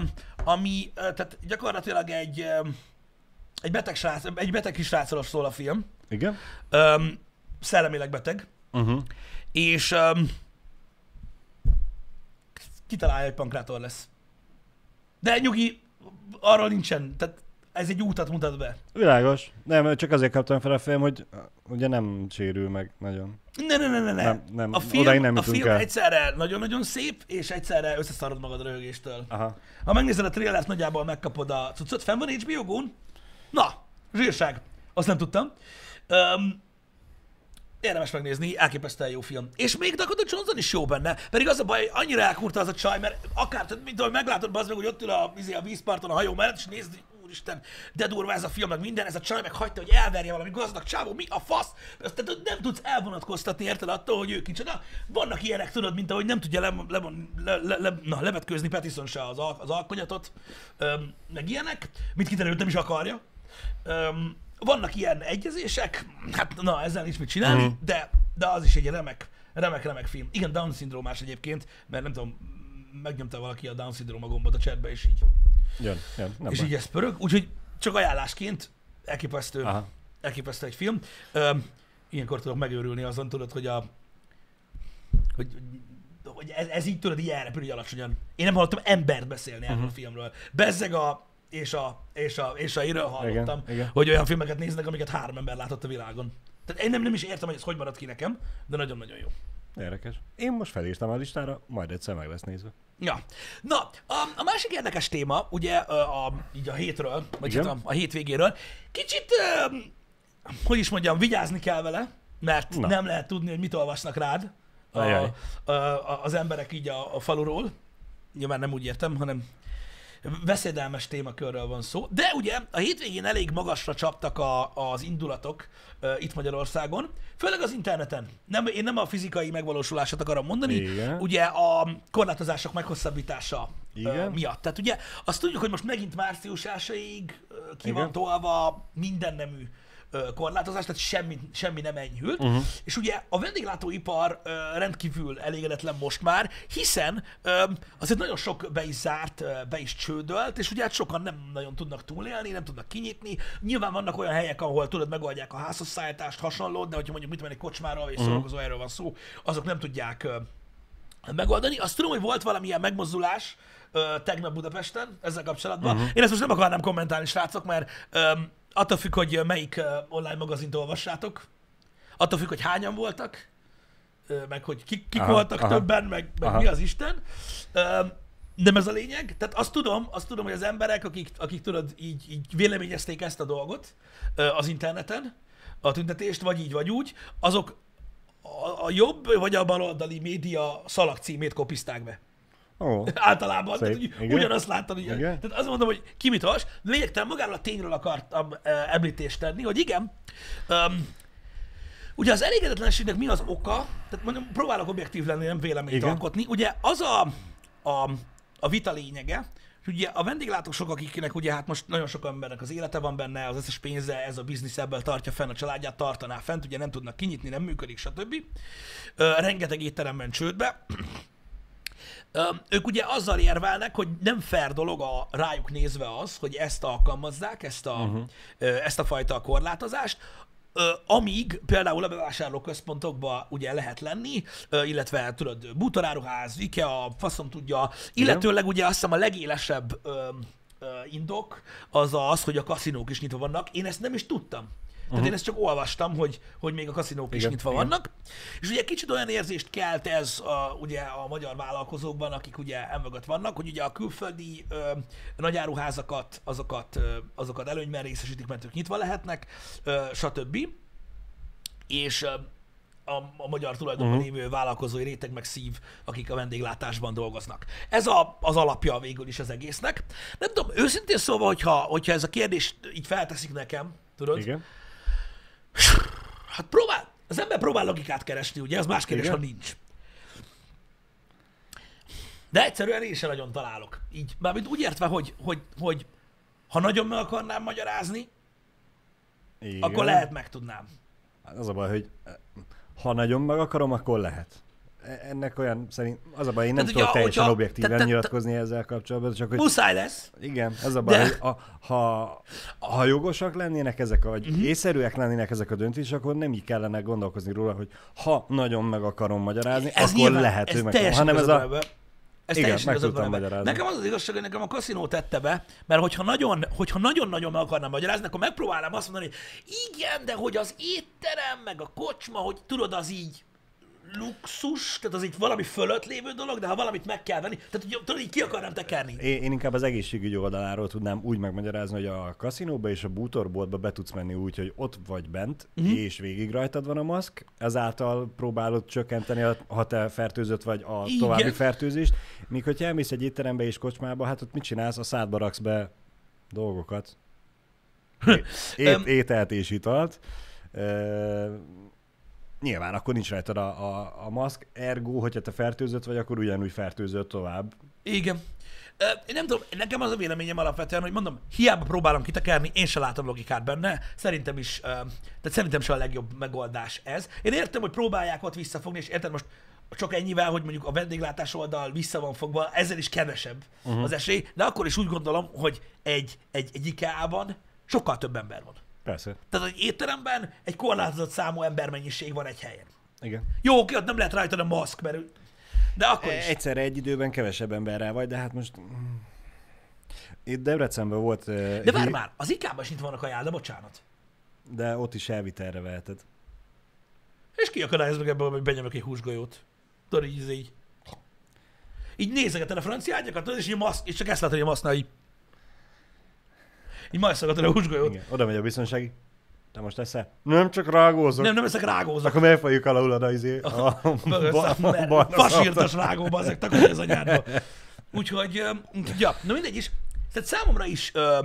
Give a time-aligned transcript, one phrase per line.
[0.44, 2.68] ami, ö, tehát gyakorlatilag egy, ö,
[3.62, 6.38] egy beteg, srác, egy beteg kis srácról szól a film, Igen?
[6.70, 7.04] ö,
[7.60, 9.02] szellemileg beteg, Uh-huh.
[9.52, 10.12] és ö,
[12.88, 14.08] kitalálja, hogy pankrátor lesz.
[15.20, 15.82] De nyugi,
[16.40, 18.78] arról nincsen, tehát ez egy útat mutat be.
[18.94, 19.52] Világos.
[19.64, 21.26] Nem, csak azért kaptam fel a film, hogy
[21.70, 23.40] ugye nem sérül meg nagyon.
[23.68, 24.24] Ne, ne, ne, ne, ne.
[24.24, 25.78] Nem, nem, a film, odáig nem a film el.
[25.78, 29.26] egyszerre nagyon-nagyon szép, és egyszerre összeszarod magad röhögéstől.
[29.28, 29.58] Aha.
[29.86, 32.04] Ha megnézed a trailert, nagyjából megkapod a cuccot.
[32.04, 32.94] Fenn van HBO Go-n?
[33.50, 33.74] Na,
[34.14, 34.62] zsírság.
[34.94, 35.52] Azt nem tudtam.
[36.10, 36.62] Um,
[37.82, 39.50] érdemes megnézni, elképesztően jó film.
[39.56, 41.18] És még Dakota Johnson is jó benne.
[41.30, 44.56] Pedig az a baj, annyira elkurta az a csaj, mert akár, tehát, mint ahogy meglátod,
[44.56, 47.00] az meg, hogy ott ül a, izé, a vízparton a hajó mellett, és nézd,
[47.32, 47.62] úristen,
[47.94, 50.50] de durva ez a film, meg minden, ez a csaj meg hagyta, hogy elverje valami
[50.50, 51.68] gazdag csávó, mi a fasz?
[52.04, 54.82] Azt tehát nem tudsz elvonatkoztatni, érted attól, hogy ő kicsoda.
[55.08, 57.00] Vannak ilyenek, tudod, mint ahogy nem tudja le, le,
[57.44, 60.32] le, le, le, na, levetkőzni Pattison se az, al- az alkonyatot,
[60.78, 63.22] öm, meg ilyenek, mit kiderült, nem is akarja.
[63.84, 67.74] Öm, vannak ilyen egyezések, hát na, ezzel nincs mit csinálni, Mhm.
[67.86, 70.30] de, de az is egy remek, remek, remek film.
[70.32, 72.38] Igen, Down szindrómás egyébként, mert nem tudom,
[73.04, 75.20] megnyomta valaki a Down szindróma gombot a chatbe, és így,
[75.80, 76.36] Jön, jön.
[76.40, 76.68] Nem és baj.
[76.68, 77.16] így ez pörög.
[77.20, 77.48] Úgyhogy
[77.80, 78.70] csak ajánlásként
[79.06, 79.88] elképesztő, Aha.
[80.22, 81.00] elképesztő egy film.
[81.32, 81.66] Öm,
[82.10, 83.86] ilyenkor tudok megőrülni azon, tudod, hogy a
[85.36, 85.48] hogy,
[86.24, 88.18] hogy ez, ez így tudod, így elrepül, így alacsonyan.
[88.36, 89.86] Én nem hallottam embert beszélni erről Mhm.
[89.88, 90.32] a filmről.
[90.52, 93.90] Bezzeg a és a, és a, és a iről hallottam, Igen, igen.
[93.94, 96.32] hogy olyan filmeket néznek, amiket három ember látott a világon.
[96.66, 99.28] Tehát én nem, nem is értem, hogy ez hogy maradt ki nekem, de nagyon-nagyon jó.
[99.76, 100.20] Érdekes.
[100.36, 102.74] Én most felírtam a listára, majd egyszer meg lesz nézve.
[103.00, 103.20] Ja.
[103.62, 107.78] Na, a, a másik érdekes téma, ugye ö, a, így a hétről, vagy hát a,
[107.84, 108.56] a hétvégéről,
[108.92, 109.76] kicsit, ö,
[110.64, 112.88] hogy is mondjam, vigyázni kell vele, mert Na.
[112.88, 114.52] nem lehet tudni, hogy mit olvasnak rád
[114.92, 115.32] a, Ajaj.
[115.64, 117.72] a, a, az emberek így a, a faluról.
[118.34, 119.44] Nyilván nem úgy értem, hanem
[120.46, 122.08] veszedelmes témakörről van szó.
[122.10, 125.68] De ugye a hétvégén elég magasra csaptak a, az indulatok
[126.02, 128.30] uh, itt Magyarországon, főleg az interneten.
[128.46, 131.20] Nem, én nem a fizikai megvalósulását akarom mondani, Igen.
[131.20, 134.28] ugye a korlátozások meghosszabbítása Igen.
[134.28, 134.62] uh, miatt.
[134.62, 137.94] Tehát ugye azt tudjuk, hogy most megint március 1-ig uh, ki Igen.
[137.94, 139.70] van tolva minden nemű
[140.36, 142.40] korlátozás, tehát semmi, semmi nem enyhült.
[142.40, 142.48] Mhm.
[142.48, 142.64] Uh-huh.
[142.84, 144.42] És ugye a vendéglátóipar
[144.76, 147.24] rendkívül elégedetlen most már, hiszen
[147.98, 151.76] azért nagyon sok be is zárt, be is csődölt, és ugye hát sokan nem nagyon
[151.76, 153.38] tudnak túlélni, nem tudnak kinyitni.
[153.62, 157.58] Nyilván vannak olyan helyek, ahol tudod, megoldják a házhozszállítást, hasonló, de hogyha mondjuk mit menni
[157.58, 158.28] kocsmáról és uh-huh.
[158.28, 160.28] szórakozó erről van szó, azok nem tudják
[161.36, 161.78] megoldani.
[161.78, 163.58] Azt tudom, hogy volt valamilyen megmozdulás
[164.24, 165.96] tegnap Budapesten ezzel kapcsolatban.
[165.96, 166.10] Uh-huh.
[166.14, 168.32] Én ezt most nem akarnám kommentálni, srácok, mert ö,
[168.74, 171.48] attól függ, hogy melyik online magazint olvassátok,
[172.18, 173.50] attól függ, hogy hányan voltak,
[174.50, 175.74] meg hogy kik, kik Aha, voltak aha.
[175.74, 176.60] többen, meg, meg Aha.
[176.60, 177.22] mi az Isten.
[178.56, 179.36] Nem ez a lényeg.
[179.38, 183.40] Tehát azt tudom, azt tudom, hogy az emberek, akik, akik tudod, így, így véleményezték ezt
[183.40, 183.96] a dolgot
[184.58, 185.36] az interneten,
[185.82, 187.78] a tüntetést, vagy így, vagy úgy, azok
[188.42, 192.20] a, a jobb vagy a baloldali média szalag címét kopizták be.
[192.82, 193.78] Ó, Általában.
[193.80, 194.16] Tehát, Szép.
[194.16, 194.38] hogy Igen.
[194.38, 195.16] ugyanazt ugye.
[195.16, 195.40] Igen.
[195.40, 196.42] Tehát azt mondom, hogy ki mit.
[196.42, 200.12] De lényegtelen magáról a tényről akartam uh, említést tenni, hogy igen,
[200.70, 201.08] um,
[202.16, 206.10] ugye az elégedetlenségnek mi az oka, tehát mondom, próbálok objektív lenni, nem véleményt Igen.
[206.10, 206.46] alkotni.
[206.48, 207.22] Ugye az a,
[207.90, 208.10] a,
[208.60, 209.52] a vita lényege,
[209.86, 213.48] hogy ugye a vendéglátósok, akiknek ugye hát most nagyon sok embernek az élete van benne,
[213.48, 216.92] az összes pénze, ez a biznisz ebből tartja fenn a családját, tartaná fent, ugye nem
[216.92, 218.36] tudnak kinyitni, nem működik, stb.
[219.16, 220.86] Ö, rengeteg étteremben csődbe.
[222.70, 227.64] Ők ugye azzal érvelnek, hogy nem fair dolog a rájuk nézve az, hogy ezt alkalmazzák,
[227.64, 228.24] ezt a, uh-huh.
[228.58, 230.18] ezt a fajta korlátozást,
[231.06, 234.44] amíg például a bevásárlóközpontokba ugye lehet lenni,
[234.86, 240.00] illetve tudod, bútoráruház, IKEA, faszom tudja, illetőleg ugye azt hiszem a legélesebb
[241.10, 243.70] indok az az, hogy a kaszinók is nyitva vannak.
[243.72, 244.68] Én ezt nem is tudtam.
[245.12, 247.88] Tehát én ezt csak olvastam, hogy, hogy még a kaszinók is Igen, nyitva igen.
[247.88, 248.10] vannak.
[248.60, 253.26] És ugye kicsit olyan érzést kelt ez a, ugye a magyar vállalkozókban, akik ugye emögött
[253.26, 254.92] vannak, hogy ugye a külföldi ö,
[255.36, 259.48] nagyáruházakat, azokat, ö, azokat előnyben részesítik, mert ők nyitva lehetnek,
[259.84, 260.58] ö, stb.
[261.88, 262.30] És ö,
[263.06, 264.34] a, a magyar tulajdonban uh-huh.
[264.34, 267.66] lévő vállalkozói réteg meg szív, akik a vendéglátásban dolgoznak.
[267.90, 270.04] Ez a, az alapja végül is az egésznek.
[270.40, 274.64] Nem tudom, őszintén szóval, hogyha, hogyha ez a kérdés így felteszik nekem, tudod, Igen.
[276.48, 279.38] Hát próbál, az ember próbál logikát keresni, ugye, az más kérdés, Igen.
[279.38, 279.76] ha nincs.
[282.50, 284.02] De egyszerűen én sem nagyon találok.
[284.12, 286.06] Így, mármint úgy értve, hogy, hogy, hogy
[286.68, 288.30] ha nagyon meg akarnám magyarázni,
[289.60, 289.82] Igen.
[289.82, 290.88] akkor lehet megtudnám.
[291.46, 292.34] Hát Az a baj, hogy eh,
[293.02, 294.64] ha nagyon meg akarom, akkor lehet.
[295.06, 298.08] E- Ennek olyan szerint, az a baj, én nem Tehát, tudok hogyha- teljesen hogyha- objektíven
[298.08, 300.32] nyilatkozni ezzel kapcsolatban, csak hogy Muszáj lesz.
[300.40, 302.42] igen, ez a baj, De- hogy a, ha,
[302.80, 304.64] ha jogosak lennének ezek, vagy uh-huh.
[304.66, 307.88] észszerűek lennének ezek a döntések, akkor nem így kellene gondolkozni róla, hogy
[308.24, 311.70] ha nagyon meg akarom magyarázni, Ez akkor nyilván, lehet, hogy meg hanem ez a...
[312.46, 313.72] Ez Igen, teljesen meg tudtam magyarázni.
[313.72, 317.52] Nekem az az igazság, hogy nekem a kaszinó tette be, mert hogyha nagyon, hogyha nagyon-nagyon
[317.52, 319.36] meg akarnám magyarázni, akkor megpróbálnám azt mondani, hogy
[319.96, 323.44] igen, de hogy az étterem, meg a kocsma, hogy tudod, az így
[324.18, 327.88] luxus, tehát az így valami fölött lévő dolog, de ha valamit meg kell venni, tehát
[327.88, 329.16] hogy tudod, így ki akarnám tekerni.
[329.22, 333.78] Én, én inkább az egészségügy oldaláról tudnám úgy megmagyarázni, hogy a kaszinóba és a bútorboltba
[333.78, 335.98] be tudsz menni úgy, hogy ott vagy bent, uh-huh.
[335.98, 341.04] és végig rajtad van a maszk, ezáltal próbálod csökkenteni, a- ha te fertőzött vagy a
[341.06, 341.20] Igen.
[341.20, 342.14] további fertőzést.
[342.48, 344.98] Míg hogyha elmész egy étterembe és kocsmába, hát ott mit csinálsz?
[344.98, 345.92] A szádba raksz be
[346.52, 347.18] dolgokat.
[348.26, 348.44] É-
[348.76, 350.20] Ét, ételt és italt.
[352.62, 356.72] Nyilván akkor nincs rajtad a, a, a maszk, ergo, hogyha te fertőzött vagy, akkor ugyanúgy
[356.72, 357.74] fertőzött tovább.
[358.04, 358.42] Igen.
[359.26, 363.00] Én nem tudom, nekem az a véleményem alapvetően, hogy mondom, hiába próbálom kitekerni, én se
[363.00, 367.30] látom logikát benne, szerintem is, tehát szerintem se a legjobb megoldás ez.
[367.42, 369.46] Én értem, hogy próbálják ott visszafogni, és értem most
[369.90, 374.04] csak ennyivel, hogy mondjuk a vendéglátás oldal vissza van fogva, ezzel is kevesebb uh-huh.
[374.04, 378.64] az esély, de akkor is úgy gondolom, hogy egy, egy, egy IKEA-ban sokkal több ember
[378.64, 378.74] van.
[379.04, 379.36] Persze.
[379.50, 382.86] Tehát egy étteremben egy korlátozott számú embermennyiség van egy helyen.
[383.22, 383.44] Igen.
[383.62, 385.18] Jó, oké, ott nem lehet rajtad a maszk, mert
[385.96, 386.46] de akkor is.
[386.46, 388.74] Egyszerre egy időben kevesebb emberrel vagy, de hát most...
[390.44, 391.48] Itt Debrecenben volt...
[391.50, 394.02] eh, De várj hí- már, az IKEA-ban is itt vannak ajánl, de bocsánat.
[394.70, 396.20] De ott is elvitelre veheted.
[397.56, 399.64] És ki akadályozza meg ebből, hogy benyomok egy húsgolyót.
[400.10, 400.72] Tudod, így, így.
[402.16, 404.94] Így nézegeted a francia ágyakat, és, így maszk, és csak ezt látod, hogy a masznál
[404.94, 405.06] így.
[407.12, 408.14] Így majszogatod a húsgolyót.
[408.14, 408.24] Igen.
[408.30, 409.12] Oda megy a biztonsági.
[409.72, 410.32] Te most eszel?
[410.44, 411.46] Nem, csak rágózok.
[411.46, 412.28] Nem, nem ezek rágózok.
[412.28, 413.60] Akkor megfogjuk alul oda izé.
[413.60, 414.00] A,
[415.08, 417.44] barna Fasírtas rágóba, ezek takarja az anyádba.
[418.14, 418.64] Úgyhogy,
[419.18, 419.92] ja, na mindegy is.
[420.34, 421.40] Tehát számomra is, ö,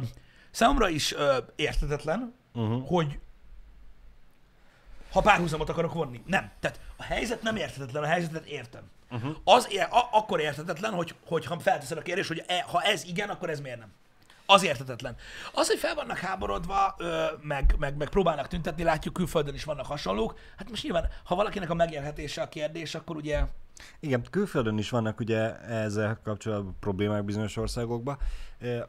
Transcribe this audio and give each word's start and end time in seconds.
számomra 0.51 0.89
is 0.89 1.15
ö, 1.15 1.37
értetetlen, 1.57 2.35
uh-huh. 2.55 2.87
hogy 2.89 3.19
ha 5.13 5.21
párhuzamot 5.21 5.69
akarok 5.69 5.93
vonni. 5.93 6.23
Nem. 6.27 6.51
Tehát 6.61 6.81
a 6.97 7.03
helyzet 7.03 7.43
nem 7.43 7.57
értetetlen, 7.57 8.03
a 8.03 8.07
helyzetet 8.07 8.47
értem. 8.47 8.83
Uh-huh. 9.11 9.37
Az 9.45 9.69
ér, 9.71 9.87
a, 9.91 10.09
akkor 10.13 10.41
értetetlen, 10.41 10.93
hogy, 10.93 11.15
hogy 11.27 11.47
ha 11.47 11.59
felteszed 11.59 11.99
a 11.99 12.03
kérdést, 12.03 12.29
hogy 12.29 12.45
e, 12.47 12.65
ha 12.69 12.81
ez 12.83 13.05
igen, 13.05 13.29
akkor 13.29 13.51
ez 13.51 13.61
miért 13.61 13.79
nem. 13.79 13.93
Az 14.47 14.65
értetetlen. 14.65 15.17
Az, 15.53 15.67
hogy 15.69 15.79
fel 15.79 15.95
vannak 15.95 16.19
háborodva, 16.19 16.95
ö, 16.99 17.25
meg, 17.41 17.75
meg, 17.79 17.97
meg 17.97 18.09
próbálnak 18.09 18.49
tüntetni, 18.49 18.83
látjuk 18.83 19.15
külföldön 19.15 19.55
is 19.55 19.65
vannak 19.65 19.87
hasonlók. 19.87 20.39
Hát 20.57 20.71
most 20.71 20.83
nyilván, 20.83 21.09
ha 21.25 21.35
valakinek 21.35 21.71
a 21.71 21.75
megélhetése 21.75 22.43
a 22.43 22.49
kérdés, 22.49 22.95
akkor 22.95 23.17
ugye 23.17 23.45
Igen, 24.01 24.27
külföldön 24.31 24.79
is 24.79 24.91
vannak 24.91 25.21
ugye 25.21 25.59
ezzel 25.59 26.21
kapcsolatban 26.25 26.77
problémák 26.81 27.25
bizonyos 27.25 27.57
országokban. 27.57 28.19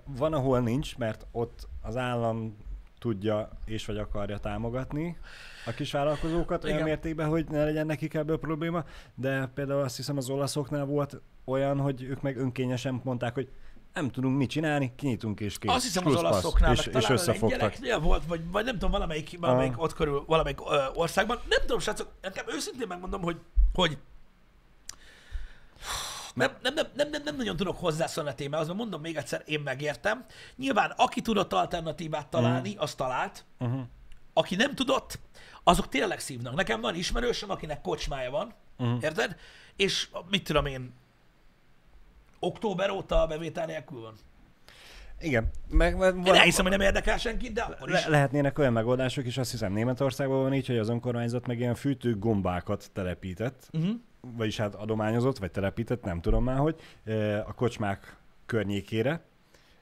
Van, 0.06 0.34
ahol 0.34 0.60
nincs, 0.60 0.98
mert 0.98 1.26
ott 1.32 1.68
az 1.82 1.98
állam 1.98 2.58
tudja 3.00 3.50
és 3.66 3.86
vagy 3.86 3.98
akarja 3.98 4.38
támogatni 4.38 5.18
a 5.66 5.72
kisvállalkozókat 5.72 6.64
olyan 6.64 6.76
Igen. 6.76 6.88
mértékben, 6.88 7.28
hogy 7.28 7.46
ne 7.50 7.64
legyen 7.64 7.86
nekik 7.86 8.14
ebből 8.14 8.40
probléma, 8.40 8.84
de 9.16 9.46
például 9.54 9.82
azt 9.82 9.96
hiszem 9.96 10.18
az 10.18 10.30
olaszoknál 10.30 10.86
volt 10.86 11.22
olyan, 11.46 11.80
hogy 11.80 12.04
ők 12.04 12.22
meg 12.22 12.38
önkényesen 12.38 13.02
mondták, 13.04 13.34
hogy 13.34 13.50
nem 13.98 14.12
tudunk 14.12 14.38
mit 14.38 14.50
csinálni, 14.50 14.92
kinyitunk 14.96 15.40
és 15.40 15.58
kész. 15.60 15.72
Azt 15.72 15.84
hiszem 15.84 16.08
az 16.08 16.16
olaszoknál, 16.16 16.74
és, 16.74 16.86
és 16.86 17.10
összefogtak. 17.10 17.50
lengyeleknél 17.50 18.00
volt, 18.00 18.26
vagy, 18.26 18.52
vagy 18.52 18.66
nem 18.66 18.74
tudom, 18.74 18.92
valamelyik, 18.92 19.40
valamelyik 19.40 19.74
Aha. 19.74 19.82
ott 19.82 19.94
körül, 19.94 20.24
valamelyik 20.28 20.60
ö, 20.70 20.84
országban. 20.94 21.40
Nem 21.50 21.60
tudom, 21.62 21.80
srácok, 21.80 22.12
nekem 22.22 22.46
őszintén 22.48 22.88
megmondom, 22.88 23.22
hogy, 23.22 23.38
hogy 23.74 23.98
nem, 26.34 26.52
nem, 26.62 26.74
nem, 26.74 26.88
nem, 26.96 27.10
nem, 27.10 27.22
nem 27.24 27.36
nagyon 27.36 27.56
tudok 27.56 27.80
hozzászólni 27.80 28.30
a 28.30 28.34
témához, 28.34 28.68
mert 28.68 28.80
mondom 28.80 29.02
még 29.02 29.16
egyszer, 29.16 29.44
én 29.46 29.60
megértem. 29.60 30.26
Nyilván, 30.56 30.94
aki 30.96 31.22
tudott 31.22 31.54
alternatívát 31.54 32.28
találni, 32.28 32.76
az 32.78 32.96
talált. 32.96 33.46
Uh-huh. 33.60 33.82
Aki 34.34 34.56
nem 34.56 34.76
tudott, 34.76 35.20
azok 35.64 35.90
tényleg 35.90 36.20
szívnak. 36.20 36.56
Nekem 36.56 36.82
van 36.82 36.96
ismerősöm, 36.96 37.50
akinek 37.50 37.82
kocsmája 37.82 38.32
van, 38.32 38.54
uh-huh. 38.78 39.04
érted? 39.04 39.36
És 39.76 40.10
mit 40.30 40.44
tudom 40.44 40.66
én, 40.66 40.94
október 42.40 42.90
óta 42.90 43.22
a 43.22 43.28
bevétel 43.28 43.66
nélkül 43.66 44.02
van. 44.02 44.14
Igen, 45.22 45.50
meg, 45.70 45.98
meg 45.98 46.16
Én 46.26 46.34
elhiszem, 46.34 46.66
hogy 46.66 46.78
nem 46.78 46.86
érdekel 46.88 47.18
senkit, 47.18 47.54
de 47.54 47.62
akkor 47.62 47.90
is. 47.90 47.94
Le- 48.04 48.10
lehetnének 48.10 48.60
olyan 48.60 48.74
megoldások 48.74 49.26
is, 49.26 49.38
azt 49.38 49.52
hiszem 49.52 49.74
Németországban 49.74 50.42
van 50.42 50.54
így, 50.54 50.68
hogy 50.68 50.78
az 50.78 50.90
önkormányzat 50.90 51.48
meg 51.48 51.60
ilyen 51.60 51.76
fűtő 51.76 52.18
gombákat 52.18 52.90
telepített, 52.94 53.70
Uh-huh. 53.74 53.96
vagyis 54.38 54.58
hát 54.58 54.76
adományozott, 54.76 55.38
vagy 55.38 55.52
telepített, 55.52 56.04
nem 56.04 56.22
tudom 56.22 56.44
már 56.44 56.58
hogy, 56.58 56.76
eh, 57.04 57.48
a 57.50 57.54
kocsmák 57.54 58.16
környékére. 58.46 59.22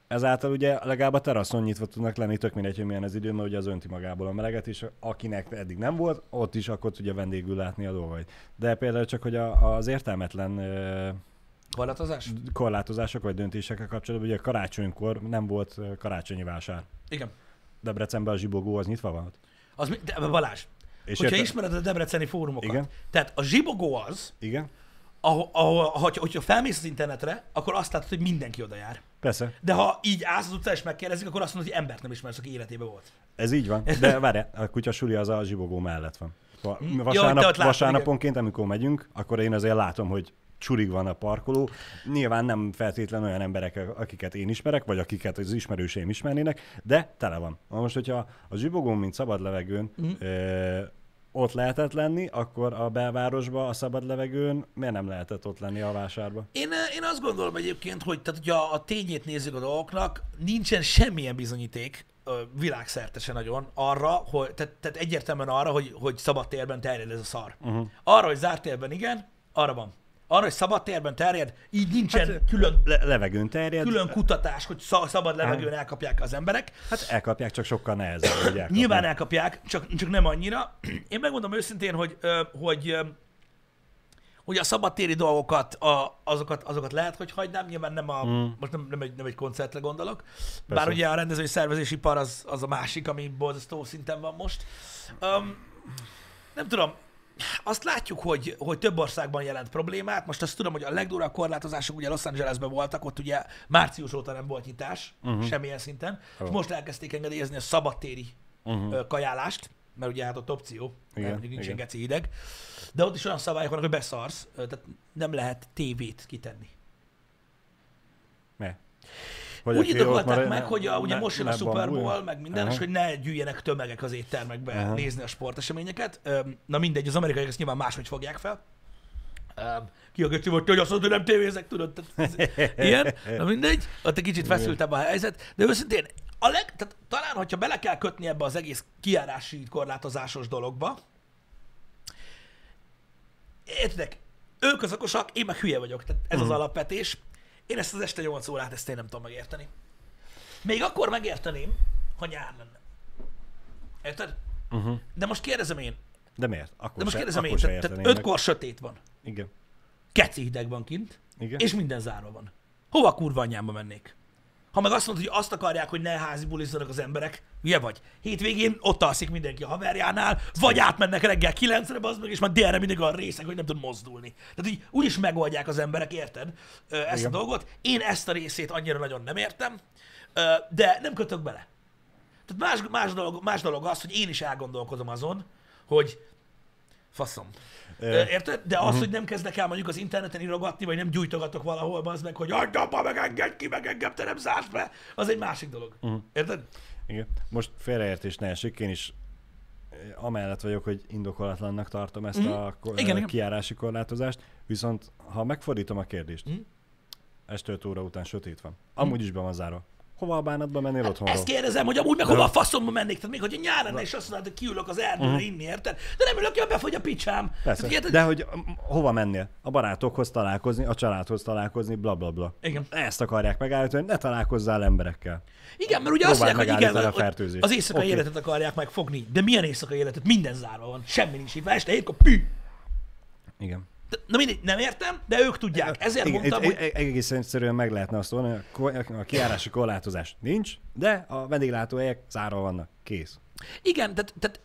Ezáltal 0.07 0.51
ugye 0.51 0.85
legalább 0.85 1.13
a 1.13 1.19
teraszon 1.21 1.63
nyitva 1.63 1.85
tudnak 1.85 2.15
lenni, 2.15 2.37
tök 2.37 2.53
mindegy, 2.53 2.75
hogy 2.75 2.85
milyen 2.85 3.03
az 3.03 3.15
idő, 3.15 3.31
mert 3.31 3.47
ugye 3.47 3.57
az 3.57 3.67
önti 3.67 3.87
magából 3.89 4.27
a 4.27 4.31
meleget, 4.31 4.67
és 4.67 4.85
akinek 4.99 5.51
eddig 5.51 5.77
nem 5.77 5.95
volt, 5.95 6.23
ott 6.29 6.55
is 6.55 6.69
akkor 6.69 6.91
tudja 6.91 7.13
vendégül 7.13 7.55
látni 7.55 7.85
a 7.85 7.91
dolgait. 7.91 8.31
De 8.55 8.75
például 8.75 9.05
csak, 9.05 9.21
hogy 9.21 9.35
a, 9.35 9.75
az 9.75 9.87
értelmetlen 9.87 10.59
eh, 10.59 11.13
Korlátozás? 11.71 12.29
korlátozások 12.53 13.23
vagy 13.23 13.35
döntésekkel 13.35 13.87
kapcsolatban, 13.87 14.29
ugye 14.29 14.37
karácsonykor 14.39 15.21
nem 15.21 15.47
volt 15.47 15.79
karácsonyi 15.99 16.43
vásár. 16.43 16.83
Igen. 17.09 17.29
Debrecenben 17.81 18.33
a 18.33 18.37
zsibogó 18.37 18.77
az 18.77 18.85
nyitva 18.87 19.11
van? 19.11 19.31
Az 19.75 19.89
mi, 19.89 19.99
de 20.05 20.27
Balázs, 20.27 20.65
És 21.05 21.17
hogyha 21.19 21.35
érte- 21.35 21.49
ismered 21.49 21.73
a 21.73 21.79
debreceni 21.79 22.25
fórumokat, 22.25 22.69
Igen. 22.69 22.87
tehát 23.09 23.31
a 23.35 23.43
zsibogó 23.43 23.95
az, 23.95 24.33
Igen? 24.39 24.69
ahol, 25.19 25.49
ahol, 25.53 25.85
hogyha, 25.89 26.21
hogyha 26.21 26.41
felmész 26.41 26.77
az 26.77 26.83
internetre, 26.85 27.43
akkor 27.53 27.73
azt 27.73 27.93
látod, 27.93 28.09
hogy 28.09 28.19
mindenki 28.19 28.61
oda 28.63 28.75
jár. 28.75 29.01
Persze, 29.19 29.53
De 29.61 29.73
ha 29.73 29.99
így 30.03 30.23
állsz 30.23 30.47
az 30.47 30.53
utcán 30.53 30.73
és 30.73 30.83
megkérdezik, 30.83 31.27
akkor 31.27 31.41
azt 31.41 31.53
mondod, 31.53 31.71
hogy 31.73 31.81
embert 31.81 32.01
nem 32.01 32.11
ismersz, 32.11 32.37
aki 32.37 32.51
életében 32.51 32.87
volt. 32.87 33.11
ez 33.35 33.51
így 33.51 33.67
van. 33.67 33.83
De 33.99 34.19
várj, 34.19 34.39
a 34.53 34.67
kutyasuli 34.69 35.13
az 35.13 35.29
a 35.29 35.43
zsibogó 35.43 35.79
mellett 35.79 36.17
van. 36.17 36.33
Va- 36.61 36.77
Hm. 36.79 36.97
Vasárnap, 37.01 37.37
ott 37.37 37.43
látod, 37.43 37.65
vasárnaponként, 37.65 38.35
amikor 38.37 38.65
megyünk, 38.65 39.07
akkor 39.13 39.39
én 39.39 39.53
azért 39.53 39.75
látom, 39.75 40.07
hogy 40.07 40.33
csurig 40.57 40.89
van 40.89 41.07
a 41.07 41.13
parkoló. 41.13 41.69
Nyilván 42.13 42.45
nem 42.45 42.71
feltétlenül 42.71 43.27
olyan 43.27 43.41
emberek, 43.41 43.79
akiket 43.97 44.35
én 44.35 44.49
ismerek, 44.49 44.85
vagy 44.85 44.99
akiket 44.99 45.37
az 45.37 45.53
ismerőseim 45.53 46.09
ismernének, 46.09 46.61
de 46.83 47.13
tele 47.17 47.37
van. 47.37 47.57
Most, 47.67 47.93
hogyha 47.93 48.27
a 48.49 48.55
zsibogón, 48.55 48.97
mint 48.97 49.13
szabad 49.13 49.41
levegőn, 49.41 49.91
Mhm. 49.97 50.11
ö, 50.19 50.81
ott 51.31 51.51
lehetett 51.51 51.93
lenni, 51.93 52.27
akkor 52.31 52.73
a 52.73 52.89
belvárosba, 52.89 53.67
a 53.67 53.73
szabad 53.73 54.05
levegőn 54.05 54.65
miért 54.73 54.93
nem 54.93 55.07
lehetett 55.07 55.47
ott 55.47 55.59
lenni 55.59 55.81
a 55.81 55.91
vásárba? 55.91 56.45
Én, 56.51 56.69
én 56.95 57.03
azt 57.03 57.21
gondolom 57.21 57.55
egyébként, 57.55 58.03
hogy 58.03 58.21
tehát, 58.21 58.39
hogyha 58.39 58.69
a 58.73 58.83
tényét 58.83 59.25
nézzük 59.25 59.55
a 59.55 59.59
dolgoknak, 59.59 60.21
nincsen 60.45 60.81
semmilyen 60.81 61.35
bizonyíték, 61.35 62.05
világszerte 62.59 63.19
se 63.19 63.33
nagyon 63.33 63.67
arra, 63.73 64.07
hogy, 64.09 64.53
tehát, 64.53 64.73
tehát 64.73 64.97
egyértelműen 64.97 65.47
arra, 65.47 65.71
hogy, 65.71 65.91
hogy 65.93 66.17
szabad 66.17 66.47
térben 66.47 66.81
terjed 66.81 67.11
ez 67.11 67.19
a 67.19 67.23
szar. 67.23 67.55
Uh-huh. 67.61 67.87
Arra, 68.03 68.27
hogy 68.27 68.35
zárt 68.37 68.61
térben 68.61 68.91
igen, 68.91 69.27
arra 69.53 69.73
van. 69.73 69.93
Arra, 70.27 70.43
hogy 70.43 70.51
szabad 70.51 70.83
térben 70.83 71.15
terjed, 71.15 71.53
így 71.69 71.91
nincsen 71.91 72.27
hát, 72.27 72.41
külön, 72.49 72.81
Le- 72.83 73.05
levegőn 73.05 73.49
terjed. 73.49 73.83
külön 73.83 74.09
kutatás, 74.09 74.65
hogy 74.65 74.79
sza- 74.79 75.09
szabad 75.09 75.35
levegőn 75.35 75.73
elkapják 75.73 76.21
az 76.21 76.33
emberek. 76.33 76.71
Hát 76.89 77.05
elkapják, 77.09 77.51
csak 77.51 77.65
sokkal 77.65 77.95
nehezebb, 77.95 78.31
hogy 78.31 78.41
elkapják. 78.41 78.69
Nyilván 78.69 79.03
elkapják, 79.03 79.61
csak, 79.67 79.95
csak 79.95 80.09
nem 80.09 80.25
annyira. 80.25 80.79
Én 81.07 81.19
megmondom 81.19 81.53
őszintén, 81.53 81.93
hogy, 81.93 82.17
hogy, 82.59 82.97
hogy 84.45 84.57
a 84.57 84.63
szabadtéri 84.63 85.13
dolgokat, 85.13 85.73
a, 85.73 86.19
azokat, 86.23 86.63
azokat 86.63 86.91
lehet, 86.91 87.15
hogy 87.15 87.31
hagynám, 87.31 87.65
nyilván 87.65 87.93
nem 87.93 88.09
a, 88.09 88.25
mm. 88.25 88.45
most 88.59 88.71
nem, 88.71 88.87
nem, 88.89 89.01
egy, 89.01 89.13
nem 89.15 89.25
egy 89.25 89.35
koncertre 89.35 89.79
gondolok, 89.79 90.23
Persze. 90.23 90.83
bár 90.83 90.87
ugye 90.87 91.07
a 91.07 91.15
rendezői 91.15 91.47
szervezési 91.47 91.97
par 91.97 92.17
az, 92.17 92.43
az 92.47 92.63
a 92.63 92.67
másik, 92.67 93.07
ami 93.07 93.27
borzasztó 93.27 93.83
szinten 93.83 94.21
van 94.21 94.35
most. 94.35 94.65
Um, 95.21 95.55
nem 96.53 96.67
tudom, 96.67 96.93
azt 97.63 97.83
látjuk, 97.83 98.19
hogy, 98.19 98.55
hogy 98.59 98.77
több 98.79 98.97
országban 98.97 99.43
jelent 99.43 99.69
problémát. 99.69 100.25
Most 100.25 100.41
azt 100.41 100.57
tudom, 100.57 100.71
hogy 100.71 100.83
a 100.83 100.91
legdurvább 100.91 101.31
korlátozások 101.31 101.95
ugye 101.95 102.09
Los 102.09 102.25
Angelesben 102.25 102.69
voltak, 102.69 103.05
ott 103.05 103.19
ugye 103.19 103.43
március 103.67 104.13
óta 104.13 104.31
nem 104.31 104.47
volt 104.47 104.65
nyitás, 104.65 105.13
uh-huh. 105.23 105.43
semmilyen 105.45 105.77
szinten. 105.77 106.19
Oh. 106.39 106.47
És 106.47 106.53
most 106.53 106.69
elkezdték 106.69 107.13
engedélyezni 107.13 107.55
a 107.55 107.59
szabadtéri 107.59 108.27
uh-huh. 108.63 109.07
kajálást, 109.07 109.69
mert 109.95 110.11
ugye 110.11 110.25
hát 110.25 110.37
ott 110.37 110.51
opció, 110.51 110.95
Igen, 111.13 111.29
mert 111.29 111.41
nincsen 111.41 111.63
igen. 111.63 111.75
geci 111.75 111.97
hideg. 111.97 112.29
De 112.93 113.05
ott 113.05 113.15
is 113.15 113.25
olyan 113.25 113.37
szabályok 113.37 113.69
vannak, 113.69 113.85
hogy 113.85 113.99
beszarsz, 113.99 114.47
tehát 114.55 114.79
nem 115.13 115.33
lehet 115.33 115.67
tévét 115.73 116.25
kitenni. 116.27 116.69
Mi? 119.73 119.77
Úgy 119.77 119.89
indokolták 119.89 120.47
meg, 120.47 120.65
hogy 120.65 120.87
a, 120.87 120.97
ugye 120.99 121.13
ne- 121.13 121.19
most 121.19 121.37
jön 121.37 121.47
a 121.47 121.51
Super? 121.51 121.89
Bowl, 121.89 122.21
meg 122.23 122.41
minden, 122.41 122.63
Aha. 122.63 122.73
és 122.73 122.77
hogy 122.77 122.89
ne 122.89 123.15
gyűjjenek 123.15 123.61
tömegek 123.61 124.03
az 124.03 124.11
éttermekbe 124.11 124.73
Aha. 124.73 124.93
nézni 124.93 125.23
a 125.23 125.27
sporteseményeket. 125.27 126.21
Na 126.65 126.77
mindegy, 126.77 127.07
az 127.07 127.15
amerikaiak 127.15 127.47
ezt 127.47 127.57
nyilván 127.57 127.77
máshogy 127.77 128.07
fogják 128.07 128.37
fel. 128.37 128.63
Ki 130.13 130.23
a 130.23 130.27
göcsi 130.27 130.49
volt, 130.49 130.67
hogy 130.67 130.79
azt 130.79 130.89
mondta, 130.89 131.07
hogy 131.07 131.17
nem 131.17 131.25
tévézek, 131.25 131.67
tudod? 131.67 132.03
Ilyen. 132.77 133.13
Na 133.37 133.43
mindegy, 133.43 133.87
ott 134.03 134.17
egy 134.17 134.23
kicsit 134.23 134.47
feszültebb 134.47 134.91
a 134.91 134.97
helyzet, 134.97 135.53
de 135.55 135.65
őszintén, 135.65 136.05
a 136.39 136.47
leg, 136.47 136.75
tehát 136.75 136.95
talán, 137.07 137.35
hogyha 137.35 137.57
bele 137.57 137.79
kell 137.79 137.97
kötni 137.97 138.27
ebbe 138.27 138.45
az 138.45 138.55
egész 138.55 138.83
kiárási 138.99 139.63
korlátozásos 139.69 140.47
dologba, 140.47 140.97
értedek, 143.65 144.17
ők 144.59 144.81
az 144.81 144.93
okosak, 144.93 145.29
én 145.33 145.45
meg 145.45 145.55
hülye 145.55 145.79
vagyok, 145.79 146.03
tehát 146.03 146.21
ez 146.27 146.41
az 146.41 146.49
alapvetés. 146.49 147.17
Én 147.65 147.77
ezt 147.77 147.93
az 147.93 148.01
este 148.01 148.21
8 148.21 148.47
órát, 148.47 148.71
ezt 148.73 148.89
én 148.89 148.95
nem 148.95 149.05
tudom 149.07 149.21
megérteni. 149.21 149.67
Még 150.61 150.83
akkor 150.83 151.09
megérteném, 151.09 151.73
ha 152.17 152.25
nyár 152.25 152.53
lenne. 152.57 152.79
Érted? 154.03 154.35
Uh-huh. 154.71 154.99
De 155.13 155.25
most 155.25 155.41
kérdezem 155.41 155.77
én, 155.77 155.95
De 156.35 156.47
miért? 156.47 156.71
Akkor 156.77 156.97
de 156.97 157.03
most 157.03 157.09
se- 157.09 157.17
kérdezem 157.17 157.43
én, 157.43 157.57
se 157.57 157.79
tehát, 157.79 158.07
ötkor 158.07 158.39
sötét 158.39 158.79
van, 158.79 158.97
Igen. 159.23 159.51
keci 160.11 160.41
hideg 160.41 160.69
van 160.69 160.83
kint, 160.83 161.19
Igen. 161.39 161.59
és 161.59 161.73
minden 161.73 161.99
zárva 161.99 162.31
van. 162.31 162.51
Hova 162.89 163.13
kurva 163.13 163.41
anyámba 163.41 163.71
mennék? 163.71 164.15
Ha 164.75 164.81
meg 164.81 164.91
azt 164.91 165.07
mondod, 165.07 165.25
hogy 165.25 165.37
azt 165.37 165.51
akarják, 165.51 165.89
hogy 165.89 166.01
ne 166.01 166.09
házi 166.09 166.45
bulizzanak 166.45 166.89
az 166.89 166.99
emberek, 166.99 167.43
hülye 167.61 167.79
vagy. 167.79 168.01
Hétvégén 168.21 168.77
ott 168.79 169.03
alszik 169.03 169.29
mindenki 169.29 169.63
a 169.63 169.67
haverjánál, 169.67 170.41
vagy 170.59 170.79
átmennek 170.79 171.21
reggel 171.21 171.53
kilencre, 171.53 171.97
az 172.01 172.17
meg, 172.17 172.29
és 172.29 172.39
már 172.39 172.51
délre 172.51 172.79
mindig 172.79 172.99
a 172.99 173.15
részek, 173.15 173.45
hogy 173.45 173.55
nem 173.55 173.65
tud 173.65 173.79
mozdulni. 173.79 174.33
Tehát 174.55 174.71
így 174.71 174.83
úgyis 174.91 175.17
megoldják 175.17 175.67
az 175.67 175.79
emberek, 175.79 176.13
érted? 176.13 176.53
Ezt 176.89 177.19
Igen. 177.19 177.33
a 177.33 177.37
dolgot. 177.37 177.67
Én 177.81 177.99
ezt 177.99 178.27
a 178.27 178.31
részét 178.31 178.71
annyira 178.71 178.99
nagyon 178.99 179.21
nem 179.21 179.37
értem, 179.37 179.79
de 180.69 180.99
nem 181.01 181.13
kötök 181.13 181.41
bele. 181.41 181.67
Tehát 182.45 182.81
más, 182.81 182.89
más, 182.91 183.13
dolog, 183.13 183.43
más 183.43 183.61
dolog 183.61 183.85
az, 183.85 184.01
hogy 184.01 184.17
én 184.19 184.29
is 184.29 184.41
elgondolkozom 184.41 185.07
azon, 185.07 185.45
hogy 185.85 186.19
faszom. 187.15 187.45
Érted? 188.01 188.61
De 188.65 188.79
az, 188.79 188.97
hogy 188.99 189.09
nem 189.09 189.25
kezdek 189.25 189.57
el 189.57 189.67
mondjuk 189.67 189.87
az 189.87 189.97
interneten 189.97 190.41
írogatni, 190.41 190.85
vagy 190.85 190.95
nem 190.95 191.09
gyújtogatok 191.09 191.63
valahol, 191.63 192.01
az 192.07 192.21
meg, 192.21 192.35
hogy 192.35 192.51
adj 192.51 192.77
apa, 192.77 193.01
meg 193.01 193.17
engedj 193.17 193.55
ki, 193.55 193.67
meg 193.67 193.85
engem, 193.87 194.15
te 194.15 194.23
nem 194.23 194.37
zársz 194.37 194.67
be, 194.67 194.91
az 195.15 195.29
egy 195.29 195.37
másik 195.37 195.69
dolog. 195.69 195.97
Érted? 196.33 196.63
Igen. 197.07 197.27
Most 197.49 197.71
félreértés 197.77 198.35
ne 198.37 198.47
esik, 198.49 198.79
én 198.79 198.89
is 198.89 199.13
eh, 199.89 200.23
amellett 200.23 200.61
vagyok, 200.61 200.83
hogy 200.83 201.01
indokolatlannak 201.07 201.89
tartom 201.89 202.25
ezt 202.25 202.39
Mhm. 202.39 202.51
a 202.51 202.75
ko- 202.79 202.99
Igen, 202.99 203.09
eh, 203.11 203.15
igen. 203.15 203.27
kiárási 203.27 203.73
korlátozást, 203.73 204.39
viszont 204.65 205.11
ha 205.17 205.43
megfordítom 205.43 205.97
a 205.97 206.03
kérdést, 206.03 206.45
Mhm. 206.45 206.55
este 207.45 207.71
5 207.71 207.85
óra 207.85 208.01
után 208.01 208.23
sötét 208.23 208.61
van, 208.61 208.77
amúgy 208.93 209.21
is 209.21 209.31
be 209.31 209.39
van 209.39 209.53
zárva. 209.53 209.85
Hova 210.15 210.37
a 210.37 210.41
bánatba 210.41 210.81
mennél 210.81 211.05
otthonról? 211.05 211.35
Ezt 211.35 211.43
kérdezem, 211.45 211.85
hogy 211.85 211.97
amúgy 211.97 212.17
meg 212.17 212.25
hova 212.25 212.43
a 212.43 212.47
faszomba 212.47 212.91
mennék, 212.91 213.15
tehát 213.15 213.31
még 213.31 213.39
hogyha 213.39 213.61
nyár 213.61 213.83
lenne, 213.83 214.01
és 214.01 214.13
azt 214.13 214.29
mondod, 214.29 214.47
hogy 214.47 214.57
kiülök 214.57 214.87
az 214.87 214.99
erdőre 214.99 215.41
inni, 215.41 215.63
érted? 215.63 215.95
De 216.17 216.25
nem 216.25 216.37
ülök 216.37 216.51
ki, 216.51 216.61
befogy 216.69 216.95
a 216.95 216.99
picsám. 216.99 217.51
Persze. 217.63 217.81
Tehát, 217.81 217.95
érted? 217.95 218.11
De 218.11 218.21
hogy 218.21 218.45
hova 218.77 219.11
mennél? 219.11 219.49
A 219.61 219.69
barátokhoz 219.69 220.31
találkozni, 220.31 220.85
a 220.85 220.93
családhoz 220.93 221.41
találkozni, 221.43 221.95
bla 221.95 222.15
bla 222.15 222.31
bla. 222.31 222.53
Igen. 222.61 222.85
Ezt 222.89 223.21
akarják 223.21 223.59
megállítani, 223.59 224.01
hogy 224.03 224.11
ne 224.11 224.17
találkozzál 224.17 224.83
emberekkel. 224.83 225.43
Igen, 225.77 226.01
mert 226.01 226.15
ugye 226.15 226.27
azt 226.27 226.35
Próbáld 226.35 226.55
mondják, 226.57 226.77
hogy 226.79 226.89
igen, 226.91 227.03
a 227.03 227.11
hogy 227.11 227.21
fertőzést. 227.21 227.63
az 227.63 227.71
éjszakai 227.71 228.03
Oké. 228.03 228.11
életet 228.11 228.35
akarják 228.35 228.75
megfogni. 228.75 229.27
De 229.33 229.41
milyen 229.41 229.63
éjszakai 229.63 229.97
életet? 229.97 230.23
Minden 230.25 230.53
zárva 230.53 230.87
van. 230.87 231.03
Semmi 231.05 231.37
nincs 231.37 231.55
itt. 231.55 231.67
Este 231.67 231.91
hétkor 231.91 232.15
pű. 232.15 232.43
Igen. 233.59 233.87
Na 234.27 234.37
mindegy, 234.37 234.59
nem 234.63 234.79
értem, 234.79 235.21
de 235.27 235.39
ők 235.39 235.57
tudják. 235.57 236.03
Ezért 236.03 236.25
Igen, 236.25 236.39
mondtam, 236.39 236.63
itt 236.63 236.77
hogy 236.77 236.91
e- 236.93 236.99
egész 236.99 237.31
egyszerűen 237.31 237.75
meg 237.75 237.91
lehetne 237.91 238.17
azt 238.17 238.31
mondani, 238.31 238.63
a 239.19 239.23
kiárási 239.23 239.69
korlátozás 239.69 240.35
nincs, 240.39 240.73
de 240.93 241.25
a 241.29 241.47
vendéglátóhelyek 241.47 242.19
zárva 242.29 242.59
vannak. 242.59 242.89
Kész. 243.03 243.39
Igen, 243.81 244.15
tehát, 244.15 244.33
tehát, 244.39 244.59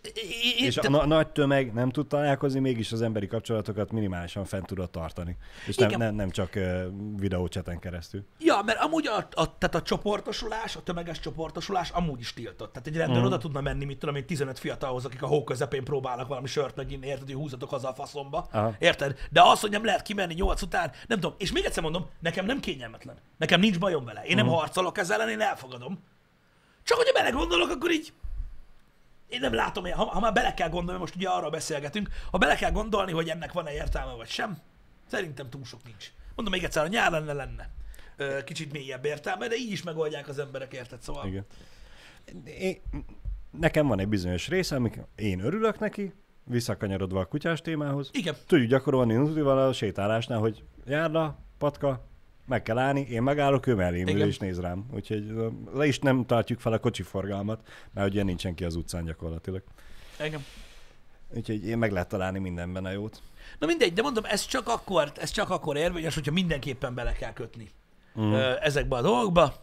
És 0.59 0.76
a 0.76 0.80
tehát 0.80 0.99
na- 1.01 1.07
nagy 1.14 1.28
tömeg 1.28 1.72
nem 1.72 1.91
tud 1.91 2.07
találkozni, 2.07 2.61
mégis 2.61 2.93
az 2.93 3.03
emberi 3.03 3.26
kapcsolatokat 3.26 3.93
minimálisan 3.93 4.45
fent 4.45 4.66
tudod 4.66 4.91
tartani. 4.91 5.36
És 5.66 5.76
nem, 5.76 5.91
nem, 5.99 6.14
nem 6.14 6.30
csak 6.30 6.53
uh, 6.57 6.82
videócseten 7.16 7.78
keresztül. 7.78 8.24
Ja, 8.38 8.62
mert 8.64 8.78
amúgy 8.80 9.07
a, 9.07 9.16
a, 9.16 9.59
tehát 9.59 9.74
a 9.74 9.82
csoportosulás, 9.82 10.76
a 10.76 10.82
tömeges 10.82 11.20
csoportosulás 11.20 11.91
amúgy 11.91 12.20
is 12.20 12.32
tiltott. 12.34 12.72
Tehát 12.72 12.88
egy 12.88 12.97
rendőr 12.97 13.16
Mhm. 13.16 13.26
oda 13.26 13.38
tudna 13.38 13.61
menni, 13.61 13.84
mit 13.84 13.99
tudom 13.99 14.14
én, 14.14 14.26
15 14.26 14.59
fiatalhoz, 14.59 15.05
akik 15.05 15.22
a 15.22 15.26
hó 15.26 15.45
közepén 15.45 15.84
próbálnak 15.84 16.28
valami 16.28 16.47
sört 16.47 16.76
meginni, 16.76 17.07
érted, 17.07 17.26
hogy 17.26 17.34
húzatok 17.36 17.70
haza 17.70 17.88
a 17.88 17.95
faszomba. 17.95 18.49
Aha. 18.53 18.74
Érted? 18.78 19.18
De 19.30 19.43
az, 19.43 19.61
hogy 19.61 19.70
nem 19.70 19.84
lehet 19.84 20.03
kimenni 20.03 20.34
8 20.34 20.62
után, 20.62 20.91
nem 21.07 21.20
tudom. 21.20 21.36
És 21.38 21.53
még 21.53 21.64
egyszer 21.64 21.82
mondom, 21.82 22.07
nekem 22.20 22.47
nem 22.47 22.61
kényelmetlen. 22.61 23.16
Nekem 23.38 23.61
nincs 23.61 23.78
bajom 23.78 24.05
vele. 24.05 24.22
Én 24.24 24.36
nem 24.36 24.47
Mhm. 24.47 24.55
harcolok 24.55 24.99
ezzel 24.99 25.20
ellen, 25.20 25.32
én 25.32 25.41
elfogadom. 25.41 26.03
Csak 26.82 26.97
hogyha 26.97 27.12
belegondolok, 27.12 27.70
akkor 27.70 27.91
így 27.91 28.12
én 29.31 29.41
nem 29.41 29.55
látom, 29.55 29.85
ha, 29.85 30.05
ha 30.05 30.20
már 30.20 30.33
bele 30.33 30.55
kell 30.55 30.68
gondolni, 30.68 31.01
most 31.01 31.16
ugye 31.16 31.28
arról 31.28 31.51
beszélgetünk, 31.51 32.09
ha 32.31 32.39
bele 32.39 32.55
kell 32.55 32.70
gondolni, 32.70 33.12
hogy 33.12 33.28
ennek 33.28 33.53
van-e 33.53 33.72
értelme 33.72 34.12
vagy 34.12 34.28
sem, 34.28 34.59
szerintem 35.07 35.51
túl 35.51 35.64
sok 35.64 35.81
nincs. 35.85 36.12
Mondom 36.35 36.55
még 36.55 36.64
egyszer, 36.64 36.85
a 36.85 36.89
nyár 36.89 37.11
lenne 37.11 37.33
lenne 37.33 37.70
kicsit 38.45 38.72
mélyebb 38.72 39.05
értelme, 39.05 39.49
de 39.49 39.57
így 39.57 39.70
is 39.70 39.83
megoldják 39.83 40.28
az 40.28 40.39
emberek, 40.39 40.72
érted? 40.72 41.01
Szóval 41.03 41.26
Igen. 41.26 41.45
Én, 42.45 42.81
nekem 43.51 43.87
van 43.87 44.01
egy 44.01 44.09
bizonyos 44.09 44.49
része, 44.49 44.76
amik 44.76 44.99
én 45.14 45.41
örülök 45.41 45.78
neki, 45.78 46.12
visszakanyarodva 46.45 47.20
a 47.20 47.24
kutyás 47.24 47.61
témához. 47.61 48.11
igen, 48.12 48.35
Tudjuk 48.47 48.68
gyakorolni 48.68 49.14
Nutrival 49.14 49.59
a 49.59 49.72
sétálásnál, 49.72 50.39
hogy 50.39 50.64
járda, 50.87 51.39
patka, 51.59 52.09
meg 52.51 52.63
kell 52.63 52.79
állni, 52.79 53.01
én 53.11 53.23
megállok, 53.23 53.67
ő 53.67 53.75
mellém 53.75 54.09
ül 54.09 54.23
és 54.23 54.39
néz 54.39 54.61
rám. 54.61 54.87
Úgyhogy 54.93 55.35
le 55.75 55.87
is 55.87 55.99
nem 55.99 56.27
tartjuk 56.27 56.61
fel 56.61 56.73
a 56.73 56.79
kocsi 56.79 57.03
forgalmat, 57.03 57.69
mert 57.95 58.09
ugye 58.09 58.23
nincsen 58.23 58.55
ki 58.55 58.65
az 58.65 58.75
utcán 58.75 59.05
gyakorlatilag. 59.05 59.63
igen. 60.25 60.45
Úgyhogy 61.35 61.67
én 61.67 61.79
meg 61.79 61.93
lehet 61.93 62.09
találni 62.09 62.39
mindenben 62.39 62.85
a 62.85 62.91
jót. 62.91 63.23
Na 63.59 63.67
mindegy, 63.67 63.93
de 63.93 64.03
mondom, 64.03 64.25
ez 64.25 64.47
csak 64.47 64.69
akkor, 64.69 65.13
ez 65.17 65.31
csak 65.31 65.51
akkor 65.51 65.77
érvényes, 65.77 66.15
hogyha 66.15 66.33
mindenképpen 66.33 66.95
bele 66.95 67.13
kell 67.13 67.33
kötni 67.33 67.71
Mm. 68.21 68.33
ezekbe 68.61 68.97
a 68.97 69.01
dolgokba. 69.03 69.55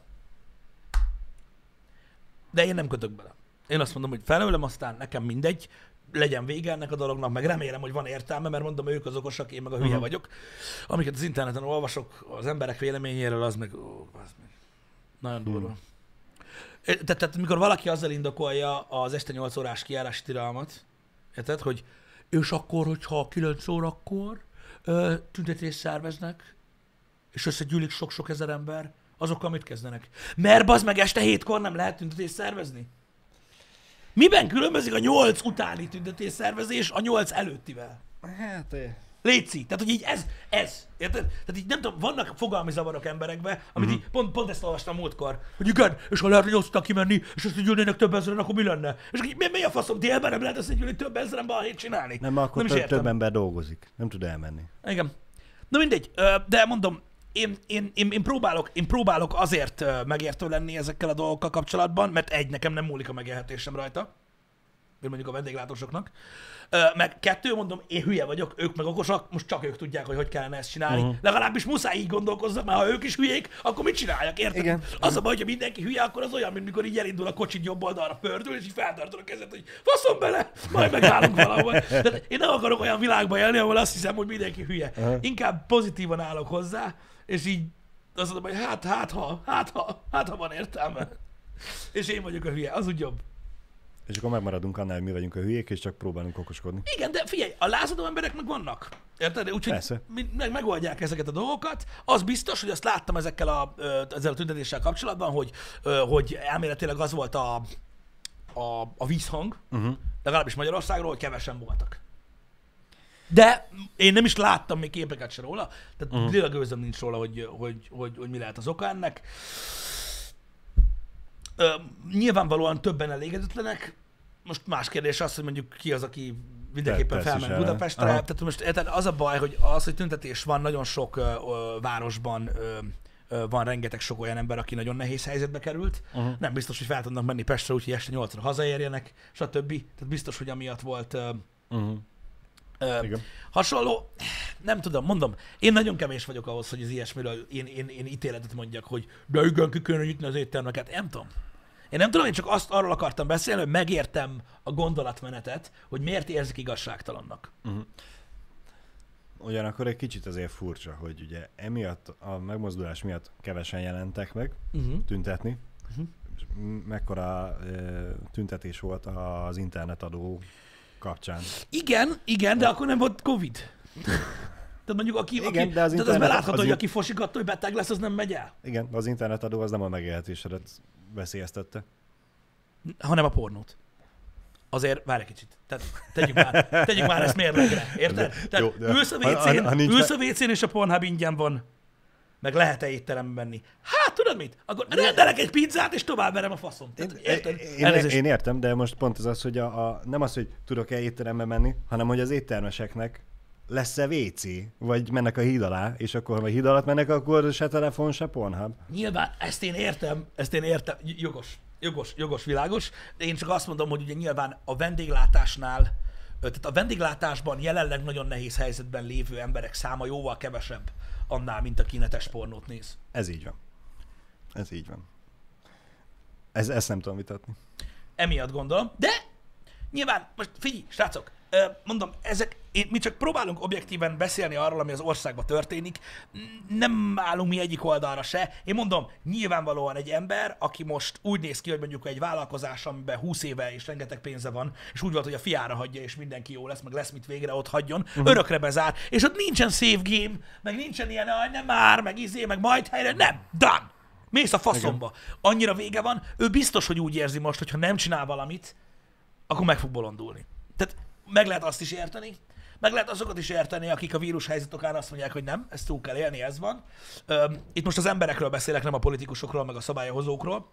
De 2.52 2.66
én 2.66 2.76
nem 2.76 2.88
kötök 2.88 3.12
bele. 3.12 3.36
Én 3.68 3.80
azt 3.80 3.94
mondom, 3.94 4.12
hogy 4.12 4.22
felőlem, 4.24 4.64
aztán 4.64 4.96
nekem 5.00 5.24
mindegy, 5.24 5.70
legyen 6.18 6.46
vége 6.46 6.72
ennek 6.72 6.92
a 6.92 6.96
dolognak, 6.96 7.32
meg 7.32 7.46
remélem, 7.46 7.82
hogy 7.82 7.92
van 7.92 8.06
értelme, 8.06 8.50
mert 8.50 8.64
mondom, 8.64 8.88
ők 8.88 9.06
az 9.06 9.16
okosak, 9.16 9.52
én 9.52 9.62
meg 9.62 9.74
a 9.74 9.78
hülye 9.78 9.90
Mhm. 9.92 10.00
vagyok. 10.00 10.28
Amiket 10.88 11.14
az 11.16 11.22
interneten 11.22 11.64
olvasok 11.64 12.26
az 12.40 12.46
emberek 12.46 12.80
véleményéről, 12.80 13.44
az 13.44 13.56
meg, 13.56 13.74
ó, 13.76 14.08
az 14.24 14.30
meg 14.40 14.50
nagyon 15.20 15.44
durva. 15.44 15.76
Tehát, 16.84 17.18
tehát 17.18 17.38
mikor 17.38 17.58
valaki 17.58 17.90
azzal 17.90 18.12
indokolja 18.12 18.80
az 18.82 19.14
este 19.14 19.34
8 19.34 19.58
órás 19.58 19.84
kijárási 19.84 20.24
tilalmat, 20.24 20.86
érted, 21.38 21.60
hogy 21.60 21.84
és 22.30 22.52
akkor, 22.52 22.86
hogyha 22.86 23.28
9 23.28 23.68
órakor 23.68 24.42
ö, 24.84 25.14
tüntetést 25.32 25.78
szerveznek, 25.80 26.56
és 27.32 27.46
összegyűlik 27.46 27.90
sok-sok 27.90 28.30
ezer 28.30 28.50
ember, 28.50 28.94
azokkal 29.18 29.50
mit 29.50 29.64
kezdenek? 29.64 30.10
Mert 30.36 30.70
az 30.70 30.84
meg 30.84 30.98
este 31.00 31.20
hétkor 31.22 31.62
nem 31.62 31.76
lehet 31.76 31.98
tüntetést 31.98 32.34
szervezni? 32.34 32.88
Miben 34.18 34.48
különbözik 34.48 34.94
a 34.94 35.00
8 35.00 35.42
utáni 35.42 35.88
tüntetés 35.88 36.32
szervezés 36.32 36.90
a 36.90 37.00
8 37.00 37.32
előttivel? 37.32 38.00
Hát, 38.38 38.76
Léci. 39.22 39.66
Tehát, 39.66 39.84
hogy 39.84 39.94
így 39.94 40.02
ez, 40.06 40.26
ez. 40.50 40.88
Érted? 40.98 41.26
Tehát 41.26 41.58
így 41.58 41.66
nem 41.68 41.82
tudom, 41.82 42.00
vannak 42.00 42.34
fogalmi 42.36 42.72
zavarok 42.72 43.06
emberekbe, 43.06 43.64
amit 43.74 43.92
így, 43.92 44.10
pont, 44.12 44.32
pont 44.32 44.50
ezt 44.50 44.64
olvastam 44.64 44.96
múltkor, 44.96 45.40
hogy 45.58 45.68
igen, 45.68 45.98
és 46.10 46.20
ha 46.20 46.28
lehetne 46.28 46.52
nyolcnak 46.52 46.84
kimenni, 46.84 47.22
és 47.36 47.46
azt 47.46 47.58
így 47.58 47.68
ülnének 47.68 47.96
több 47.96 48.14
ezeren, 48.14 48.40
akkor 48.40 48.56
mi 48.56 48.64
lenne? 48.64 48.96
És 49.12 49.20
így, 49.24 49.36
mi, 49.38 49.46
mi 49.52 49.64
a 49.64 49.70
faszom, 49.70 50.00
délben 50.00 50.32
nem 50.32 50.42
lehet 50.42 50.58
azt 50.58 50.72
így 50.72 50.82
ülni 50.82 50.96
több 50.96 51.18
ezeren 51.18 51.48
balhét 51.48 51.76
csinálni? 51.76 52.18
nem, 52.22 52.38
akkor 52.38 52.64
nem 52.64 52.78
több, 52.78 52.88
több 52.88 53.08
ember 53.08 53.32
dolgozik. 53.32 53.94
Nem 53.96 54.10
tud 54.10 54.24
elmenni. 54.24 54.62
Igen. 54.84 55.12
Na 55.70 55.78
mindegy, 55.78 56.12
de 56.48 56.66
mondom, 56.66 57.02
én, 57.32 57.58
én, 57.68 57.92
én, 57.94 58.12
én, 58.12 58.24
próbálok, 58.24 58.70
én 58.74 58.88
próbálok 58.88 59.34
azért 59.36 59.86
megértő 60.06 60.48
lenni 60.48 60.78
ezekkel 60.78 61.10
a 61.10 61.14
dolgokkal 61.14 61.50
kapcsolatban, 61.50 62.10
mert 62.10 62.30
egy, 62.30 62.50
nekem 62.50 62.74
nem 62.74 62.86
múlik 62.86 63.10
a 63.10 63.14
megélhetésem 63.14 63.76
rajta, 63.76 64.16
mint 65.00 65.14
mondjuk 65.14 65.28
a 65.28 65.32
vendéglátósoknak. 65.32 66.12
Meg 66.96 67.20
kettő, 67.20 67.56
mondom, 67.56 67.82
én 67.88 68.04
hülye 68.04 68.26
vagyok, 68.26 68.54
ők 68.56 68.76
meg 68.76 68.86
okosak, 68.86 69.32
most 69.32 69.48
csak 69.48 69.66
ők 69.66 69.76
tudják, 69.76 70.06
hogy 70.06 70.16
hogy 70.16 70.28
kellene 70.28 70.58
ezt 70.58 70.72
csinálni. 70.72 71.02
Uh-huh. 71.02 71.16
Legalábbis 71.22 71.66
muszáj 71.66 71.98
így 71.98 72.08
gondolkozzak, 72.08 72.66
mert 72.66 72.78
ha 72.78 72.88
ők 72.88 73.04
is 73.04 73.16
hülyék, 73.16 73.50
akkor 73.62 73.84
mit 73.84 73.96
csináljak, 73.96 74.40
érted? 74.40 74.62
Igen. 74.62 74.84
Az 75.00 75.16
a 75.16 75.22
baj, 75.22 75.32
hogyha 75.32 75.46
mindenki 75.46 75.82
hülye, 75.82 76.02
akkor 76.02 76.24
az 76.24 76.34
olyan, 76.34 76.54
mint 76.54 76.66
mikor 76.66 76.86
így 76.86 76.98
elindul 76.98 77.28
a 77.28 77.34
kocsit 77.34 77.66
jobb 77.66 77.84
oldalra 77.84 78.16
pördül, 78.16 78.56
és 78.56 78.66
így 78.66 78.72
feltartod 78.72 79.20
a 79.20 79.24
kezed, 79.24 79.50
hogy 79.50 79.64
faszom 79.84 80.20
bele, 80.20 80.52
majd 80.72 80.92
megállunk 80.92 81.36
valahol. 81.36 81.72
Tehát 81.72 82.26
én 82.28 82.38
nem 82.38 82.50
akarok 82.50 82.80
olyan 82.80 83.00
világba 83.00 83.38
élni, 83.38 83.58
ahol 83.58 83.78
azt 83.78 83.94
hiszem, 83.94 84.16
hogy 84.16 84.28
mindenki 84.28 84.64
hülye. 84.64 84.92
Aha. 84.98 85.16
Inkább 85.22 85.66
pozitívan 85.66 86.20
állok 86.20 86.48
hozzá, 86.48 86.96
és 87.28 87.46
így 87.46 87.66
azt 88.16 88.34
mondom, 88.34 88.52
hogy 88.52 88.62
hát, 88.62 88.84
hát 88.84 89.12
ha, 89.12 89.42
hát 89.46 89.70
ha, 89.70 90.04
hát 90.12 90.30
ha 90.30 90.36
van 90.36 90.52
értelme. 90.52 91.10
És 91.92 92.08
én 92.08 92.22
vagyok 92.22 92.46
a 92.46 92.50
hülye, 92.50 92.72
az 92.72 92.88
úgy 92.88 93.00
jobb. 93.00 93.20
És 94.08 94.18
akkor 94.18 94.30
megmaradunk 94.30 94.78
annál, 94.78 94.96
hogy 94.96 95.06
mi 95.06 95.12
vagyunk 95.12 95.36
a 95.36 95.40
hülyék, 95.40 95.70
és 95.70 95.80
csak 95.80 95.98
próbálunk 95.98 96.38
okoskodni. 96.38 96.82
Igen, 96.96 97.12
de 97.12 97.26
figyelj, 97.26 97.54
a 97.58 97.68
lázadó 97.68 98.06
emberek 98.06 98.36
meg 98.36 98.46
vannak. 98.46 98.90
Érted? 99.18 99.52
Úgyhogy 99.52 100.02
meg, 100.34 100.52
megoldják 100.52 101.02
ezeket 101.02 101.28
a 101.28 101.32
dolgokat. 101.32 101.86
Az 102.06 102.24
biztos, 102.24 102.62
hogy 102.62 102.70
azt 102.70 102.84
láttam 102.84 103.18
ezekkel 103.18 103.48
a, 103.48 103.76
ezzel 104.16 104.32
a 104.32 104.36
tüntetéssel 104.36 104.80
kapcsolatban, 104.80 105.32
hogy, 105.32 105.52
hogy 106.10 106.34
elméletileg 106.42 107.00
az 107.00 107.12
volt 107.12 107.36
a, 107.36 107.56
a, 108.54 108.82
a 108.98 109.06
vízhang, 109.06 109.58
Uh-huh. 109.72 109.96
legalábbis 110.24 110.56
Magyarországról, 110.56 111.10
hogy 111.10 111.20
kevesen 111.20 111.60
voltak. 111.60 112.00
De 113.28 113.70
én 113.96 114.14
nem 114.14 114.26
is 114.26 114.36
láttam 114.36 114.80
még 114.80 114.90
képeket 114.90 115.32
se 115.32 115.42
róla, 115.42 115.68
tehát 115.98 116.14
uh-huh. 116.14 116.32
tényleg 116.32 116.52
gőzöm 116.52 116.80
nincs 116.80 117.00
róla, 117.00 117.18
hogy, 117.18 117.48
hogy, 117.58 117.88
hogy, 117.90 118.18
hogy 118.18 118.30
mi 118.30 118.38
lehet 118.38 118.58
az 118.58 118.68
oka 118.68 118.88
ennek. 118.88 119.22
Ö, 121.56 121.70
nyilvánvalóan 122.12 122.82
többen 122.82 123.12
elégedetlenek. 123.12 123.96
Most 124.44 124.62
más 124.68 124.90
kérdés 124.90 125.22
az, 125.22 125.36
hogy 125.36 125.44
mondjuk 125.44 125.74
ki 125.80 125.94
az, 125.94 126.04
aki 126.04 126.38
mindenképpen 126.74 127.22
felment. 127.22 127.58
Budapestre. 127.58 128.04
Aha. 128.04 128.22
Tehát 128.22 128.42
most 128.42 128.62
érted, 128.62 128.88
az 128.88 129.06
a 129.06 129.12
baj, 129.12 129.38
hogy 129.38 129.58
az, 129.62 129.84
hogy 129.84 129.96
tüntetés 129.96 130.44
van, 130.44 130.62
nagyon 130.62 130.84
sok 130.84 131.16
ö, 131.16 131.22
ö, 131.22 131.78
városban 131.82 132.50
ö, 132.56 132.78
ö, 133.28 133.46
van 133.50 133.64
rengeteg 133.64 134.00
sok 134.00 134.20
olyan 134.20 134.38
ember, 134.38 134.58
aki 134.58 134.76
nagyon 134.76 134.96
nehéz 134.96 135.26
helyzetbe 135.26 135.60
került. 135.60 136.02
Uh-huh. 136.14 136.34
Nem 136.40 136.54
biztos, 136.54 136.78
hogy 136.78 136.88
fel 136.88 137.02
tudnak 137.02 137.26
menni 137.26 137.44
Pestre, 137.44 137.74
úgyhogy 137.74 137.94
este 137.94 138.12
8-ra 138.16 138.40
hazaérjenek, 138.42 139.14
stb. 139.32 139.68
Tehát 139.68 140.08
biztos, 140.08 140.38
hogy 140.38 140.50
amiatt 140.50 140.82
volt 140.82 141.14
ö, 141.14 141.30
Uh-huh. 141.70 141.98
Ö, 142.78 143.04
Igen. 143.04 143.22
hasonló. 143.52 144.12
Nem 144.62 144.82
tudom, 144.82 145.06
mondom, 145.06 145.36
én 145.60 145.74
nagyon 145.74 145.96
kevés 145.98 146.26
vagyok 146.26 146.48
ahhoz, 146.48 146.70
hogy 146.70 146.82
az 146.84 146.90
ilyesmiről 146.90 147.46
én, 147.50 147.66
én, 147.66 147.88
én 147.88 148.06
ítéletet 148.06 148.54
mondjak, 148.54 148.84
hogy 148.84 149.06
de 149.26 149.46
igen, 149.46 149.70
ki 149.70 149.82
kéne 149.82 150.04
nyitni 150.06 150.26
az 150.26 150.36
éttermeket. 150.36 150.92
Nem 150.92 151.10
tudom. 151.10 151.28
Én 151.90 152.00
nem 152.00 152.12
tudom, 152.12 152.26
én 152.26 152.34
csak 152.34 152.48
azt 152.48 152.72
arról 152.72 152.92
akartam 152.92 153.28
beszélni, 153.28 153.62
hogy 153.62 153.70
megértem 153.72 154.42
a 154.64 154.72
gondolatmenetet, 154.72 155.72
hogy 155.90 156.02
miért 156.02 156.30
érzik 156.30 156.58
igazságtalannak. 156.58 157.52
Ugyanakkor 159.38 159.88
egy 159.88 159.96
kicsit 159.96 160.26
azért 160.26 160.52
furcsa, 160.52 160.94
hogy 161.00 161.22
ugye 161.22 161.50
emiatt, 161.56 162.16
a 162.20 162.38
megmozdulás 162.38 163.04
miatt 163.04 163.32
kevesen 163.42 163.80
jelentek 163.82 164.34
meg 164.34 164.52
Uh-huh. 164.74 165.04
tüntetni. 165.06 165.58
M- 166.56 166.88
Mekkora 166.88 167.58
ö, 167.64 168.10
tüntetés 168.32 168.80
volt 168.80 169.06
az 169.06 169.58
internetadó 169.58 170.42
kapcsán. 171.00 171.40
Igen, 171.70 172.20
igen, 172.26 172.58
de 172.58 172.68
akkor 172.68 172.88
nem 172.88 172.98
volt 172.98 173.22
Covid. 173.22 173.58
Tehát 174.04 175.04
mondjuk, 175.04 175.18
aki, 175.18 175.36
Igen, 175.36 175.48
aki 175.48 175.58
de 175.58 175.66
az 175.66 175.74
tehát 175.74 175.92
internet- 175.92 176.20
belátható, 176.20 176.58
hogy 176.58 176.72
aki 176.72 176.88
fosik 176.88 177.20
attól, 177.20 177.42
hogy 177.42 177.52
beteg 177.52 177.74
lesz, 177.74 177.90
az 177.90 177.98
nem 177.98 178.14
megy 178.14 178.34
el. 178.34 178.54
Igen, 178.64 178.88
de 178.92 178.98
az 178.98 179.06
internetadó 179.06 179.62
az 179.62 179.72
nem 179.72 179.82
a 179.82 179.90
megélhetésedet 179.90 180.70
veszélyeztette. 181.14 181.84
hanem 183.00 183.26
a 183.26 183.30
pornót. 183.30 183.78
Azért, 184.70 185.06
várj 185.06 185.22
egy 185.22 185.28
kicsit. 185.28 185.58
Tehát 185.68 185.84
tegyük 186.14 186.36
már, 186.36 186.68
tegyük 186.86 187.08
már 187.08 187.22
ezt 187.22 187.36
mérlegre, 187.36 187.94
érted? 187.98 188.32
Tehát 188.50 188.60
Jó, 188.60 188.74
de 188.80 188.88
ülsz 188.94 189.12
a 189.12 189.18
ha- 189.22 189.36
ha- 189.38 189.52
WC-n, 189.54 189.64
ha 189.66 189.74
nincs 189.74 189.92
ülsz 189.94 190.10
a 190.10 190.16
WC-n 190.16 190.50
és 190.50 190.62
a 190.64 190.68
Pornhub 190.68 191.04
ingyen 191.04 191.36
van, 191.36 191.64
meg 192.48 192.56
lehet-e 192.56 192.90
étterembe 192.90 193.44
menni? 193.44 193.62
Hát, 193.82 194.16
tudod 194.16 194.38
mit? 194.38 194.58
Akkor 194.66 194.86
rendelek 194.90 195.40
egy 195.40 195.50
pizzát, 195.50 195.94
és 195.94 196.04
tovább 196.04 196.34
verem 196.34 196.52
a 196.52 196.58
faszom. 196.58 196.94
Tehát, 196.94 197.12
érted? 197.12 197.60
Én, 197.60 197.78
én, 197.78 197.86
Elnézést. 197.86 198.16
én 198.16 198.26
értem, 198.26 198.60
de 198.60 198.76
most 198.76 198.96
pont 198.96 199.18
az 199.18 199.26
az, 199.26 199.42
hogy 199.42 199.58
a, 199.58 199.88
a, 199.88 200.00
nem 200.04 200.22
az, 200.22 200.34
hogy 200.34 200.48
tudok-e 200.66 201.00
étterembe 201.00 201.46
menni, 201.46 201.76
hanem 201.88 202.08
hogy 202.08 202.20
az 202.20 202.30
éttermeseknek 202.30 203.24
lesz-e 203.68 204.06
WC, 204.08 204.44
vagy 204.78 205.12
mennek 205.12 205.38
a 205.38 205.42
híd 205.42 205.62
alá, 205.62 205.94
és 205.98 206.16
akkor, 206.16 206.40
ha 206.40 206.44
a 206.44 206.48
híd 206.48 206.66
alatt 206.66 206.86
mennek, 206.86 207.10
akkor 207.10 207.54
se 207.54 207.68
telefon, 207.68 208.12
se 208.12 208.26
Pornhub. 208.26 208.74
Nyilván, 208.92 209.32
ezt 209.40 209.64
én 209.64 209.74
értem, 209.74 210.26
ezt 210.36 210.54
én 210.54 210.64
értem, 210.64 210.96
jogos, 211.04 211.60
jogos, 211.80 212.14
jogos, 212.18 212.44
világos, 212.44 212.90
de 213.18 213.26
én 213.26 213.36
csak 213.36 213.50
azt 213.50 213.68
mondom, 213.68 213.90
hogy 213.90 214.02
ugye 214.02 214.14
nyilván 214.14 214.58
a 214.66 214.76
vendéglátásnál, 214.76 215.94
tehát 216.42 216.66
a 216.66 216.72
vendéglátásban 216.72 217.62
jelenleg 217.62 218.04
nagyon 218.04 218.28
nehéz 218.28 218.58
helyzetben 218.58 219.04
lévő 219.04 219.40
emberek 219.40 219.74
száma 219.74 220.06
jóval 220.06 220.38
kevesebb 220.38 220.92
annál, 221.28 221.62
mint 221.62 221.80
aki 221.80 221.98
netes 221.98 222.28
pornót 222.28 222.68
néz. 222.68 222.98
Ez 223.12 223.28
így 223.28 223.44
van. 223.44 223.54
Ez 224.54 224.72
így 224.72 224.88
van. 224.88 225.08
Ez, 226.52 226.70
ezt 226.70 226.88
nem 226.88 227.00
tudom 227.00 227.18
vitatni. 227.18 227.54
Emiatt 228.16 228.52
gondolom, 228.52 228.92
de 228.98 229.10
nyilván, 229.92 230.28
most 230.36 230.50
figyelj, 230.60 230.86
srácok, 230.88 231.32
mondom, 231.84 232.12
ezek, 232.22 232.56
én, 232.72 232.88
mi 232.90 233.00
csak 233.00 233.18
próbálunk 233.18 233.62
objektíven 233.62 234.18
beszélni 234.18 234.56
arról, 234.56 234.80
ami 234.80 234.92
az 234.92 235.00
országban 235.00 235.46
történik, 235.46 236.00
nem 236.70 237.14
állunk 237.16 237.50
mi 237.50 237.60
egyik 237.60 237.84
oldalra 237.84 238.22
se. 238.22 238.54
Én 238.64 238.76
mondom, 238.76 239.08
nyilvánvalóan 239.24 239.96
egy 239.96 240.10
ember, 240.10 240.56
aki 240.60 240.84
most 240.84 241.20
úgy 241.22 241.40
néz 241.40 241.62
ki, 241.62 241.70
hogy 241.70 241.80
mondjuk 241.80 242.08
egy 242.08 242.20
vállalkozás, 242.20 242.86
amiben 242.86 243.18
20 243.18 243.44
éve 243.44 243.74
és 243.74 243.88
rengeteg 243.88 244.20
pénze 244.20 244.50
van, 244.50 244.74
és 244.94 245.02
úgy 245.02 245.12
volt, 245.12 245.24
hogy 245.24 245.34
a 245.34 245.40
fiára 245.40 245.76
hagyja, 245.76 246.02
és 246.02 246.16
mindenki 246.16 246.54
jó 246.54 246.68
lesz, 246.68 246.82
meg 246.82 246.94
lesz 246.94 247.12
mit 247.12 247.26
végre 247.26 247.54
ott 247.54 247.68
hagyjon, 247.68 248.02
uh-huh. 248.02 248.30
örökre 248.30 248.58
bezár, 248.58 248.96
és 249.10 249.24
ott 249.24 249.36
nincsen 249.36 249.70
save 249.70 250.02
game, 250.04 250.36
meg 250.62 250.76
nincsen 250.76 251.10
ilyen, 251.10 251.28
hogy 251.28 251.52
nem 251.52 251.66
már, 251.66 252.02
meg 252.02 252.20
izé, 252.20 252.46
meg 252.46 252.60
majd 252.60 252.88
helyre, 252.88 253.12
nem, 253.12 253.42
done! 253.58 253.96
Mész 254.30 254.54
a 254.54 254.60
faszomba. 254.60 255.14
Annyira 255.42 255.74
vége 255.74 256.02
van, 256.02 256.22
ő 256.38 256.50
biztos, 256.50 256.88
hogy 256.88 257.00
úgy 257.00 257.16
érzi 257.16 257.40
most, 257.40 257.60
hogy 257.60 257.70
ha 257.70 257.78
nem 257.78 257.96
csinál 257.96 258.26
valamit, 258.26 258.76
akkor 259.48 259.66
meg 259.66 259.80
fog 259.80 259.90
bolondulni. 259.90 260.46
Tehát 260.76 260.96
meg 261.26 261.48
lehet 261.48 261.64
azt 261.64 261.82
is 261.82 261.92
érteni, 261.92 262.38
meg 262.80 262.92
lehet 262.92 263.10
azokat 263.10 263.38
is 263.38 263.50
érteni, 263.50 263.90
akik 263.90 264.14
a 264.14 264.20
vírus 264.20 264.48
helyzet 264.48 264.74
okán 264.74 264.96
azt 264.96 265.10
mondják, 265.10 265.32
hogy 265.32 265.44
nem, 265.44 265.68
ezt 265.70 265.86
túl 265.88 266.02
kell 266.02 266.16
élni, 266.16 266.42
ez 266.42 266.60
van. 266.60 266.84
Itt 267.74 267.86
most 267.86 267.98
az 267.98 268.06
emberekről 268.06 268.50
beszélek, 268.50 268.84
nem 268.84 268.94
a 268.94 269.00
politikusokról, 269.00 269.66
meg 269.66 269.76
a 269.76 269.82
szabályozókról. 269.82 270.72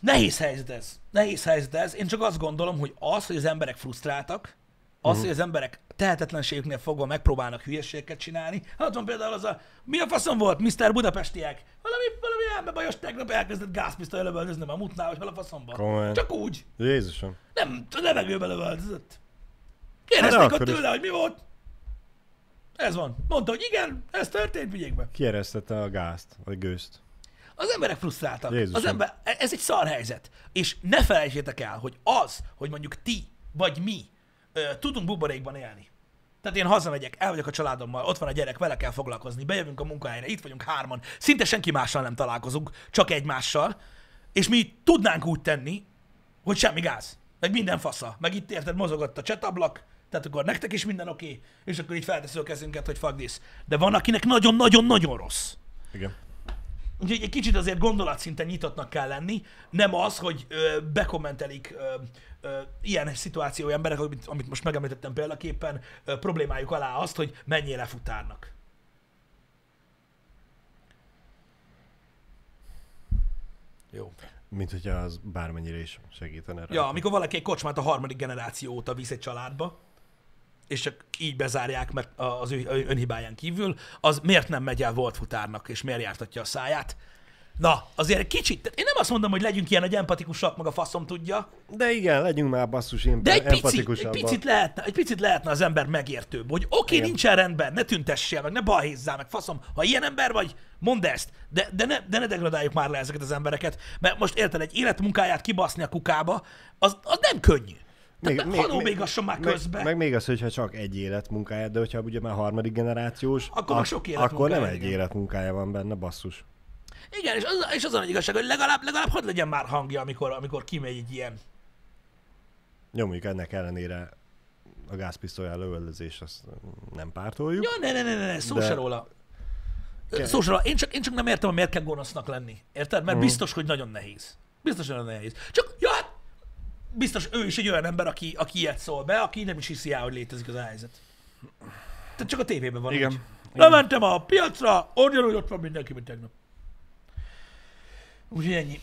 Nehéz 0.00 0.38
helyzet 0.38 0.70
ez. 0.70 1.00
Nehéz 1.10 1.44
helyzet 1.44 1.74
ez. 1.74 1.94
Én 1.94 2.06
csak 2.06 2.22
azt 2.22 2.38
gondolom, 2.38 2.78
hogy 2.78 2.94
az, 2.98 3.26
hogy 3.26 3.36
az 3.36 3.44
emberek 3.44 3.76
frusztráltak, 3.76 4.56
az, 5.04 5.10
uh-huh. 5.10 5.20
hogy 5.20 5.30
az 5.30 5.38
emberek 5.38 5.80
tehetetlenségüknél 5.96 6.78
fogva 6.78 7.06
megpróbálnak 7.06 7.62
hülyeségeket 7.62 8.18
csinálni. 8.18 8.62
Hát 8.78 8.88
ott 8.88 8.94
van 8.94 9.04
például 9.04 9.32
az 9.32 9.44
a, 9.44 9.60
mi 9.84 9.98
a 9.98 10.06
faszom 10.08 10.38
volt, 10.38 10.60
Mr. 10.60 10.92
Budapestiek? 10.92 11.62
Valami, 11.82 12.04
valami 12.20 12.42
elmebajos 12.56 12.98
tegnap 12.98 13.30
elkezdett 13.30 13.72
gázpisztoly 13.72 14.22
lövöldözni 14.22 14.64
a 14.66 14.76
mutnál, 14.76 15.08
vagy 15.08 15.18
hol 15.18 15.28
a 15.28 15.32
faszomba. 15.34 15.72
Komolyan. 15.72 16.14
Csak 16.14 16.32
úgy. 16.32 16.64
Jézusom. 16.76 17.36
Nem, 17.54 17.86
a 17.90 17.98
levegőbe 18.02 18.46
lövöldözött. 18.46 19.10
Hát 19.10 20.20
Kérdezték 20.20 20.48
de 20.48 20.54
ott 20.54 20.64
tőle, 20.64 20.88
hogy 20.88 21.00
mi 21.00 21.08
volt. 21.08 21.38
Ez 22.76 22.94
van. 22.94 23.16
Mondta, 23.28 23.50
hogy 23.50 23.66
igen, 23.70 24.04
ez 24.10 24.28
történt, 24.28 24.72
vigyék 24.72 24.94
be. 24.94 25.08
Kieresztette 25.12 25.80
a 25.80 25.90
gázt, 25.90 26.36
vagy 26.44 26.58
gőzt. 26.58 27.00
Az 27.54 27.70
emberek 27.74 27.98
frusztráltak. 27.98 28.52
Jézusom. 28.52 28.74
Az 28.74 28.84
ember, 28.84 29.14
ez 29.24 29.52
egy 29.52 29.58
szar 29.58 29.86
helyzet. 29.86 30.30
És 30.52 30.76
ne 30.80 31.04
felejtsétek 31.04 31.60
el, 31.60 31.78
hogy 31.78 31.96
az, 32.02 32.38
hogy 32.56 32.70
mondjuk 32.70 33.02
ti, 33.02 33.24
vagy 33.52 33.78
mi 33.84 34.10
tudunk 34.78 35.06
buborékban 35.06 35.54
élni. 35.54 35.90
Tehát 36.42 36.58
én 36.58 36.66
hazamegyek, 36.66 37.16
elmegyek 37.18 37.46
a 37.46 37.50
családommal, 37.50 38.04
ott 38.04 38.18
van 38.18 38.28
a 38.28 38.32
gyerek, 38.32 38.58
vele 38.58 38.76
kell 38.76 38.90
foglalkozni, 38.90 39.44
bejövünk 39.44 39.80
a 39.80 39.84
munkahelyre, 39.84 40.26
itt 40.26 40.40
vagyunk 40.40 40.62
hárman, 40.62 41.00
szinte 41.18 41.44
senki 41.44 41.70
mással 41.70 42.02
nem 42.02 42.14
találkozunk, 42.14 42.70
csak 42.90 43.10
egymással, 43.10 43.76
és 44.32 44.48
mi 44.48 44.74
tudnánk 44.84 45.26
úgy 45.26 45.40
tenni, 45.40 45.84
hogy 46.42 46.56
semmi 46.56 46.80
gáz, 46.80 47.18
meg 47.40 47.50
minden 47.50 47.78
fasza, 47.78 48.16
meg 48.18 48.34
itt 48.34 48.50
érted, 48.50 48.76
mozogott 48.76 49.18
a 49.18 49.22
csetablak, 49.22 49.84
tehát 50.10 50.26
akkor 50.26 50.44
nektek 50.44 50.72
is 50.72 50.84
minden 50.84 51.08
oké, 51.08 51.24
okay, 51.24 51.40
és 51.64 51.78
akkor 51.78 51.96
így 51.96 52.04
feltesszük 52.04 52.40
a 52.40 52.44
kezünket, 52.44 52.86
hogy 52.86 52.98
fuck 52.98 53.16
this. 53.16 53.38
De 53.64 53.76
van, 53.76 53.94
akinek 53.94 54.24
nagyon-nagyon-nagyon 54.24 55.16
rossz. 55.16 55.54
Igen. 55.92 56.14
Úgyhogy 57.02 57.22
egy 57.22 57.28
kicsit 57.28 57.56
azért 57.56 57.78
gondolatszinten 57.78 58.46
nyitottnak 58.46 58.90
kell 58.90 59.08
lenni, 59.08 59.42
nem 59.70 59.94
az, 59.94 60.18
hogy 60.18 60.46
ö, 60.48 60.80
bekommentelik 60.92 61.74
ö, 61.76 61.94
ö, 62.40 62.60
ilyen 62.82 63.14
szituáció 63.14 63.68
emberek, 63.68 64.00
amit, 64.00 64.26
amit 64.26 64.48
most 64.48 64.64
megemlítettem 64.64 65.12
példaképpen, 65.12 65.80
ö, 66.04 66.18
problémájuk 66.18 66.70
alá 66.70 66.94
azt, 66.94 67.16
hogy 67.16 67.36
mennyire 67.44 67.84
futárnak. 67.84 68.52
Jó. 73.90 74.12
Mint 74.48 74.70
hogyha 74.70 74.96
az 74.96 75.20
bármennyire 75.22 75.78
is 75.80 76.00
segítene 76.10 76.60
rá. 76.60 76.74
Ja, 76.74 76.88
amikor 76.88 77.10
valaki 77.10 77.36
egy 77.36 77.42
kocsmát 77.42 77.78
a 77.78 77.82
harmadik 77.82 78.16
generáció 78.16 78.72
óta 78.72 78.94
visz 78.94 79.10
egy 79.10 79.18
családba, 79.18 79.80
és 80.68 80.80
csak 80.80 81.04
így 81.18 81.36
bezárják, 81.36 81.92
mert 81.92 82.08
az 82.16 82.50
ő 82.50 82.84
önhibáján 82.88 83.34
kívül, 83.34 83.74
az 84.00 84.20
miért 84.22 84.48
nem 84.48 84.62
megy 84.62 84.82
el 84.82 84.92
volt 84.92 85.16
futárnak, 85.16 85.68
és 85.68 85.82
miért 85.82 86.02
jártatja 86.02 86.40
a 86.40 86.44
száját? 86.44 86.96
Na, 87.58 87.86
azért 87.94 88.26
kicsit, 88.26 88.72
én 88.76 88.84
nem 88.84 88.94
azt 88.96 89.10
mondom, 89.10 89.30
hogy 89.30 89.40
legyünk 89.40 89.70
ilyen 89.70 89.82
nagy 89.82 89.94
empatikusak, 89.94 90.56
meg 90.56 90.66
a 90.66 90.72
faszom 90.72 91.06
tudja, 91.06 91.48
De 91.68 91.92
igen, 91.92 92.22
legyünk 92.22 92.50
már 92.50 92.68
basszus 92.68 93.04
em- 93.04 93.22
de 93.22 93.32
egy 93.32 93.60
picit, 93.60 93.88
egy 93.88 94.08
picit, 94.08 94.44
lehetne, 94.44 94.84
egy 94.84 94.92
picit 94.92 95.20
lehetne 95.20 95.50
az 95.50 95.60
ember 95.60 95.86
megértőbb, 95.86 96.50
hogy 96.50 96.64
oké, 96.64 96.76
okay, 96.78 96.96
Igen. 96.96 97.08
nincsen 97.08 97.36
rendben, 97.36 97.72
ne 97.72 97.82
tüntessél 97.82 98.42
meg, 98.42 98.52
ne 98.52 98.60
balhézzál 98.60 99.16
meg, 99.16 99.26
faszom, 99.28 99.60
ha 99.74 99.82
ilyen 99.82 100.04
ember 100.04 100.32
vagy, 100.32 100.54
mondd 100.78 101.06
ezt, 101.06 101.30
de, 101.48 101.68
de, 101.72 101.84
ne, 101.84 101.98
de 102.08 102.18
ne 102.18 102.26
degradáljuk 102.26 102.72
már 102.72 102.88
le 102.88 102.98
ezeket 102.98 103.22
az 103.22 103.32
embereket, 103.32 103.78
mert 104.00 104.18
most 104.18 104.38
érted, 104.38 104.60
egy 104.60 104.76
életmunkáját 104.76 105.40
kibaszni 105.40 105.82
a 105.82 105.88
kukába, 105.88 106.42
az, 106.78 106.96
az 107.02 107.18
nem 107.20 107.40
könnyű. 107.40 107.76
Még, 108.22 108.42
még, 108.44 108.82
még 108.82 108.98
már 108.98 109.08
meg, 109.24 109.40
közbe. 109.40 109.82
meg, 109.82 109.96
még 109.96 110.14
az, 110.14 110.24
hogyha 110.24 110.50
csak 110.50 110.74
egy 110.74 110.96
életmunkája, 110.96 111.68
de 111.68 111.78
hogyha 111.78 112.00
ugye 112.00 112.20
már 112.20 112.34
harmadik 112.34 112.72
generációs, 112.72 113.48
Akkor 113.52 113.76
meg 113.76 113.84
sok 113.84 113.98
akkor 113.98 114.10
életmunkája, 114.10 114.60
nem 114.60 114.68
egy 114.70 114.74
igen. 114.76 114.90
életmunkája 114.90 115.52
van 115.52 115.72
benne, 115.72 115.94
basszus. 115.94 116.44
Igen, 117.20 117.36
és 117.36 117.44
az, 117.44 117.66
és 117.74 117.84
az 117.84 117.94
a 117.94 117.98
nagy 117.98 118.08
igazság, 118.08 118.34
hogy 118.34 118.44
legalább, 118.44 118.82
legalább 118.82 119.08
hadd 119.08 119.24
legyen 119.24 119.48
már 119.48 119.66
hangja, 119.66 120.00
amikor, 120.00 120.30
amikor 120.30 120.64
kimegy 120.64 120.96
egy 120.96 121.12
ilyen. 121.12 121.34
Jó, 122.92 123.04
mondjuk 123.06 123.24
ennek 123.32 123.52
ellenére 123.52 124.08
a 124.90 124.96
gázpisztolyán 124.96 125.58
lövöldözés, 125.58 126.20
azt 126.20 126.40
nem 126.94 127.12
pártoljuk. 127.12 127.64
Ja, 127.64 127.70
ne, 127.80 127.92
ne, 127.92 128.02
ne, 128.02 128.14
ne, 128.18 128.26
ne 128.32 128.40
szó 128.40 128.54
De- 128.54 128.66
se 128.66 128.74
róla. 128.74 129.08
Ke- 130.10 130.26
Szó 130.26 130.40
se 130.40 130.50
róla. 130.50 130.62
Én 130.62 130.76
csak, 130.76 130.94
én 130.94 131.02
csak 131.02 131.14
nem 131.14 131.26
értem, 131.26 131.46
hogy 131.48 131.54
miért 131.54 131.70
kell 131.70 131.82
gonosznak 131.82 132.26
lenni. 132.26 132.58
Érted? 132.72 133.04
Mert 133.04 133.16
Mhm. 133.16 133.26
biztos, 133.26 133.52
hogy 133.52 133.66
nagyon 133.66 133.88
nehéz. 133.88 134.36
Biztos, 134.62 134.86
hogy 134.86 134.96
nagyon 134.96 135.12
nehéz. 135.12 135.32
Csak, 135.50 135.74
ja, 135.78 135.90
biztos 136.94 137.28
ő 137.32 137.46
is 137.46 137.58
egy 137.58 137.68
olyan 137.68 137.84
ember, 137.84 138.06
aki, 138.06 138.34
aki 138.38 138.58
ilyet 138.58 138.78
szól 138.78 139.04
be, 139.04 139.20
aki 139.20 139.44
nem 139.44 139.58
is 139.58 139.66
hiszi 139.66 139.92
el, 139.92 140.02
hogy 140.02 140.12
létezik 140.12 140.48
az 140.48 140.54
a 140.54 140.62
helyzet. 140.62 141.00
Tehát 142.14 142.28
csak 142.28 142.40
a 142.40 142.44
tévében 142.44 142.82
van 142.82 142.92
Igen. 142.92 143.10
így. 143.10 143.18
Igen. 143.54 143.70
Lementem 143.70 144.02
a 144.02 144.24
piacra, 144.24 144.90
ugyanúgy 144.94 145.34
ott 145.34 145.48
van 145.48 145.60
mindenki, 145.60 145.92
mint 145.92 146.06
tegnap. 146.06 146.30
Úgyhogy 148.28 148.54
ennyi. 148.54 148.80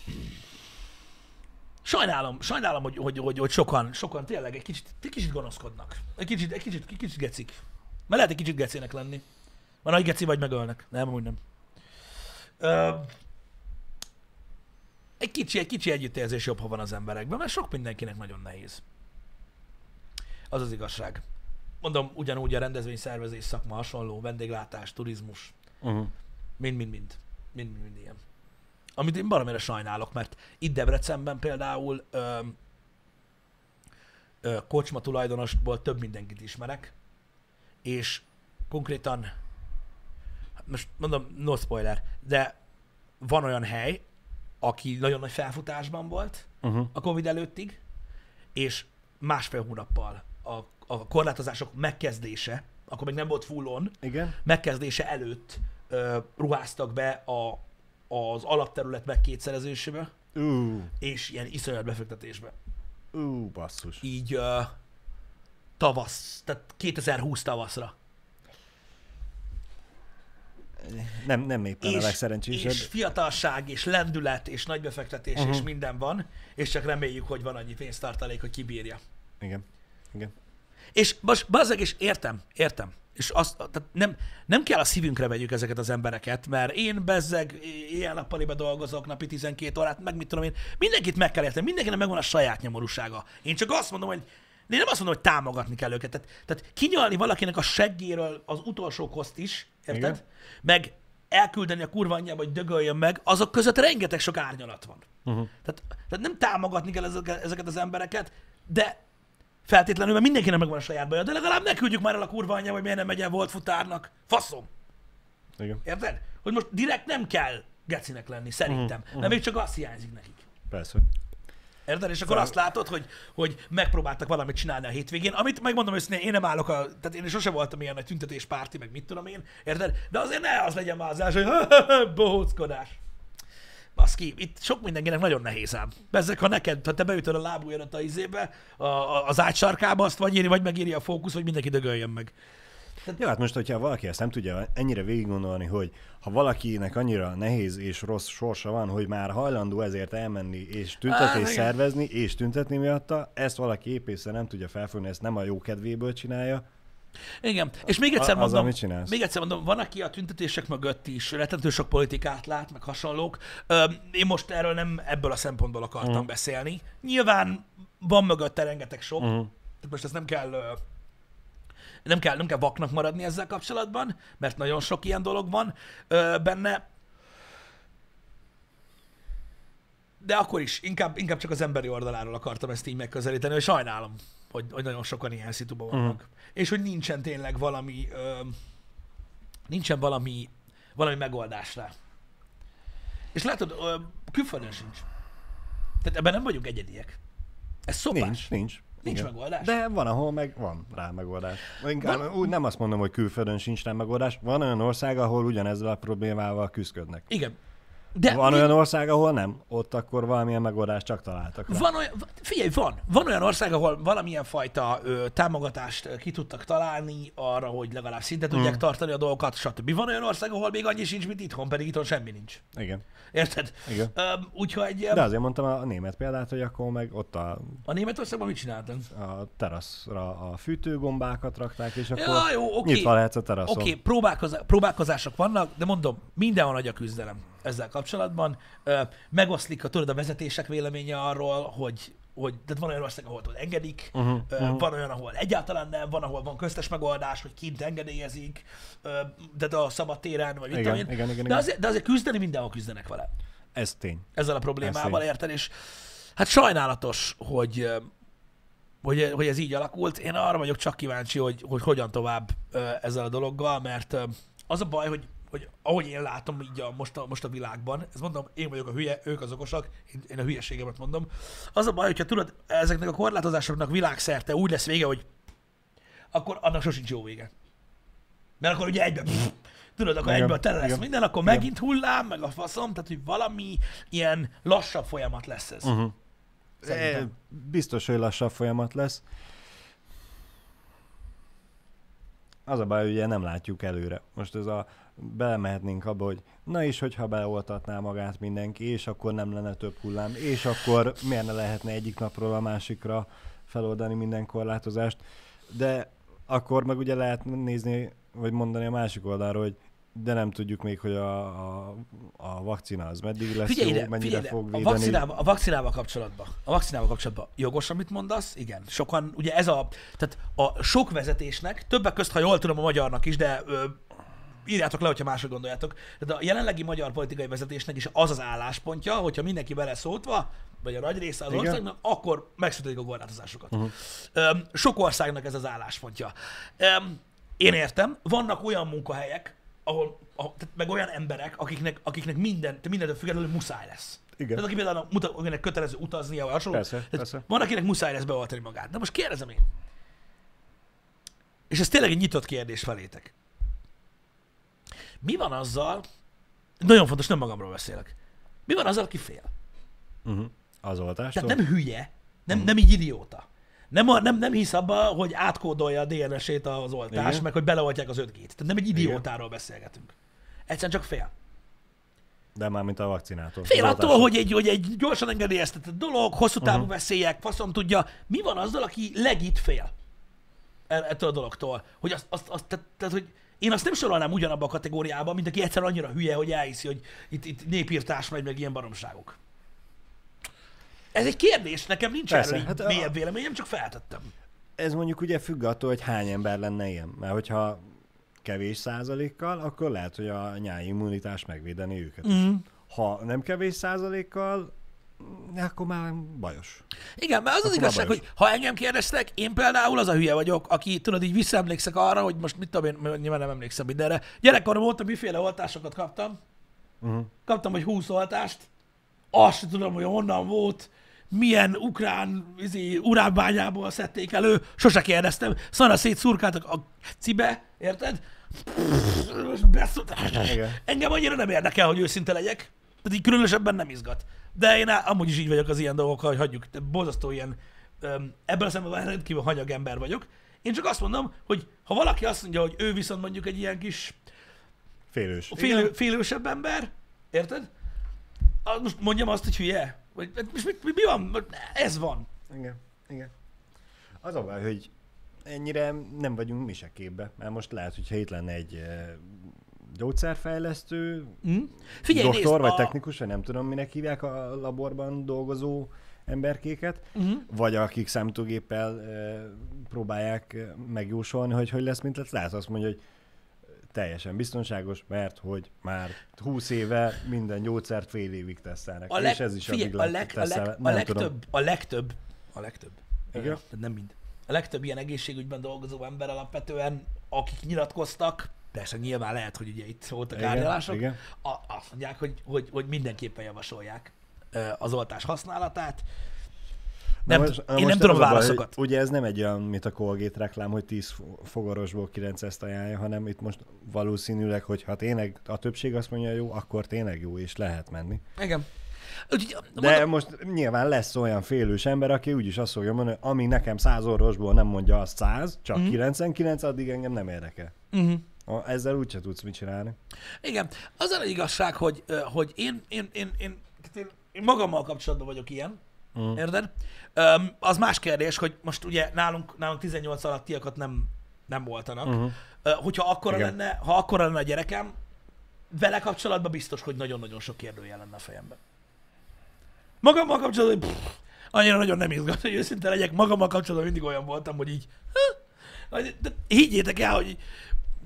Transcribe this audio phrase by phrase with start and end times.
[1.81, 5.95] Sajnálom, sajnálom, hogy, hogy, hogy, hogy sokan, sokan tényleg egy kicsit, egy kicsit gonoszkodnak.
[6.15, 7.51] Egy kicsit, egy kicsit, egy kicsit gecik.
[8.07, 9.21] Mert lehet egy kicsit gecének lenni.
[9.81, 10.85] Van, nagy geci vagy megölnek.
[10.89, 11.37] Nem, amúgy nem.
[12.57, 12.89] Ö,
[15.19, 18.81] egy kicsi, egy kicsi együttérzés jobb, ha van az emberekben, mert sok mindenkinek nagyon nehéz.
[20.49, 21.21] Az az igazság.
[21.81, 26.07] Mondom, ugyanúgy a rendezvényszervezés szakma hasonló, vendéglátás, turizmus, Uh-huh.
[26.57, 27.13] mind-mind-mind.
[27.51, 28.15] Mind-mind ilyen.
[28.93, 32.39] Amit én baromira sajnálok, mert itt Debrecenben például ö,
[34.41, 36.93] ö, kocsma tulajdonosból több mindenkit ismerek,
[37.81, 38.21] és
[38.69, 39.25] konkrétan,
[40.65, 42.59] most mondom, no spoiler, de
[43.17, 44.01] van olyan hely,
[44.59, 46.87] aki nagyon nagy felfutásban volt Uh-huh.
[46.93, 47.79] a Covid előttig,
[48.53, 48.85] és
[49.17, 50.51] másfél hónappal a,
[50.87, 54.35] a korlátozások megkezdése, akkor még nem volt full on, Igen.
[54.43, 57.59] megkezdése előtt ö, ruháztak be a,
[58.15, 62.51] az alapterület megkétszerezésébe, Ú, és ilyen iszonyat befektetésbe.
[63.11, 63.99] ú, basszus.
[64.03, 64.61] Így ö,
[65.77, 67.95] tavasz, tehát 2020 tavaszra.
[71.25, 72.71] Nem, nem éppen a És, legszerencsésebb.
[72.71, 75.55] és fiatalság, és lendület, és nagy befektetés, uh-huh.
[75.55, 76.25] és minden van,
[76.55, 78.99] és csak reméljük, hogy van annyi pénztartalék, hogy kibírja.
[79.39, 79.65] Igen.
[80.13, 80.33] Igen.
[80.93, 82.93] És most bazzeg, és értem, értem.
[83.13, 87.59] És azt, tehát nem, nem kell a szívünkre vegyük ezeket az embereket, mert én bezzeg
[87.89, 91.99] ilyen nappaliba dolgozok, napi 12 órát, meg mit tudom én, mindenkit meg kell érteni, mindenkinek
[91.99, 93.25] megvan a saját nyomorúsága.
[93.41, 94.21] Én csak azt mondom, hogy
[94.69, 96.09] de én nem azt mondom, hogy támogatni kell őket.
[96.09, 100.15] Tehát, tehát kinyalni valakinek a seggéről az utolsó koszt is, érted?
[100.15, 100.25] Igen.
[100.61, 100.93] Meg
[101.29, 104.97] elküldeni a kurva anyjába, hogy dögöljön meg, azok között rengeteg sok árnyalat van.
[105.23, 105.47] Uh-huh.
[105.63, 108.31] Tehát, tehát nem támogatni kell ezeket, ezeket az embereket,
[108.67, 109.03] de
[109.65, 112.53] feltétlenül, mert mindenkinek megvan a saját baja, de legalább ne küldjük már el a kurva
[112.53, 114.11] anyja, hogy miért nem megy el volt futárnak.
[114.27, 114.67] Faszom.
[115.57, 115.79] Igen.
[115.83, 116.21] Érted?
[116.41, 119.03] Hogy most direkt nem kell gecinek lenni, szerintem.
[119.09, 120.33] Mhm, Mert még csak azt hiányzik nekik.
[120.69, 120.99] Persze.
[121.89, 122.09] Érted?
[122.09, 126.31] És akkor azt látod, hogy, hogy megpróbáltak valamit csinálni a hétvégén, amit megmondom őszintén, én
[126.31, 129.95] nem állok a, tehát én sose voltam ilyen nagy tüntetéspárti, meg mit tudom én, érted?
[130.09, 131.67] De azért ne az legyen már az első, hogy
[132.15, 132.99] bohóckodás.
[133.95, 135.89] Baszki, itt sok mindenkinek nagyon nehéz ám.
[136.11, 140.05] Bezzek, ha neked, ha te beütöd a lábujjadat a izébe, a, a, az ágy sarkába,
[140.05, 142.33] azt vagy írni, vagy megírja a fókusz, vagy mindenki dögöljön meg.
[143.17, 145.91] Jó, hát most, hogyha valaki ezt nem tudja ennyire végig gondolni, hogy
[146.21, 151.35] ha valakinek annyira nehéz és rossz sorsa van, hogy már hajlandó ezért elmenni és tüntetést
[151.35, 151.45] igen.
[151.53, 156.13] szervezni, és tüntetni miatta, ezt valaki épészen nem tudja felfogni, ezt nem a jó kedvéből
[156.13, 156.63] csinálja.
[157.41, 159.09] Igen, és még egyszer mondom, csinálsz?
[159.09, 163.37] még egyszer mondom, van, aki a tüntetések mögött is rettentő sok politikát lát, meg hasonlók.
[164.11, 166.25] Én most erről nem ebből a szempontból akartam uh.
[166.25, 166.81] beszélni.
[167.01, 167.65] Nyilván
[167.99, 169.21] van mögötte rengeteg sok.
[169.21, 169.35] Uh-huh.
[169.35, 170.51] tehát most ezt nem kell,
[172.03, 175.73] nem kell, nem kell vaknak maradni ezzel kapcsolatban, mert nagyon sok ilyen dolog van
[176.07, 176.89] ö, benne.
[180.25, 184.15] De akkor is, inkább, inkább csak az emberi oldaláról akartam ezt így megközelíteni, hogy sajnálom,
[184.51, 186.13] hogy, hogy nagyon sokan ilyen szituban vannak.
[186.13, 186.29] Uh-huh.
[186.53, 188.39] És hogy nincsen tényleg valami, ö,
[189.67, 190.49] nincsen valami,
[190.95, 191.89] valami megoldás rá.
[193.31, 193.95] És látod, ö,
[194.31, 194.97] külföldön sincs.
[196.03, 197.19] Tehát ebben nem vagyunk egyediek.
[197.85, 198.21] Ez szopás.
[198.21, 198.81] Nincs, nincs.
[199.03, 199.31] Nincs Igen.
[199.33, 199.65] megoldás.
[199.65, 201.59] De van, ahol meg van rá megoldás.
[201.89, 204.39] Inkább, úgy nem azt mondom, hogy külföldön sincs rá megoldás.
[204.41, 207.23] Van olyan ország, ahol ugyanezzel a problémával küzdködnek.
[207.27, 207.57] Igen.
[208.13, 209.61] De Van mi- olyan ország, ahol nem.
[209.67, 211.77] Ott akkor valamilyen megoldást csak találtak rá.
[211.79, 212.95] Van olyan, figyelj, van.
[213.11, 218.21] Van olyan ország, ahol valamilyen fajta ö, támogatást ö, ki tudtak találni arra, hogy legalább
[218.21, 218.77] szinte tudják Mm.
[218.77, 219.95] tartani a dolgokat, stb.
[219.95, 222.61] Van olyan ország, ahol még annyi sincs, mint itthon, pedig itthon semmi nincs.
[222.75, 223.03] Igen.
[223.31, 223.73] Érted?
[223.91, 224.11] Igen.
[224.13, 228.47] Öm, úgyhogy De azért mondtam a német példát, hogy akkor meg ott a, a Németországban
[228.47, 228.95] mit csináltak?
[229.19, 232.91] a teraszra a fűtőgombákat rakták, és akkor Ja, jó, oké.
[232.93, 233.75] nyitva lehetsz a teraszon.
[233.77, 238.57] Oké, okay, próbálkozá- próbálkozások vannak, de mondom, mindenhol nagy a küzdelem ezzel kapcsolatban.
[239.29, 243.59] Megoszlik a, tudod, a vezetések véleménye arról, hogy hogy tehát van olyan ország, ahol tudod,
[243.59, 244.77] engedik, uh-huh, mhm.
[244.77, 248.63] van olyan, ahol egyáltalán nem, van, ahol van köztes megoldás, hogy kint engedélyezik,
[249.57, 251.13] de a szabad téren, vagy mit Igen, tudom én.
[251.13, 253.29] igen, igen, de, azért, de azért küzdeni mindenhol küzdenek vele
[253.73, 254.19] Ez tény.
[254.33, 255.49] ezzel a problémával, érted?
[255.49, 255.69] És
[256.35, 257.91] hát sajnálatos, hogy,
[259.01, 260.17] hogy, hogy ez így alakult.
[260.17, 262.49] Én arra vagyok csak kíváncsi, hogy, hogy hogyan tovább
[263.01, 264.17] ezzel a dologgal, mert
[264.67, 268.05] az a baj, hogy, hogy ahogy én látom így a, most, a, most a világban,
[268.13, 271.27] ez mondom, én vagyok a hülye, ők az okosak, én, én a hülyeségemet mondom,
[271.73, 275.25] az a baj, hogyha tudod, ezeknek a korlátozásoknak világszerte úgy lesz vége, hogy
[276.31, 277.51] akkor annak sosincs jó vége.
[278.57, 279.47] Mert akkor ugye egyben, pff,
[279.95, 280.99] tudod, akkor Igen, egyből tele lesz igen.
[280.99, 281.55] minden, akkor Igen.
[281.55, 283.77] megint hullám, meg a faszom, tehát hogy valami
[284.09, 285.83] ilyen lassabb folyamat lesz ez.
[285.83, 286.11] Uh-huh.
[286.79, 287.31] Szerintem.
[287.47, 289.23] Biztos, hogy lassabb folyamat lesz.
[292.65, 294.21] Az a baj, hogy ugye nem látjuk előre.
[294.33, 294.87] Most ez a
[295.21, 300.31] belemehetnénk abba, hogy na is, hogyha beoltatná magát mindenki, és akkor nem lenne több hullám,
[300.35, 303.27] és akkor miért ne lehetne egyik napról a másikra
[303.65, 305.17] feloldani minden korlátozást.
[305.77, 306.11] De
[306.45, 309.75] akkor meg ugye lehet nézni, vagy mondani a másik oldalról, hogy
[310.23, 311.95] de nem tudjuk még, hogy a, a,
[312.37, 314.83] a vakcina az meddig lesz Figyelj jó, ide, mennyire figyelj fog A védeni.
[314.83, 318.81] vakcinával, a vakcinával kapcsolatban, a vakcinával kapcsolatban jogos, amit mondasz, igen.
[318.87, 323.25] Sokan, ugye ez a, tehát a sok vezetésnek, többek közt, ha jól tudom, a magyarnak
[323.25, 323.83] is, de ö,
[324.65, 325.95] írjátok le, hogyha máshogy gondoljátok.
[326.19, 330.51] Tehát a jelenlegi magyar politikai vezetésnek is az az álláspontja, hogyha mindenki bele szóltva,
[330.83, 331.65] vagy a nagy része az Igen.
[331.65, 333.71] országnak, akkor megszüntetik a korlátozásokat.
[333.71, 333.91] Uh-huh.
[334.33, 336.31] Öm, sok országnak ez az álláspontja.
[336.77, 337.19] Öm,
[337.57, 343.15] én értem, vannak olyan munkahelyek, ahol, ahol tehát meg olyan emberek, akiknek, akiknek minden, mindentől
[343.15, 344.19] függetlenül muszáj lesz.
[344.35, 344.47] Igen.
[344.47, 346.77] Tehát aki például muta, akinek kötelező utaznia, vagy hasonló.
[346.77, 347.43] Persze, Tehát persze.
[347.47, 348.89] Van, akinek muszáj lesz beoltani magát.
[348.89, 349.59] De most kérdezem én.
[351.67, 353.33] És ez tényleg egy nyitott kérdés felétek.
[355.19, 356.01] Mi van azzal,
[356.77, 358.15] nagyon fontos, nem magamról beszélek.
[358.65, 359.43] Mi van azzal, aki fél?
[360.25, 360.45] Uh-huh.
[360.81, 361.43] Az oltástól?
[361.43, 362.11] Tehát nem hülye,
[362.43, 363.47] nem, nem így idióta.
[363.89, 367.43] Nem, nem, nem hisz abba, hogy átkódolja a DNS-ét az oltás, Igen.
[367.43, 368.31] meg hogy beleoltják az 5G-t.
[368.31, 370.13] Tehát nem egy idiótáról beszélgetünk.
[370.65, 371.29] Egyszerűen csak fél.
[372.53, 373.63] De már mint a vakcinától.
[373.63, 376.93] Fél Az attól, hogy egy, hogy egy gyorsan engedélyeztetett dolog, hosszú távú uh-huh.
[376.93, 378.05] veszélyek, faszom tudja.
[378.27, 379.91] Mi van azzal, aki legit fél
[380.87, 381.83] e- ettől a dologtól?
[381.99, 383.27] Hogy azt, azt, azt tehát, tehát, hogy
[383.59, 387.01] én azt nem sorolnám ugyanabba a kategóriába, mint aki egyszer annyira hülye, hogy elhiszi, hogy
[387.29, 389.37] itt, itt népírtás megy, meg ilyen baromságok.
[391.11, 394.19] Ez egy kérdés, nekem nincs Persze, erről hát hát a- mélyebb véleményem, csak feltettem.
[394.75, 397.07] Ez mondjuk ugye függ attól, hogy hány ember lenne ilyen.
[397.19, 397.79] Mert hogyha
[398.41, 402.27] kevés százalékkal, akkor lehet, hogy a nyári immunitás megvédeni őket.
[402.27, 402.53] Mm.
[402.95, 404.73] Ha nem kevés százalékkal,
[405.55, 406.83] akkor már bajos.
[407.15, 410.13] Igen, mert az az Akkor igazság, már hogy ha engem kérdeztek, én például az a
[410.13, 413.85] hülye vagyok, aki tudod, így visszaemlékszek arra, hogy most mit tudom én, nyilván nem emlékszem
[413.85, 414.21] mindenre.
[414.39, 416.39] Gyerekkorom óta miféle oltásokat kaptam.
[416.99, 417.25] Uh-huh.
[417.45, 418.57] Kaptam egy 20 oltást.
[419.31, 420.89] Azt sem tudom, hogy honnan volt,
[421.29, 424.61] milyen ukrán izé, uránbányából szedték elő.
[424.75, 425.55] Sose kérdeztem.
[425.71, 426.85] Szana szétszurkáltak a
[427.19, 428.21] cibe, érted?
[429.43, 429.63] Most.
[430.85, 432.71] Engem annyira nem érdekel, hogy őszinte legyek.
[433.03, 434.25] Tehát így különösebben nem izgat.
[434.59, 436.65] De én á- amúgy is így vagyok az ilyen dolgokkal, hogy hagyjuk.
[436.65, 437.55] De borzasztó ilyen,
[437.99, 440.27] öm, ebből a szemben rendkívül hanyag ember vagyok.
[440.61, 443.79] Én csak azt mondom, hogy ha valaki azt mondja, hogy ő viszont mondjuk egy ilyen
[443.79, 444.13] kis
[445.09, 445.51] Félős.
[445.55, 446.91] félő, félősebb ember,
[447.29, 447.69] érted?
[448.81, 449.97] Most mondjam azt, hogy hülye?
[450.13, 451.45] Vagy most mi, mi, mi van?
[451.73, 452.27] Ez van.
[452.57, 452.75] Igen.
[453.09, 453.29] Igen.
[454.21, 454.89] Az a baj, hogy
[455.43, 457.31] ennyire nem vagyunk mi se képbe.
[457.35, 458.83] Mert most lehet, hogyha itt lenne egy
[459.99, 461.59] gyógyszerfejlesztő, Hm?
[462.01, 462.83] Figyelj, doktor, nézd, vagy a...
[462.83, 465.87] technikus, vagy nem tudom, minek hívják a laborban dolgozó
[466.25, 467.41] emberkéket, Uh-huh.
[467.55, 469.39] vagy akik számítógéppel e,
[469.89, 472.29] próbálják megjósolni, hogy hogy lesz, mint lesz.
[472.31, 473.01] Lehet azt mondja, hogy
[473.91, 479.11] teljesen biztonságos, mert hogy már 20 éve minden gyógyszert fél évig tesztelnek.
[479.11, 481.39] A leg, és ez is figyelj, addig a, leg, a, leg, a legtöbb, tudom.
[481.51, 482.13] a legtöbb,
[482.53, 482.91] a legtöbb,
[483.33, 483.43] Igen?
[483.43, 484.13] tehát nem mind.
[484.47, 490.05] A legtöbb ilyen egészségügyben dolgozó ember alapvetően, akik nyilatkoztak, persze nyilván lehet, hogy ugye itt
[490.05, 491.15] voltak Igen, árnyalások, igen.
[491.43, 494.11] a, azt mondják, hogy, hogy, hogy mindenképpen javasolják
[494.77, 496.03] az oltás használatát.
[497.25, 498.75] Nem, most- én nem most tudom az a baj, válaszokat.
[498.75, 502.41] hogy Ugye ez nem egy olyan, mint a Colgate reklám, hogy 10 fo- fogorosból 9
[502.43, 503.59] ezt ajánlja, hanem itt most
[503.91, 508.21] valószínűleg, hogy ha tényleg a többség azt mondja jó, akkor tényleg jó, és lehet menni.
[508.41, 508.65] Igen.
[509.31, 513.29] Úgyhogy, De mondom, most nyilván lesz olyan félős ember, aki úgyis azt fogja mondani, hogy
[513.31, 515.89] ami nekem 100 orvosból nem mondja azt 100, csak Mhm.
[515.89, 517.73] 99, addig engem nem érdekel.
[517.91, 518.13] uh-huh.
[518.49, 519.91] A- Ezzel úgyse tudsz mit csinálni.
[520.41, 523.57] Igen, az a igazság, hogy, hogy én, én, én, én,
[523.95, 525.79] én, én magammal kapcsolatban vagyok ilyen,
[526.19, 526.37] Mm.
[526.37, 526.71] érted?
[527.13, 531.03] Öm, az más kérdés, hogy most ugye nálunk, nálunk 18 alattiakat nem,
[531.45, 532.07] nem voltanak.
[532.07, 532.31] Uh-huh.
[532.63, 533.49] Ö, hogyha akkora Igen.
[533.55, 534.93] lenne, ha akkora lenne a gyerekem,
[535.79, 538.57] vele kapcsolatban biztos, hogy nagyon-nagyon sok kérdőjel lenne a fejemben.
[539.99, 541.11] Magammal kapcsolatban, pff,
[541.51, 544.87] annyira nagyon nem izgat, hogy őszinte legyek, magammal kapcsolatban mindig olyan voltam, hogy így,
[545.89, 547.37] ha, de higgyétek el, hogy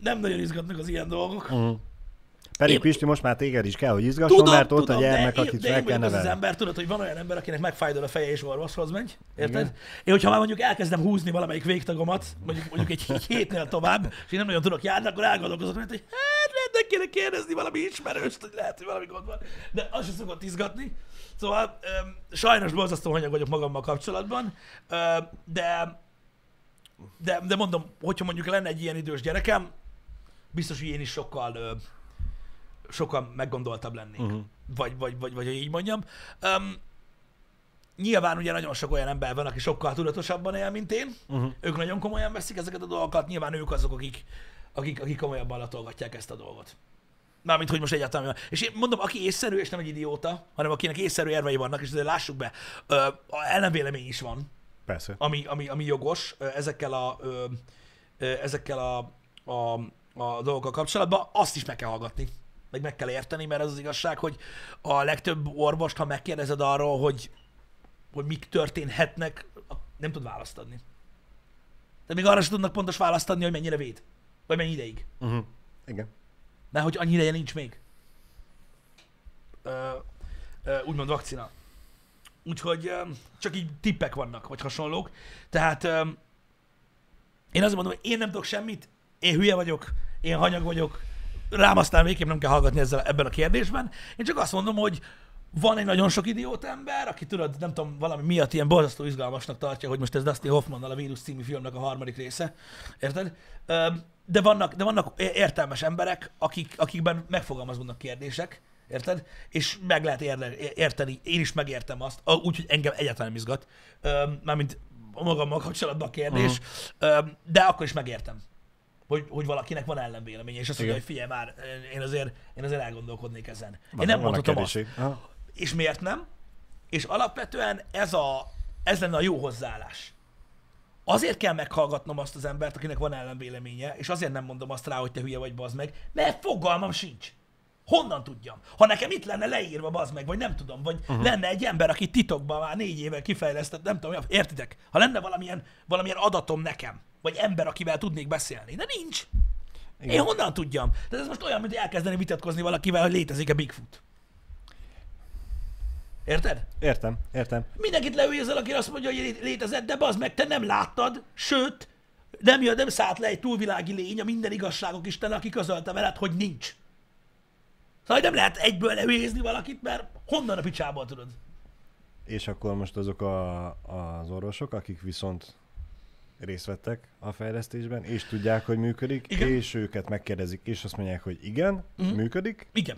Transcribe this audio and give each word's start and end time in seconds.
nem 0.04 0.20
nagyon 0.20 0.40
izgatnak 0.40 0.78
az 0.80 0.88
ilyen 0.88 1.08
dolgok. 1.08 1.44
Uh-huh. 1.44 1.76
Pedig 2.58 2.76
Én- 2.76 2.82
Pisti, 2.82 3.06
most 3.06 3.22
már 3.22 3.36
téged 3.36 3.66
is 3.66 3.76
kell, 3.76 3.94
hogy 3.94 4.04
izgasson, 4.04 4.38
Tudom, 4.38 4.54
mert 4.54 4.72
ott 4.72 4.80
tudom, 4.80 4.98
a 4.98 5.00
gyermek, 5.00 5.36
de 5.36 5.42
akit 5.42 5.60
de 5.62 5.68
fel 5.68 5.74
kell 5.74 5.84
vagyok 5.84 6.04
az, 6.04 6.12
nevelni. 6.12 6.30
ember, 6.30 6.56
tudod, 6.56 6.76
hogy 6.76 6.88
van 6.88 7.00
olyan 7.00 7.18
ember, 7.18 7.38
akinek 7.38 7.60
megfájdul 7.60 8.04
a 8.04 8.08
feje 8.08 8.32
és 8.32 8.44
orvoshoz 8.44 8.92
megy, 8.92 9.18
érted? 9.36 9.62
Igen. 9.62 9.74
Én, 10.04 10.14
hogyha 10.14 10.30
már 10.30 10.38
mondjuk 10.38 10.60
elkezdem 10.62 11.00
húzni 11.02 11.32
valamelyik 11.32 11.64
végtagomat, 11.64 12.26
mondjuk, 12.46 12.66
mondjuk 12.76 12.90
egy, 12.90 13.06
egy 13.16 13.26
hétnél 13.36 13.68
tovább, 13.68 14.14
és 14.26 14.32
én 14.32 14.38
nem 14.40 14.48
nagyon 14.48 14.62
tudok 14.62 14.84
járni, 14.84 15.08
akkor 15.08 15.24
elgondolkozok, 15.24 15.76
mert, 15.76 15.90
hogy 15.90 16.04
hát 16.10 16.70
meg 16.74 16.86
kéne 16.88 17.06
kérdezni 17.10 17.54
valami 17.54 17.80
ismerőst, 17.80 18.42
hogy 18.42 18.52
lehet, 18.56 18.78
hogy 18.78 18.86
valami 18.88 19.06
gond 19.06 19.26
van. 19.26 19.38
De 19.72 19.88
az 19.92 20.06
sem 20.06 20.16
szokott 20.16 20.44
izgatni. 20.44 20.96
Szóval 21.40 21.80
öm, 21.82 22.16
sajnos 22.32 22.72
borzasztó 22.74 23.12
hanyag 23.12 23.32
vagyok 23.32 23.48
magammal 23.48 23.82
kapcsolatban, 23.82 24.54
öm, 24.90 25.28
de, 25.46 26.00
de, 27.18 27.40
de 27.48 27.56
mondom, 27.56 27.86
hogyha 28.02 28.26
mondjuk 28.26 28.48
lenne 28.48 28.70
egy 28.70 28.82
ilyen 28.82 28.96
idős 28.96 29.22
gyerekem, 29.22 29.70
biztos, 30.54 30.80
hogy 30.80 30.88
én 30.88 31.02
is 31.02 31.12
sokkal 31.12 31.56
ö, 31.56 31.72
sokkal 32.90 33.32
meggondoltabb 33.36 33.94
lennék. 33.94 34.20
Uh-huh. 34.20 34.42
Vagy, 34.76 34.98
vagy, 34.98 35.20
vagy, 35.20 35.34
vagy, 35.34 35.46
hogy 35.46 35.56
így 35.56 35.70
mondjam. 35.70 36.04
Um, 36.42 36.76
nyilván 37.96 38.38
ugye 38.38 38.52
nagyon 38.52 38.74
sok 38.74 38.92
olyan 38.92 39.08
ember 39.08 39.36
van, 39.36 39.46
aki 39.46 39.60
sokkal 39.60 39.94
tudatosabban 39.94 40.56
él, 40.56 40.70
mint 40.70 40.92
én. 40.92 41.16
Uh-huh. 41.28 41.52
Ők 41.60 41.78
nagyon 41.78 42.00
komolyan 42.00 42.34
veszik 42.34 42.58
ezeket 42.58 42.82
a 42.82 42.86
dolgokat. 42.86 43.28
Nyilván 43.28 43.54
ők 43.54 43.72
azok, 43.72 43.92
akik, 43.92 44.24
akik, 44.74 45.02
akik 45.02 45.18
komolyabban 45.18 45.60
latolgatják 45.60 46.16
ezt 46.16 46.32
a 46.32 46.36
dolgot. 46.36 46.76
Mármint, 47.42 47.70
hogy 47.70 47.80
most 47.80 47.94
egyáltalán. 47.94 48.36
És 48.50 48.62
én 48.62 48.72
mondom, 48.74 49.00
aki 49.00 49.24
észszerű, 49.24 49.58
és 49.58 49.70
nem 49.70 49.80
egy 49.80 49.88
idióta, 49.88 50.46
hanem 50.56 50.72
akinek 50.72 50.98
észszerű 50.98 51.30
érvei 51.30 51.56
vannak, 51.56 51.82
és 51.82 51.90
azért 51.90 52.06
lássuk 52.06 52.36
be, 52.36 52.52
ö, 52.88 53.08
ellenvélemény 53.30 54.08
is 54.08 54.22
van, 54.22 54.52
Persze. 54.86 55.16
ami, 55.18 55.46
ami, 55.46 55.68
ami 55.68 55.84
jogos 55.84 56.36
ezekkel 56.40 56.94
a, 56.94 57.18
ö, 57.22 57.46
ezekkel 58.18 58.80
a, 58.80 58.98
a, 59.52 59.80
a 60.14 60.42
dolgokkal 60.42 60.72
kapcsolatban, 60.72 61.28
azt 61.32 61.56
is 61.56 61.66
meg 61.66 61.76
kell 61.76 61.90
hallgatni. 61.90 62.28
Meg 62.70 62.82
meg 62.82 62.96
kell 62.96 63.10
érteni, 63.10 63.46
mert 63.46 63.62
az 63.62 63.72
az 63.72 63.80
igazság, 63.80 64.18
hogy 64.18 64.38
a 64.82 65.04
legtöbb 65.04 65.48
orvost, 65.56 65.98
ha 65.98 66.06
megkérdezed 66.06 66.62
arról, 66.62 67.00
hogy, 67.00 67.32
hogy 68.14 68.26
mik 68.26 68.50
történhetnek, 68.50 69.46
nem 69.98 70.12
tud 70.12 70.24
választ 70.24 70.58
adni. 70.58 70.80
De 72.08 72.14
még 72.14 72.26
arra 72.26 72.42
sem 72.42 72.52
tudnak 72.52 72.72
pontos 72.72 72.98
választ 72.98 73.30
adni, 73.30 73.44
hogy 73.44 73.52
mennyire 73.52 73.78
véd. 73.78 74.04
Vagy 74.48 74.58
mennyi 74.58 74.72
ideig. 74.72 75.06
Uh-huh. 75.20 75.46
Igen. 75.86 76.08
Mert 76.70 76.86
hogy 76.86 76.98
annyi 76.98 77.14
ideje 77.14 77.32
nincs 77.32 77.54
még. 77.54 77.80
Ö, 79.64 79.90
ö, 80.64 80.84
úgymond 80.84 81.10
vakcina. 81.10 81.50
Úgyhogy 82.44 82.88
ö, 82.88 83.02
csak 83.38 83.56
így 83.56 83.70
tippek 83.82 84.16
vannak, 84.16 84.48
vagy 84.48 84.62
hasonlók. 84.62 85.12
Tehát 85.50 85.84
ö, 85.84 86.08
én 87.52 87.64
azt 87.64 87.76
mondom, 87.76 87.94
hogy 87.94 88.12
én 88.12 88.18
nem 88.18 88.28
tudok 88.28 88.44
semmit, 88.44 88.90
én 89.24 89.36
hülye 89.36 89.56
vagyok, 89.56 89.94
én 90.22 90.38
hanyag 90.38 90.64
vagyok, 90.64 91.02
rám 91.50 91.78
aztán 91.78 92.06
végképp 92.06 92.28
nem 92.28 92.40
kell 92.40 92.50
hallgatni 92.50 92.80
ezzel, 92.80 93.02
ebben 93.02 93.26
a 93.26 93.30
kérdésben. 93.30 93.92
Én 94.16 94.26
csak 94.26 94.38
azt 94.38 94.52
mondom, 94.52 94.76
hogy 94.76 95.00
van 95.60 95.78
egy 95.78 95.86
nagyon 95.86 96.10
sok 96.10 96.28
idióta 96.28 96.68
ember, 96.68 97.08
aki 97.08 97.26
tudod, 97.26 97.56
nem 97.60 97.74
tudom, 97.74 97.98
valami 98.00 98.24
miatt 98.24 98.54
ilyen 98.54 98.68
borzasztó 98.68 99.04
izgalmasnak 99.04 99.58
tartja, 99.58 99.90
hogy 99.90 100.00
most 100.00 100.16
ez 100.16 100.24
Dustin 100.24 100.52
Hoffmannal 100.52 100.92
a 100.92 100.96
Vírus 100.96 101.22
című 101.22 101.42
filmnek 101.42 101.76
a 101.76 101.80
harmadik 101.80 102.18
része. 102.18 102.54
Érted? 103.00 103.34
De 104.26 104.42
vannak, 104.42 104.74
de 104.74 104.84
vannak 104.84 105.22
értelmes 105.22 105.82
emberek, 105.82 106.32
akik, 106.38 106.74
akikben 106.78 107.26
megfogalmazódnak 107.30 107.98
kérdések, 107.98 108.62
érted? 108.88 109.24
És 109.50 109.78
meg 109.88 110.04
lehet 110.04 110.22
érteni, 110.76 111.20
én 111.24 111.40
is 111.40 111.54
megértem 111.54 112.02
azt, 112.02 112.20
úgyhogy 112.26 112.66
engem 112.68 112.94
egyáltalán 112.96 113.28
nem 113.28 113.36
izgat, 113.36 113.68
mármint 114.44 114.80
magammal 115.14 115.60
kapcsolatban 115.60 116.08
a 116.08 116.12
kérdés, 116.12 116.60
uh-huh. 117.02 117.28
de 117.46 117.60
akkor 117.60 117.86
is 117.86 117.94
megértem, 117.94 118.42
hogy, 119.08 119.26
hogy 119.30 119.46
valakinek 119.46 119.86
van 119.86 119.98
ellenvéleménye, 120.00 120.60
és 120.60 120.70
azt 120.70 120.78
mondja, 120.78 120.96
hogy 120.96 121.06
figyelj 121.06 121.28
már, 121.28 121.54
én 121.94 122.02
azért, 122.02 122.36
én 122.54 122.64
azért 122.64 122.82
elgondolkodnék 122.82 123.48
ezen. 123.48 123.72
Én 123.72 123.80
Van- 123.92 124.06
nem 124.06 124.20
vannak 124.20 124.34
mondhatom 124.34 124.64
azt. 124.64 124.74
És 125.54 125.74
miért 125.74 126.02
nem? 126.02 126.28
És 126.90 127.04
alapvetően 127.04 127.82
ez, 127.92 128.14
a, 128.14 128.46
ez 128.84 129.00
lenne 129.00 129.16
a 129.18 129.22
jó 129.22 129.38
hozzáállás. 129.38 130.14
Azért 131.04 131.38
kell 131.38 131.54
meghallgatnom 131.54 132.18
azt 132.18 132.36
az 132.36 132.46
embert, 132.46 132.76
akinek 132.76 132.98
van 132.98 133.14
ellenvéleménye, 133.14 133.96
és 133.98 134.10
azért 134.10 134.32
nem 134.32 134.44
mondom 134.44 134.70
azt 134.70 134.88
rá, 134.88 134.98
hogy 134.98 135.12
te 135.12 135.22
hülye 135.22 135.38
vagy, 135.38 135.56
bazd 135.56 135.76
meg, 135.76 135.94
mert 136.12 136.42
fogalmam 136.42 136.92
sincs. 136.92 137.34
Honnan 137.86 138.24
tudjam? 138.24 138.60
Ha 138.78 138.86
nekem 138.86 139.12
itt 139.12 139.26
lenne 139.26 139.46
leírva, 139.46 139.90
bazd 139.90 140.14
meg, 140.14 140.26
vagy 140.26 140.38
nem 140.38 140.56
tudom, 140.56 140.84
vagy 140.84 140.98
uh-huh. 141.00 141.24
lenne 141.24 141.48
egy 141.48 141.64
ember, 141.64 141.90
aki 141.90 142.10
titokban 142.10 142.60
már 142.60 142.76
négy 142.76 143.00
éve 143.00 143.22
kifejlesztett, 143.22 143.84
nem 143.84 144.00
tudom, 144.00 144.22
értitek? 144.28 144.78
Ha 144.92 145.00
lenne 145.00 145.20
valamilyen, 145.20 145.64
valamilyen 145.88 146.18
adatom 146.18 146.62
nekem, 146.62 147.02
vagy 147.22 147.36
ember, 147.36 147.68
akivel 147.68 147.98
tudnék 147.98 148.28
beszélni, 148.28 148.76
de 148.76 148.86
nincs. 148.98 149.28
Igen. 150.02 150.16
Én 150.16 150.22
honnan 150.22 150.54
tudjam? 150.54 150.92
Tehát 150.92 151.26
ez 151.26 151.28
most 151.28 151.44
olyan, 151.44 151.62
mint 151.62 151.74
elkezdeni 151.74 152.16
vitatkozni 152.16 152.62
valakivel, 152.62 153.02
hogy 153.02 153.12
létezik-e 153.12 153.54
Bigfoot. 153.54 154.02
Érted? 156.26 156.66
Értem, 156.80 157.18
értem. 157.34 157.66
Mindenkit 157.78 158.16
leüljezel, 158.16 158.58
aki 158.58 158.72
azt 158.72 158.92
mondja, 158.92 159.10
hogy 159.10 159.20
lé- 159.20 159.42
létezett, 159.42 159.86
de 159.86 159.96
az 160.00 160.16
meg 160.16 160.34
te 160.34 160.44
nem 160.44 160.66
láttad, 160.66 161.24
sőt, 161.34 161.88
nem 162.40 162.62
jön, 162.62 162.76
nem 162.76 162.90
szállt 162.90 163.20
le 163.20 163.28
egy 163.28 163.40
túlvilági 163.40 163.94
lény, 163.94 164.22
a 164.22 164.24
minden 164.24 164.52
igazságok 164.52 165.08
istene, 165.08 165.36
aki 165.36 165.50
közölte 165.50 165.94
veled, 165.94 166.18
hogy 166.18 166.36
nincs. 166.36 166.76
Szóval 168.08 168.22
nem 168.22 168.34
lehet 168.34 168.58
egyből 168.58 168.94
leüljezni 168.94 169.40
valakit, 169.40 169.82
mert 169.82 170.04
honnan 170.26 170.58
a 170.58 170.62
picsából 170.62 171.06
tudod? 171.06 171.28
És 172.26 172.48
akkor 172.48 172.76
most 172.76 172.98
azok 172.98 173.22
a, 173.22 173.66
az 174.20 174.30
orvosok, 174.30 174.74
akik 174.74 175.02
viszont 175.02 175.56
részt 176.40 176.66
vettek 176.66 177.08
a 177.20 177.32
fejlesztésben, 177.32 178.04
és 178.04 178.24
tudják, 178.24 178.66
hogy 178.66 178.78
működik, 178.78 179.26
Igen. 179.30 179.48
és 179.48 179.74
őket 179.74 180.10
megkérdezik, 180.10 180.62
és 180.64 180.84
azt 180.84 180.98
mondják, 180.98 181.24
hogy 181.24 181.40
igen, 181.42 181.84
uh-huh. 181.98 182.16
működik, 182.16 182.68
Igen. 182.74 182.98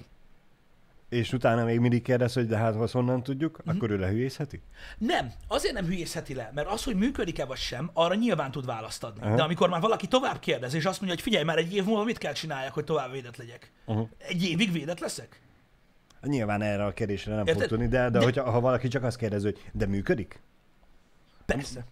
És 1.10 1.34
utána 1.34 1.64
még 1.64 1.80
mindig 1.80 2.01
kérdez, 2.01 2.34
hogy 2.34 2.47
de 2.47 2.58
hát 2.58 2.91
honnan 2.91 3.24
tudjuk, 3.24 3.58
uh-huh. 3.58 3.76
akkor 3.76 3.89
ő 3.89 3.97
lehülyézheti? 3.97 4.62
Nem, 4.97 5.32
azért 5.47 5.74
nem 5.74 5.86
hülyészheti 5.86 6.34
le, 6.34 6.51
mert 6.53 6.68
az, 6.68 6.84
hogy 6.84 6.95
működik-e 6.95 7.45
vagy 7.45 7.58
sem, 7.58 7.89
arra 7.93 8.16
nyilván 8.16 8.51
tud 8.51 8.66
választ 8.66 9.03
adni. 9.03 9.22
Aha. 9.26 9.36
De 9.36 9.43
amikor 9.43 9.70
már 9.70 9.82
valaki 9.82 10.08
tovább 10.08 10.39
kérdez, 10.39 10.74
és 10.74 10.86
azt 10.86 10.99
mondja, 10.99 11.16
hogy 11.16 11.24
figyelj, 11.24 11.43
már 11.43 11.58
egy 11.58 11.76
év 11.76 11.86
múlva 11.86 12.03
mit 12.03 12.18
kell 12.18 12.34
csináljak, 12.34 12.74
hogy 12.74 12.84
tovább 12.84 13.12
védett 13.12 13.38
legyek? 13.38 13.72
Uh-huh. 13.86 14.10
Egy 14.18 14.43
évig 14.43 14.72
védett 14.72 14.99
leszek? 14.99 15.41
Nyilván 16.22 16.62
erre 16.62 16.86
a 16.86 16.93
kérdésre 16.93 17.36
nem 17.36 17.47
Érted? 17.47 17.62
fog 17.62 17.70
tudni, 17.70 17.88
de, 17.88 18.01
de, 18.01 18.10
De-. 18.10 18.24
Hogyha, 18.24 18.51
ha 18.51 18.60
valaki 18.60 18.88
csak 18.88 19.03
azt 19.03 19.18
kérdezi, 19.18 19.43
hogy 19.45 19.62
de 19.72 19.86
működik? 19.86 20.41
Persze. 21.45 21.86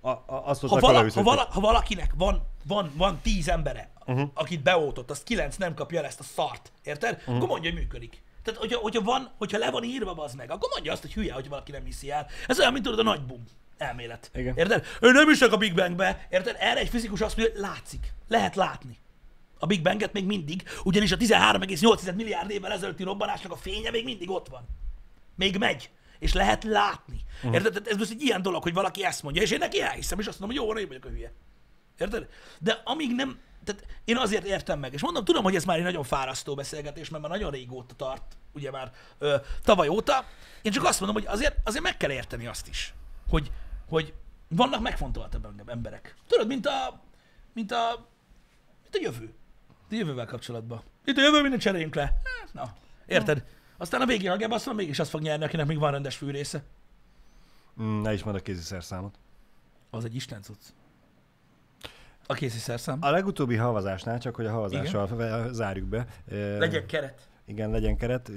A, 0.00 0.08
a, 0.08 0.24
azt 0.26 0.60
Ha, 0.60 0.78
vala, 0.78 1.10
ha, 1.12 1.22
vala, 1.22 1.48
ha 1.50 1.60
valakinek 1.60 2.12
van, 2.16 2.42
van, 2.66 2.90
van 2.96 3.18
tíz 3.22 3.48
embere, 3.48 3.90
uh-huh. 4.06 4.30
akit 4.34 4.62
beoltott, 4.62 5.10
azt 5.10 5.22
kilenc 5.22 5.56
nem 5.56 5.74
kapja 5.74 5.98
el 5.98 6.04
ezt 6.04 6.20
a 6.20 6.22
szart, 6.22 6.72
érted? 6.82 7.14
Uh-huh. 7.18 7.36
Akkor 7.36 7.48
mondja, 7.48 7.70
hogy 7.70 7.78
működik. 7.78 8.22
Tehát, 8.44 8.60
hogyha, 8.60 8.78
hogyha, 8.78 9.02
van, 9.02 9.30
hogyha 9.38 9.58
le 9.58 9.70
van 9.70 9.84
írva 9.84 10.12
az 10.12 10.34
meg, 10.34 10.50
akkor 10.50 10.68
mondja 10.72 10.92
azt, 10.92 11.02
hogy 11.02 11.12
hülye, 11.12 11.32
hogy 11.32 11.48
valaki 11.48 11.70
nem 11.70 11.84
hiszi 11.84 12.10
el. 12.10 12.26
Ez 12.46 12.58
olyan, 12.58 12.72
mint 12.72 12.84
tudod, 12.84 12.98
a 12.98 13.02
nagy 13.02 13.22
bum 13.22 13.44
elmélet. 13.76 14.30
Igen. 14.34 14.56
Érted? 14.56 14.86
Ő 15.00 15.12
nem 15.12 15.30
is 15.30 15.40
a 15.40 15.56
Big 15.56 15.74
Bangbe, 15.74 16.26
érted? 16.30 16.56
Erre 16.58 16.80
egy 16.80 16.88
fizikus 16.88 17.20
azt 17.20 17.36
mondja, 17.36 17.54
hogy 17.54 17.62
látszik. 17.62 18.12
Lehet 18.28 18.54
látni. 18.54 18.96
A 19.58 19.66
Big 19.66 19.82
Banget 19.82 20.12
még 20.12 20.24
mindig, 20.24 20.62
ugyanis 20.84 21.12
a 21.12 21.16
13,8 21.16 22.14
milliárd 22.14 22.50
évvel 22.50 22.72
ezelőtti 22.72 23.02
robbanásnak 23.02 23.52
a 23.52 23.56
fénye 23.56 23.90
még 23.90 24.04
mindig 24.04 24.30
ott 24.30 24.48
van. 24.48 24.68
Még 25.36 25.58
megy. 25.58 25.90
És 26.18 26.32
lehet 26.32 26.64
látni. 26.64 27.20
Uh-huh. 27.36 27.54
Érted? 27.54 27.72
Tehát 27.72 27.88
Ez 27.88 27.96
most 27.96 28.10
egy 28.10 28.22
ilyen 28.22 28.42
dolog, 28.42 28.62
hogy 28.62 28.74
valaki 28.74 29.04
ezt 29.04 29.22
mondja, 29.22 29.42
és 29.42 29.50
én 29.50 29.58
neki 29.58 29.80
elhiszem, 29.80 30.18
és 30.18 30.26
azt 30.26 30.40
mondom, 30.40 30.56
hogy 30.56 30.66
jó, 30.66 30.72
van, 30.72 30.82
én 30.82 30.88
vagyok 30.88 31.04
a 31.04 31.08
hülye. 31.08 31.32
Érted? 31.98 32.28
De 32.58 32.80
amíg 32.84 33.14
nem, 33.14 33.38
tehát 33.64 33.86
én 34.04 34.16
azért 34.16 34.44
értem 34.44 34.78
meg, 34.78 34.92
és 34.92 35.02
mondom, 35.02 35.24
tudom, 35.24 35.42
hogy 35.42 35.54
ez 35.54 35.64
már 35.64 35.76
egy 35.76 35.82
nagyon 35.82 36.02
fárasztó 36.02 36.54
beszélgetés, 36.54 37.08
mert 37.08 37.22
már 37.22 37.32
nagyon 37.32 37.50
régóta 37.50 37.94
tart, 37.94 38.36
ugye 38.52 38.70
már 38.70 38.92
ö, 39.18 39.36
tavaly 39.62 39.88
óta. 39.88 40.24
Én 40.62 40.72
csak 40.72 40.84
azt 40.84 41.00
mondom, 41.00 41.22
hogy 41.22 41.32
azért, 41.32 41.56
azért 41.64 41.82
meg 41.82 41.96
kell 41.96 42.10
érteni 42.10 42.46
azt 42.46 42.68
is, 42.68 42.94
hogy, 43.28 43.52
hogy 43.88 44.14
vannak 44.48 44.80
megfontoltabb 44.80 45.70
emberek. 45.70 46.14
Tudod, 46.26 46.46
mint 46.46 46.66
a, 46.66 47.02
mint 47.52 47.72
a, 47.72 48.08
mint 48.82 48.94
a 48.94 48.98
jövő. 49.00 49.34
A 49.90 49.94
jövővel 49.94 50.26
kapcsolatban. 50.26 50.82
Itt 51.04 51.16
a 51.16 51.22
jövő, 51.22 51.40
minden 51.40 51.58
cseréljünk 51.58 51.94
le. 51.94 52.02
Hát, 52.02 52.52
Na, 52.52 52.74
érted? 53.06 53.44
Aztán 53.76 54.00
a 54.00 54.06
végén 54.06 54.30
a 54.30 54.36
Gebasszon 54.36 54.74
mégis 54.74 54.98
azt 54.98 55.10
fog 55.10 55.20
nyerni, 55.20 55.44
akinek 55.44 55.66
még 55.66 55.78
van 55.78 55.90
rendes 55.90 56.16
fűrésze. 56.16 56.62
Mm, 57.82 58.00
ne 58.00 58.12
is 58.12 58.22
mondd 58.22 58.36
a 58.36 58.40
kézi 58.40 58.62
szerszámot. 58.62 59.18
Az 59.90 60.04
egy 60.04 60.14
isten 60.14 60.42
cucc. 60.42 60.62
A 62.26 62.34
kézi 62.34 62.58
szerszám. 62.58 62.98
A 63.00 63.10
legutóbbi 63.10 63.56
havazásnál, 63.56 64.18
csak 64.18 64.34
hogy 64.34 64.46
a 64.46 64.50
havazással 64.52 65.06
fe- 65.06 65.52
zárjuk 65.52 65.86
be. 65.88 66.06
Legyen 66.58 66.86
keret. 66.86 67.28
Igen, 67.44 67.70
legyen 67.70 67.96
keret. 67.96 68.30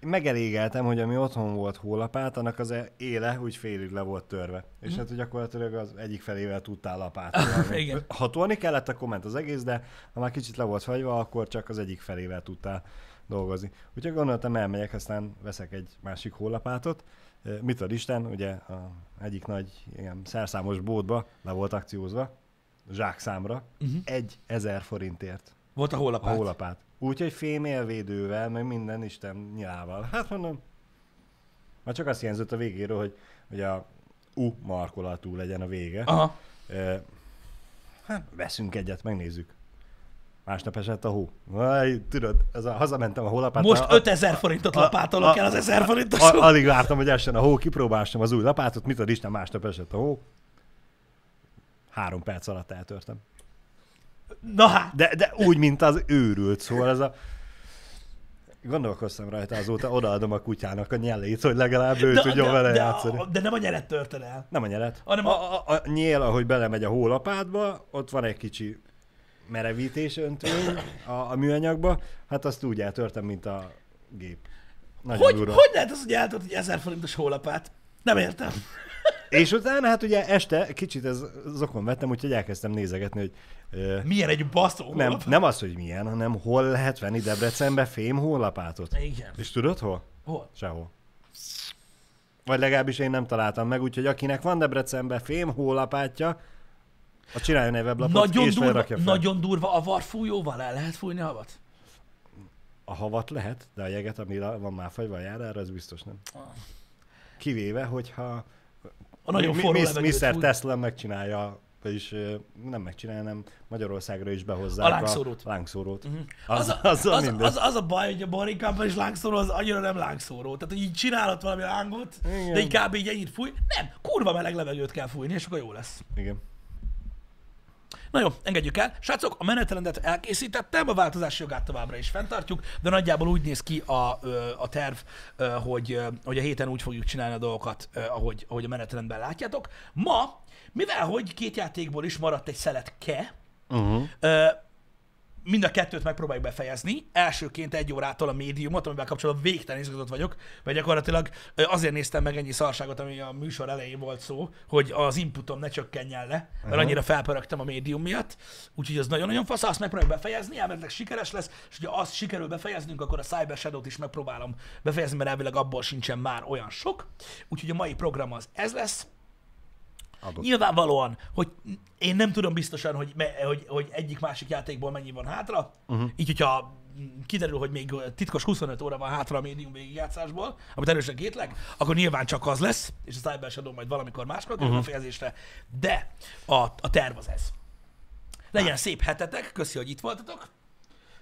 Megelégeltem, 0.00 0.84
hogy 0.84 1.00
ami 1.00 1.16
otthon 1.16 1.54
volt 1.54 1.76
hólapát, 1.76 2.36
annak 2.36 2.58
az 2.58 2.74
éle 2.96 3.38
úgy 3.40 3.56
félig 3.56 3.90
le 3.90 4.00
volt 4.00 4.24
törve. 4.24 4.64
És 4.80 4.90
Mhm. 4.90 4.98
hát 4.98 5.14
gyakorlatilag 5.14 5.74
az 5.74 5.94
egyik 5.96 6.22
felével 6.22 6.60
tudtál 6.60 6.98
lapátolni. 6.98 7.76
Igen. 7.82 8.04
Ha 8.08 8.30
tolni 8.30 8.56
kellett, 8.56 8.88
akkor 8.88 9.08
ment 9.08 9.24
az 9.24 9.34
egész, 9.34 9.62
de 9.62 9.84
ha 10.12 10.20
már 10.20 10.30
kicsit 10.30 10.56
le 10.56 10.64
volt 10.64 10.82
fagyva, 10.82 11.18
akkor 11.18 11.48
csak 11.48 11.68
az 11.68 11.78
egyik 11.78 12.00
felével 12.00 12.42
tudtál 12.42 12.82
dolgozni. 13.26 13.70
Úgyhogy 13.96 14.12
gondoltam, 14.14 14.56
elmegyek, 14.56 14.94
aztán 14.94 15.34
veszek 15.42 15.72
egy 15.72 15.88
másik 16.02 16.32
hólapátot. 16.32 17.04
Mit 17.60 17.80
ad 17.80 17.92
Isten, 17.92 18.26
ugye 18.26 18.50
a 18.50 18.90
egyik 19.20 19.46
nagy 19.46 19.84
ilyen 19.96 20.20
szerszámos 20.24 20.80
bótba 20.80 21.26
le 21.42 21.52
volt 21.52 21.72
akciózva, 21.72 22.36
zsákszámra, 22.92 23.62
Uh-huh. 23.80 24.00
egy 24.04 24.38
ezer 24.46 24.82
forintért 24.82 25.52
Volt 25.74 25.92
a 25.92 25.96
a 25.96 25.98
hólapát. 25.98 26.36
hólapát. 26.36 26.76
Úgyhogy 26.98 27.32
fém 27.32 27.64
élvédővel, 27.64 28.48
meg 28.48 28.64
minden 28.66 29.02
Isten 29.04 29.36
nyilával. 29.54 30.08
Hát 30.12 30.30
mondom, 30.30 30.60
már 31.82 31.94
csak 31.94 32.06
azt 32.06 32.20
hiányzott 32.20 32.52
a 32.52 32.56
végéről, 32.56 32.98
hogy, 32.98 33.16
hogy 33.48 33.60
a 33.60 33.86
U 34.34 34.52
markolatú 34.62 35.36
legyen 35.36 35.60
a 35.60 35.66
vége. 35.66 36.02
Aha. 36.02 36.36
Uh, 36.68 36.94
hát 38.06 38.22
veszünk 38.36 38.74
egyet, 38.74 39.02
megnézzük. 39.02 39.54
Másnap 40.44 40.76
esett 40.76 41.04
a 41.04 41.08
hó. 41.10 41.30
Vaj, 41.44 42.00
tudod, 42.08 42.36
ez 42.52 42.64
a, 42.64 42.72
hazamentem 42.72 43.24
a 43.24 43.28
hólapát. 43.28 43.62
Most 43.62 43.82
a, 43.82 43.94
5000 43.94 44.34
forintot 44.34 44.76
a- 44.76 44.80
lapátolok 44.80 45.34
a- 45.36 45.38
el 45.38 45.44
az 45.44 45.54
1000 45.54 45.84
forintos. 45.84 46.20
a, 46.20 46.42
alig 46.42 46.64
vártam, 46.66 46.96
hogy 46.96 47.08
essen 47.08 47.34
a 47.34 47.40
hó, 47.40 47.56
kipróbáltam 47.56 48.20
az 48.20 48.32
új 48.32 48.42
lapátot, 48.42 48.86
mit 48.86 48.98
ad 48.98 49.08
Isten, 49.08 49.30
másnap 49.30 49.64
esett 49.64 49.92
a 49.92 49.96
hó. 49.96 50.22
Három 51.98 52.22
perc 52.22 52.46
alatt 52.46 52.70
eltörtem. 52.70 53.16
Na 54.40 54.66
hát, 54.66 54.94
De, 54.94 55.14
de 55.14 55.32
úgy, 55.36 55.56
mint 55.56 55.82
az 55.82 56.02
őrült, 56.06 56.60
szóval 56.60 56.88
ez 56.88 56.98
a... 56.98 57.14
Gondolkoztam 58.62 59.28
rajta 59.28 59.56
azóta, 59.56 59.90
odaadom 59.90 60.32
a 60.32 60.38
kutyának 60.38 60.92
a 60.92 60.96
nyelét, 60.96 61.42
hogy 61.42 61.56
legalább 61.56 62.02
ő 62.02 62.14
tudjon 62.14 62.52
vele 62.52 62.70
de, 62.70 62.78
játszani. 62.78 63.18
a, 63.18 63.26
de 63.26 63.40
nem 63.40 63.52
a 63.52 63.58
nyeret 63.58 63.86
törted 63.86 64.22
el. 64.22 64.46
Nem 64.50 64.62
a 64.62 64.66
nyelet. 64.66 65.02
Hanem 65.04 65.26
a, 65.26 65.52
a, 65.52 65.74
a 65.74 65.82
nyél, 65.84 66.22
ahogy 66.22 66.46
belemegy 66.46 66.84
a 66.84 66.88
hólapátba, 66.88 67.86
ott 67.90 68.10
van 68.10 68.24
egy 68.24 68.36
kicsi 68.36 68.82
merevítés 69.48 70.16
öntvény 70.16 70.78
a, 71.06 71.12
a 71.12 71.36
műanyagba, 71.36 72.00
hát 72.28 72.44
azt 72.44 72.64
úgy 72.64 72.80
eltörtem, 72.80 73.24
mint 73.24 73.46
a 73.46 73.72
gép. 74.08 74.38
Nagyon 75.02 75.22
Hogy, 75.22 75.34
durva. 75.34 75.52
hogy 75.52 75.70
lehet 75.72 75.90
az, 75.90 76.02
hogy 76.02 76.12
eltört 76.12 76.42
egy 76.42 76.52
1000 76.52 76.78
forintos 76.78 77.14
hólapát? 77.14 77.70
Nem 78.02 78.16
értem. 78.16 78.52
És 79.28 79.52
utána 79.52 79.86
hát 79.88 80.02
ugye 80.02 80.26
este 80.26 80.72
kicsit 80.72 81.04
ez 81.04 81.22
zokon 81.46 81.84
vettem, 81.84 82.10
úgyhogy 82.10 82.32
elkezdtem 82.32 82.70
nézegetni, 82.70 83.20
hogy 83.20 83.32
ö, 83.70 83.98
Milyen 84.04 84.28
egy 84.28 84.48
baszó 84.48 84.94
nem, 84.94 85.16
nem 85.26 85.42
az, 85.42 85.58
hogy 85.60 85.76
milyen, 85.76 86.08
hanem 86.08 86.40
hol 86.40 86.62
lehet 86.62 86.98
venni 86.98 87.20
Debrecenbe 87.20 87.84
fém 87.84 88.16
hólapátot. 88.18 88.96
Igen. 89.00 89.32
És 89.36 89.50
tudod 89.50 89.78
hol? 89.78 90.02
Hol? 90.24 90.50
Sehol. 90.54 90.90
Vagy 92.44 92.58
legalábbis 92.58 92.98
én 92.98 93.10
nem 93.10 93.26
találtam 93.26 93.68
meg, 93.68 93.82
úgyhogy 93.82 94.06
akinek 94.06 94.42
van 94.42 94.58
Debrecenbe 94.58 95.18
fém 95.18 95.52
hólapátja, 95.52 96.40
a 97.34 97.40
csináljon 97.40 97.74
egy 97.74 97.84
weblapot, 97.84 98.14
Nagyon 98.14 98.46
és 98.46 98.54
durva, 98.54 98.84
fel. 98.84 98.98
nagyon 99.04 99.40
durva, 99.40 99.72
a 99.74 99.80
varfújóval 99.80 100.62
el 100.62 100.72
lehet 100.74 100.96
fújni 100.96 101.20
a 101.20 101.26
havat? 101.26 101.58
A 102.84 102.94
havat 102.94 103.30
lehet, 103.30 103.68
de 103.74 103.82
a 103.82 103.86
jeget, 103.86 104.18
ami 104.18 104.38
van 104.38 104.72
már 104.72 104.90
fagyva 104.90 105.16
a 105.16 105.20
járára, 105.20 105.60
az 105.60 105.70
biztos 105.70 106.02
nem. 106.02 106.18
Kivéve, 107.38 107.84
hogyha 107.84 108.44
A 109.28 109.32
nagyon 109.32 109.54
Mi- 109.54 109.62
forró 109.62 109.80
Mr. 109.80 109.86
levegőt 109.86 110.20
Mr. 110.20 110.34
Tesla 110.36 110.76
megcsinálja, 110.76 111.60
vagyis 111.82 112.14
nem 112.70 112.82
megcsinálja, 112.82 113.22
hanem 113.22 113.44
Magyarországra 113.68 114.30
is 114.30 114.44
behozzák 114.44 114.86
A 114.86 114.88
lángszórót. 114.88 115.40
A 115.44 115.48
lángszórót. 115.48 116.04
Mhm. 116.04 116.16
Az, 116.46 116.76
Az, 116.82 117.06
az, 117.06 117.24
minden. 117.24 117.46
az, 117.46 117.56
az, 117.56 117.74
a 117.74 117.82
baj, 117.86 118.12
hogy 118.12 118.22
a 118.22 118.26
Boring 118.26 118.60
Company 118.62 118.86
és 118.86 118.94
lángszóró 118.94 119.36
az 119.36 119.48
annyira 119.48 119.80
nem 119.80 119.96
lángszóró. 119.96 120.56
Tehát, 120.56 120.74
hogy 120.74 120.82
így 120.82 120.92
csinálod 120.92 121.42
valami 121.42 121.62
lángot, 121.62 122.14
Igen. 122.24 122.52
de 122.52 122.60
így 122.60 122.76
kb. 122.78 122.94
így 122.94 123.08
ennyit 123.08 123.30
fúj. 123.30 123.52
Nem, 123.76 123.88
kurva 124.02 124.32
meleg 124.32 124.54
levegőt 124.54 124.90
kell 124.90 125.06
fújni, 125.06 125.32
és 125.34 125.46
akkor 125.46 125.58
jó 125.58 125.72
lesz. 125.72 126.02
Igen. 126.16 126.42
Na 128.10 128.20
jó, 128.20 128.28
engedjük 128.42 128.76
el. 128.76 128.96
Srácok, 129.00 129.36
a 129.38 129.44
menetrendet 129.44 129.96
elkészítettem, 129.96 130.88
a 130.88 130.94
változási 130.94 131.42
jogát 131.42 131.64
továbbra 131.64 131.96
is 131.96 132.08
fenntartjuk, 132.08 132.60
de 132.82 132.90
nagyjából 132.90 133.28
úgy 133.28 133.42
néz 133.42 133.60
ki 133.60 133.82
a, 133.86 134.18
a 134.58 134.68
terv, 134.68 134.96
hogy, 135.64 136.00
hogy 136.24 136.38
a 136.38 136.42
héten 136.42 136.68
úgy 136.68 136.82
fogjuk 136.82 137.04
csinálni 137.04 137.34
a 137.34 137.38
dolgokat, 137.38 137.88
ahogy, 137.94 138.46
ahogy 138.48 138.64
a 138.64 138.68
menetrendben 138.68 139.18
látjátok. 139.18 139.68
Ma, 139.92 140.40
mivel 140.72 141.06
hogy 141.06 141.34
két 141.34 141.56
játékból 141.56 142.04
is 142.04 142.18
maradt 142.18 142.48
egy 142.48 142.54
szeletke, 142.54 143.34
Uh-huh. 143.70 144.02
Mind 145.50 145.64
a 145.64 145.70
kettőt 145.70 146.04
megpróbáljuk 146.04 146.44
befejezni. 146.44 147.08
Elsőként 147.12 147.74
egy 147.74 147.92
órától 147.92 148.28
a 148.28 148.32
médiumot, 148.32 148.86
amivel 148.86 149.04
kapcsolatban 149.04 149.44
végtelen 149.44 149.80
izgatott 149.80 150.08
vagyok, 150.08 150.36
mert 150.64 150.76
gyakorlatilag 150.76 151.28
azért 151.54 151.92
néztem 151.92 152.22
meg 152.22 152.36
ennyi 152.36 152.52
szarságot, 152.52 153.00
ami 153.00 153.20
a 153.20 153.30
műsor 153.30 153.68
elején 153.68 153.98
volt 153.98 154.20
szó, 154.20 154.48
hogy 154.68 154.90
az 154.94 155.16
inputom 155.16 155.58
ne 155.58 155.68
csökkenjen 155.68 156.26
le, 156.26 156.50
mert 156.62 156.74
Aha. 156.74 156.82
annyira 156.82 157.02
felpörögtem 157.02 157.60
a 157.60 157.64
médium 157.64 158.02
miatt. 158.02 158.36
Úgyhogy 158.74 158.98
az 158.98 159.06
nagyon-nagyon 159.06 159.44
fasz, 159.44 159.62
azt 159.62 159.80
megpróbáljuk 159.80 160.16
befejezni, 160.16 160.58
elméletileg 160.58 160.90
sikeres 160.90 161.30
lesz, 161.30 161.50
és 161.70 161.78
hogyha 161.78 162.00
azt 162.00 162.14
sikerül 162.14 162.48
befejeznünk, 162.48 163.00
akkor 163.00 163.18
a 163.18 163.22
Cyber 163.22 163.56
Shadow-t 163.56 163.86
is 163.86 163.96
megpróbálom 163.96 164.54
befejezni, 164.82 165.16
mert 165.16 165.30
elvileg 165.30 165.56
abból 165.56 165.82
sincsen 165.82 166.18
már 166.18 166.42
olyan 166.48 166.70
sok. 166.70 167.06
Úgyhogy 167.48 167.70
a 167.70 167.74
mai 167.74 167.94
program 167.94 168.32
az 168.32 168.48
ez 168.52 168.72
lesz. 168.72 169.06
Adott. 170.20 170.44
Nyilvánvalóan, 170.44 171.18
hogy 171.34 171.52
én 171.98 172.16
nem 172.16 172.32
tudom 172.32 172.54
biztosan, 172.54 172.94
hogy, 172.94 173.12
me, 173.16 173.44
hogy, 173.44 173.64
hogy 173.68 173.88
egyik-másik 173.90 174.48
játékból 174.48 174.90
mennyi 174.90 175.10
van 175.10 175.26
hátra, 175.26 175.74
uh-huh. 175.86 176.10
így 176.16 176.26
hogyha 176.26 176.76
kiderül, 177.26 177.58
hogy 177.58 177.70
még 177.70 177.94
titkos 178.14 178.44
25 178.44 178.82
óra 178.82 178.98
van 178.98 179.10
hátra 179.10 179.38
a 179.38 179.40
médium 179.40 179.72
végigjátszásból, 179.72 180.58
amit 180.74 180.88
erősen 180.88 181.16
kétleg, 181.16 181.56
akkor 181.76 181.94
nyilván 181.94 182.26
csak 182.26 182.46
az 182.46 182.60
lesz, 182.60 182.92
és 183.04 183.16
a 183.22 183.30
Cyber 183.30 183.50
Shadow 183.50 183.72
majd 183.72 183.88
valamikor 183.88 184.26
máskor 184.26 184.56
kerül 184.56 184.70
uh-huh. 184.70 184.84
befejezésre, 184.84 185.34
de 185.80 186.14
a, 186.46 186.54
a 186.54 186.90
terv 186.90 187.16
az 187.16 187.28
ez. 187.28 187.50
Legyen 188.50 188.76
szép 188.76 189.02
hetetek, 189.02 189.52
köszi, 189.52 189.78
hogy 189.78 189.90
itt 189.90 190.00
voltatok, 190.00 190.48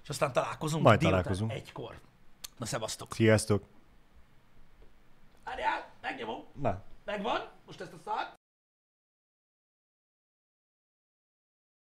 és 0.02 0.08
aztán 0.08 0.32
találkozunk 0.32 0.82
Majd 0.82 1.00
találkozunk. 1.00 1.52
egykor. 1.52 2.00
Na, 2.58 2.66
szevasztok! 2.66 3.14
Sziasztok! 3.14 3.64
Várjál, 5.44 5.90
megnyomom, 6.00 6.44
Na, 6.60 6.82
megvan, 7.04 7.48
most 7.66 7.80
ezt 7.80 7.92
a 7.92 7.98
szart, 8.04 8.35